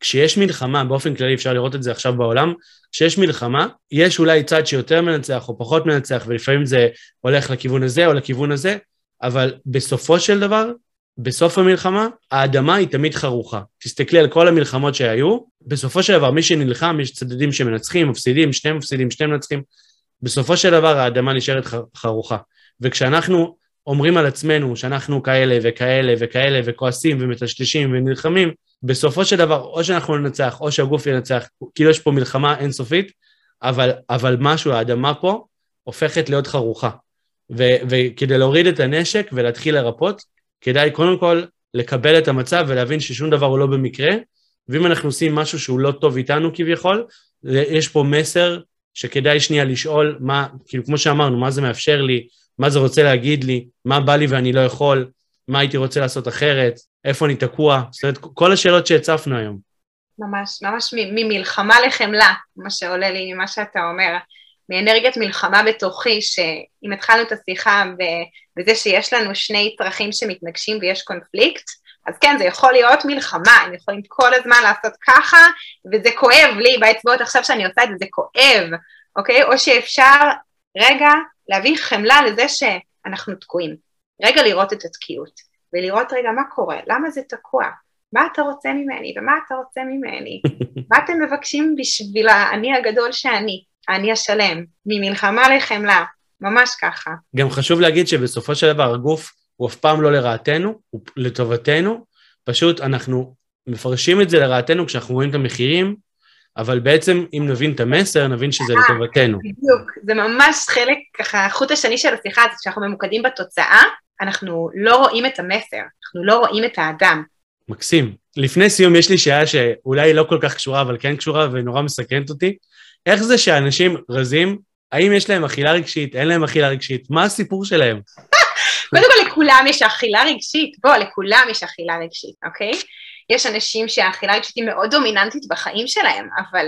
שכשיש 0.00 0.38
מלחמה, 0.38 0.84
באופן 0.84 1.14
כללי 1.14 1.34
אפשר 1.34 1.52
לראות 1.52 1.74
את 1.74 1.82
זה 1.82 1.90
עכשיו 1.90 2.16
בעולם, 2.16 2.54
כשיש 2.92 3.18
מלחמה, 3.18 3.66
יש 3.90 4.18
אולי 4.18 4.42
צד 4.42 4.66
שיותר 4.66 5.02
מנצח 5.02 5.48
או 5.48 5.58
פחות 5.58 5.86
מנצח, 5.86 6.24
ולפעמים 6.26 6.66
זה 6.66 6.88
הולך 7.20 7.50
לכיוון 7.50 7.82
הזה 7.82 8.06
או 8.06 8.12
לכיוון 8.12 8.52
הזה, 8.52 8.76
אבל 9.22 9.54
בסופו 9.66 10.20
של 10.20 10.40
דבר, 10.40 10.70
בסוף 11.18 11.58
המלחמה, 11.58 12.08
האדמה 12.30 12.74
היא 12.74 12.88
תמיד 12.88 13.14
חרוכה. 13.14 13.60
תסתכלי 13.84 14.18
על 14.18 14.28
כל 14.28 14.48
המלחמות 14.48 14.94
שהיו, 14.94 15.38
בסופו 15.66 16.02
של 16.02 16.12
דבר 16.12 16.30
מי 16.30 16.42
שנלחם, 16.42 17.00
יש 17.00 17.12
צדדים 17.12 17.52
שמנצחים, 17.52 18.08
מפסידים, 18.08 18.52
שני 18.52 18.72
מפסידים, 18.72 19.10
שני 19.10 19.26
מנצחים, 19.26 19.62
בסופו 20.22 20.56
של 20.56 20.70
דבר 20.70 20.98
האדמה 20.98 21.32
נשארת 21.32 21.66
חרוכה. 21.96 22.36
וכשאנחנו 22.80 23.56
אומרים 23.86 24.16
על 24.16 24.26
עצמנו 24.26 24.76
שאנחנו 24.76 25.22
כאלה 25.22 25.58
וכאלה 25.62 26.14
וכאלה 26.18 26.60
וכועסים 26.64 27.18
ומטשטשים 27.20 27.92
ונלחמים, 27.92 28.52
בסופו 28.82 29.24
של 29.24 29.36
דבר 29.36 29.62
או 29.62 29.84
שאנחנו 29.84 30.16
ננצח 30.18 30.60
או 30.60 30.72
שהגוף 30.72 31.06
ינצח, 31.06 31.48
כאילו 31.74 31.90
יש 31.90 32.00
פה 32.00 32.10
מלחמה 32.10 32.58
אינסופית, 32.58 33.12
אבל, 33.62 33.92
אבל 34.10 34.36
משהו, 34.40 34.72
האדמה 34.72 35.14
פה 35.14 35.44
הופכת 35.82 36.28
להיות 36.28 36.46
חרוכה. 36.46 36.90
ו- 37.58 37.76
וכדי 37.90 38.38
להוריד 38.38 38.66
את 38.66 38.80
הנשק 38.80 39.30
ולהתחיל 39.32 39.74
לרפות, 39.74 40.22
כדאי 40.60 40.90
קודם 40.90 41.18
כל 41.18 41.42
לקבל 41.74 42.18
את 42.18 42.28
המצב 42.28 42.64
ולהבין 42.68 43.00
ששום 43.00 43.30
דבר 43.30 43.46
הוא 43.46 43.58
לא 43.58 43.66
במקרה, 43.66 44.10
ואם 44.68 44.86
אנחנו 44.86 45.08
עושים 45.08 45.34
משהו 45.34 45.58
שהוא 45.58 45.80
לא 45.80 45.92
טוב 45.92 46.16
איתנו 46.16 46.50
כביכול, 46.54 47.06
יש 47.44 47.88
פה 47.88 48.02
מסר 48.02 48.60
שכדאי 48.94 49.40
שנייה 49.40 49.64
לשאול 49.64 50.18
מה, 50.20 50.46
כאילו 50.66 50.84
כמו 50.84 50.98
שאמרנו, 50.98 51.38
מה 51.38 51.50
זה 51.50 51.62
מאפשר 51.62 52.02
לי, 52.02 52.26
מה 52.58 52.70
זה 52.70 52.78
רוצה 52.78 53.02
להגיד 53.02 53.44
לי, 53.44 53.66
מה 53.84 54.00
בא 54.00 54.16
לי 54.16 54.26
ואני 54.26 54.52
לא 54.52 54.60
יכול, 54.60 55.08
מה 55.48 55.58
הייתי 55.58 55.76
רוצה 55.76 56.00
לעשות 56.00 56.28
אחרת, 56.28 56.74
איפה 57.06 57.26
אני 57.26 57.36
תקוע, 57.36 57.82
זאת 57.90 58.04
אומרת, 58.04 58.18
כל 58.18 58.52
השאלות 58.52 58.86
שהצפנו 58.86 59.38
היום. 59.38 59.58
ממש, 60.18 60.62
ממש 60.62 60.94
ממלחמה 60.94 61.80
לחמלה, 61.80 62.34
מה 62.56 62.70
שעולה 62.70 63.10
לי 63.10 63.32
ממה 63.32 63.48
שאתה 63.48 63.80
אומר. 63.90 64.16
מאנרגיית 64.68 65.16
מלחמה 65.16 65.62
בתוכי, 65.62 66.22
שאם 66.22 66.92
התחלנו 66.92 67.22
את 67.22 67.32
השיחה 67.32 67.84
בזה 68.56 68.74
שיש 68.74 69.12
לנו 69.12 69.34
שני 69.34 69.74
צרכים 69.78 70.12
שמתנגשים 70.12 70.78
ויש 70.80 71.02
קונפליקט, 71.02 71.64
אז 72.06 72.14
כן, 72.20 72.38
זה 72.38 72.44
יכול 72.44 72.72
להיות 72.72 73.04
מלחמה, 73.04 73.52
הם 73.52 73.74
יכולים 73.74 74.02
כל 74.08 74.34
הזמן 74.34 74.56
לעשות 74.62 74.92
ככה, 75.06 75.46
וזה 75.92 76.08
כואב 76.18 76.56
לי 76.58 76.78
באצבעות 76.80 77.20
עכשיו 77.20 77.44
שאני 77.44 77.66
עושה 77.66 77.84
את 77.84 77.88
זה, 77.88 77.94
זה 77.98 78.06
כואב, 78.10 78.70
אוקיי? 79.16 79.42
או 79.42 79.58
שאפשר 79.58 80.30
רגע 80.76 81.10
להביא 81.48 81.76
חמלה 81.76 82.22
לזה 82.22 82.48
שאנחנו 82.48 83.34
תקועים. 83.34 83.76
רגע 84.22 84.42
לראות 84.42 84.72
את 84.72 84.84
התקיעות, 84.84 85.40
ולראות 85.76 86.12
רגע 86.12 86.30
מה 86.30 86.42
קורה, 86.54 86.78
למה 86.86 87.10
זה 87.10 87.20
תקוע, 87.28 87.64
מה 88.12 88.26
אתה 88.32 88.42
רוצה 88.42 88.68
ממני? 88.72 89.14
ומה 89.18 89.32
אתה 89.46 89.54
רוצה 89.54 89.80
ממני, 89.84 90.40
מה 90.90 90.98
אתם 91.04 91.22
מבקשים 91.22 91.74
בשביל 91.78 92.28
האני 92.28 92.74
הגדול 92.74 93.12
שאני. 93.12 93.64
אני 93.88 94.12
השלם, 94.12 94.64
ממלחמה 94.86 95.56
לחמלה, 95.56 96.04
ממש 96.40 96.70
ככה. 96.80 97.10
גם 97.36 97.50
חשוב 97.50 97.80
להגיד 97.80 98.08
שבסופו 98.08 98.54
של 98.54 98.72
דבר 98.72 98.94
הגוף 98.94 99.32
הוא 99.56 99.68
אף 99.68 99.74
פעם 99.74 100.02
לא 100.02 100.12
לרעתנו, 100.12 100.80
הוא 100.90 101.00
לטובתנו, 101.16 102.04
פשוט 102.44 102.80
אנחנו 102.80 103.34
מפרשים 103.66 104.20
את 104.20 104.30
זה 104.30 104.38
לרעתנו 104.38 104.86
כשאנחנו 104.86 105.14
רואים 105.14 105.30
את 105.30 105.34
המחירים, 105.34 105.96
אבל 106.56 106.78
בעצם 106.78 107.24
אם 107.32 107.46
נבין 107.48 107.72
את 107.72 107.80
המסר, 107.80 108.28
נבין 108.28 108.52
שזה 108.52 108.72
אה, 108.72 108.78
לטובתנו. 108.80 109.38
בדיוק, 109.38 109.90
זה 110.06 110.14
ממש 110.14 110.66
חלק, 110.68 110.98
ככה, 111.18 111.46
החוט 111.46 111.70
השני 111.70 111.98
של 111.98 112.14
השיחה 112.14 112.42
הזאת, 112.42 112.56
כשאנחנו 112.60 112.82
ממוקדים 112.82 113.22
בתוצאה, 113.22 113.82
אנחנו 114.20 114.70
לא 114.74 114.96
רואים 114.96 115.26
את 115.26 115.38
המסר, 115.38 115.76
אנחנו 115.76 116.24
לא 116.24 116.38
רואים 116.38 116.64
את 116.64 116.78
האדם. 116.78 117.22
מקסים. 117.68 118.14
לפני 118.36 118.70
סיום 118.70 118.96
יש 118.96 119.10
לי 119.10 119.18
שאלה 119.18 119.46
שאולי 119.46 120.12
לא 120.12 120.26
כל 120.28 120.38
כך 120.42 120.54
קשורה, 120.54 120.80
אבל 120.82 120.96
כן 121.00 121.16
קשורה 121.16 121.48
ונורא 121.52 121.82
מסכנת 121.82 122.30
אותי. 122.30 122.56
איך 123.06 123.22
זה 123.22 123.38
שאנשים 123.38 123.96
רזים, 124.10 124.58
האם 124.92 125.12
יש 125.12 125.30
להם 125.30 125.44
אכילה 125.44 125.72
רגשית, 125.72 126.16
אין 126.16 126.28
להם 126.28 126.44
אכילה 126.44 126.68
רגשית, 126.68 127.10
מה 127.10 127.24
הסיפור 127.24 127.64
שלהם? 127.64 128.00
קודם 128.90 129.04
כל 129.04 129.30
לכולם 129.30 129.64
יש 129.68 129.82
אכילה 129.82 130.24
רגשית, 130.24 130.76
בוא, 130.82 130.96
לכולם 130.96 131.46
יש 131.50 131.62
אכילה 131.62 131.98
רגשית, 131.98 132.34
אוקיי? 132.46 132.72
יש 133.30 133.46
אנשים 133.46 133.88
שהאכילה 133.88 134.32
הרגשית 134.32 134.56
היא 134.56 134.64
מאוד 134.64 134.90
דומיננטית 134.90 135.42
בחיים 135.48 135.86
שלהם, 135.86 136.28
אבל 136.38 136.66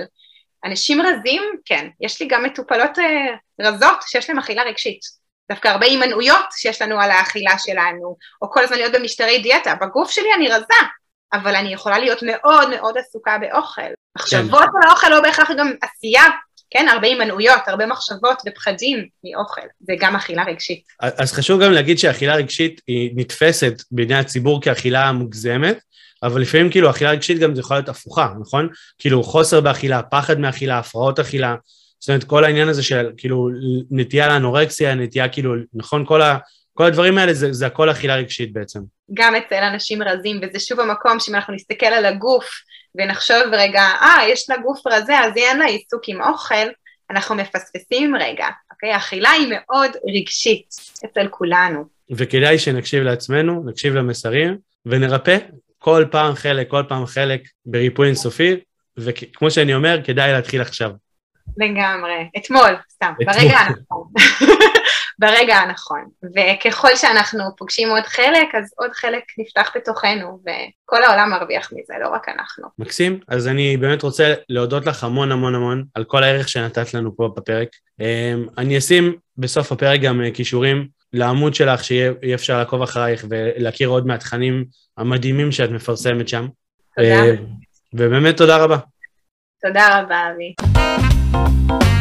אנשים 0.65 1.01
רזים, 1.01 1.43
כן, 1.65 1.89
יש 2.01 2.21
לי 2.21 2.29
גם 2.29 2.45
מטופלות 2.45 2.99
אה, 2.99 3.35
רזות 3.61 4.03
שיש 4.07 4.31
להם 4.31 4.39
אכילה 4.39 4.63
רגשית. 4.63 5.01
דווקא 5.51 5.69
הרבה 5.69 5.87
הימנעויות 5.87 6.45
שיש 6.57 6.83
לנו 6.83 7.01
על 7.01 7.11
האכילה 7.11 7.59
שלנו, 7.59 8.17
או 8.43 8.51
כל 8.51 8.65
הזמן 8.65 8.77
להיות 8.77 8.93
במשטרי 8.93 9.39
דיאטה. 9.39 9.75
בגוף 9.81 10.11
שלי 10.11 10.35
אני 10.37 10.49
רזה, 10.49 10.79
אבל 11.33 11.57
אני 11.57 11.73
יכולה 11.73 11.99
להיות 11.99 12.19
מאוד 12.23 12.71
מאוד 12.71 12.95
עסוקה 12.99 13.39
באוכל. 13.39 13.83
מחשבות 14.19 14.61
כן. 14.61 14.79
על 14.83 14.89
האוכל 14.89 15.09
לא 15.09 15.21
בהכרח 15.21 15.51
גם 15.59 15.73
עשייה, 15.83 16.23
כן, 16.71 16.89
הרבה 16.89 17.07
הימנעויות, 17.07 17.61
הרבה 17.67 17.87
מחשבות 17.87 18.43
ופחדים 18.47 19.07
מאוכל, 19.25 19.67
זה 19.81 19.93
גם 19.99 20.17
אכילה 20.17 20.45
רגשית. 20.45 20.83
אז 21.01 21.33
חשוב 21.33 21.63
גם 21.63 21.73
להגיד 21.73 21.99
שאכילה 21.99 22.35
רגשית 22.35 22.81
היא 22.87 23.11
נתפסת 23.15 23.73
בעיני 23.91 24.15
הציבור 24.15 24.63
כאכילה 24.63 25.13
מוגזמת, 25.13 25.79
אבל 26.23 26.41
לפעמים 26.41 26.71
כאילו 26.71 26.91
אכילה 26.91 27.11
רגשית 27.11 27.39
גם 27.39 27.55
זה 27.55 27.61
יכול 27.61 27.77
להיות 27.77 27.89
הפוכה, 27.89 28.29
נכון? 28.41 28.69
כאילו 28.99 29.23
חוסר 29.23 29.61
באכילה, 29.61 30.03
פחד 30.03 30.39
מאכילה, 30.39 30.79
הפרעות 30.79 31.19
אכילה, 31.19 31.55
זאת 32.01 32.09
אומרת 32.09 32.25
כל 32.25 32.45
העניין 32.45 32.69
הזה 32.69 32.83
של 32.83 33.11
כאילו 33.17 33.49
נטייה 33.91 34.29
לאנורקסיה, 34.29 34.95
נטייה 34.95 35.29
כאילו, 35.29 35.55
נכון? 35.75 36.07
כל, 36.07 36.23
ה, 36.23 36.39
כל 36.75 36.85
הדברים 36.85 37.19
האלה 37.19 37.35
זה, 37.35 37.53
זה 37.53 37.67
הכל 37.67 37.91
אכילה 37.91 38.17
רגשית 38.17 38.53
בעצם. 38.53 38.81
גם 39.15 39.35
אצל 39.35 39.63
אנשים 39.73 40.03
רזים, 40.03 40.41
וזה 40.43 40.61
שוב 40.61 40.81
המקום 40.81 41.21
שאם 41.21 41.35
אנחנו 41.35 41.55
נסתכל 41.55 41.87
על 41.87 42.05
הגוף 42.05 42.47
ונחשוב 42.95 43.37
רגע, 43.53 43.83
אה, 43.83 44.29
יש 44.29 44.51
לה 44.51 44.57
גוף 44.57 44.87
רזה, 44.87 45.19
אז 45.19 45.33
אין 45.37 45.59
לה 45.59 45.65
עיסוק 45.65 46.03
עם 46.07 46.23
אוכל, 46.23 46.69
אנחנו 47.11 47.35
מפספסים 47.35 48.17
רגע, 48.17 48.47
אוקיי? 48.73 48.97
אכילה 48.97 49.31
היא 49.31 49.49
מאוד 49.51 49.91
רגשית 50.15 50.67
אצל 51.05 51.29
כולנו. 51.31 51.85
וכדאי 52.11 52.59
שנקשיב 52.59 53.03
לעצמנו, 53.03 53.63
נקשיב 53.67 53.95
למסרים, 53.95 54.59
ונרפא 54.87 55.39
כל 55.79 56.05
פעם 56.11 56.35
חלק, 56.35 56.71
כל 56.71 56.83
פעם 56.89 57.07
חלק 57.07 57.41
בריפוי 57.67 58.07
אינסופי, 58.07 58.57
וכמו 58.99 59.51
שאני 59.51 59.75
אומר, 59.75 60.01
כדאי 60.05 60.33
להתחיל 60.33 60.61
עכשיו. 60.61 60.91
לגמרי, 61.57 62.29
אתמול, 62.37 62.77
סתם, 62.93 63.13
אתמול. 63.23 63.35
ברגע 63.35 63.59
הנכון. 63.59 64.07
ברגע 65.19 65.57
הנכון. 65.57 66.05
וככל 66.37 66.97
שאנחנו 66.97 67.45
פוגשים 67.57 67.89
עוד 67.89 68.05
חלק, 68.07 68.55
אז 68.55 68.73
עוד 68.77 68.91
חלק 68.93 69.23
נפתח 69.39 69.71
בתוכנו, 69.77 70.41
וכל 70.43 71.03
העולם 71.03 71.31
מרוויח 71.31 71.73
מזה, 71.73 71.95
לא 72.03 72.09
רק 72.09 72.29
אנחנו. 72.29 72.69
מקסים. 72.79 73.21
אז 73.29 73.49
אני 73.49 73.77
באמת 73.77 74.03
רוצה 74.03 74.35
להודות 74.49 74.87
לך 74.87 75.05
המון 75.05 75.33
המון 75.33 75.55
המון 75.55 75.85
על 75.95 76.05
כל 76.05 76.23
הערך 76.23 76.49
שנתת 76.49 76.95
לנו 76.95 77.17
פה 77.17 77.33
בפרק. 77.37 77.69
אמ, 78.01 78.47
אני 78.59 78.79
אשים 78.79 79.17
בסוף 79.39 79.73
הפרק 79.73 80.01
גם 80.01 80.21
אה, 80.21 80.31
כישורים 80.35 80.89
לעמוד 81.13 81.55
שלך, 81.55 81.85
שיהיה 81.85 82.35
אפשר 82.35 82.59
לעקוב 82.59 82.83
אחרייך 82.83 83.25
ולהכיר 83.31 83.89
עוד 83.89 84.07
מהתכנים 84.07 84.65
המדהימים 84.97 85.53
שאת 85.53 85.71
מפרסמת 85.71 86.29
שם. 86.29 86.47
תודה. 86.97 87.09
אה, 87.09 87.35
ובאמת 87.95 88.37
תודה 88.37 88.57
רבה. 88.57 88.77
תודה 89.63 90.01
רבה, 90.01 90.31
אבי. 90.35 90.88
Bye. 91.33 91.98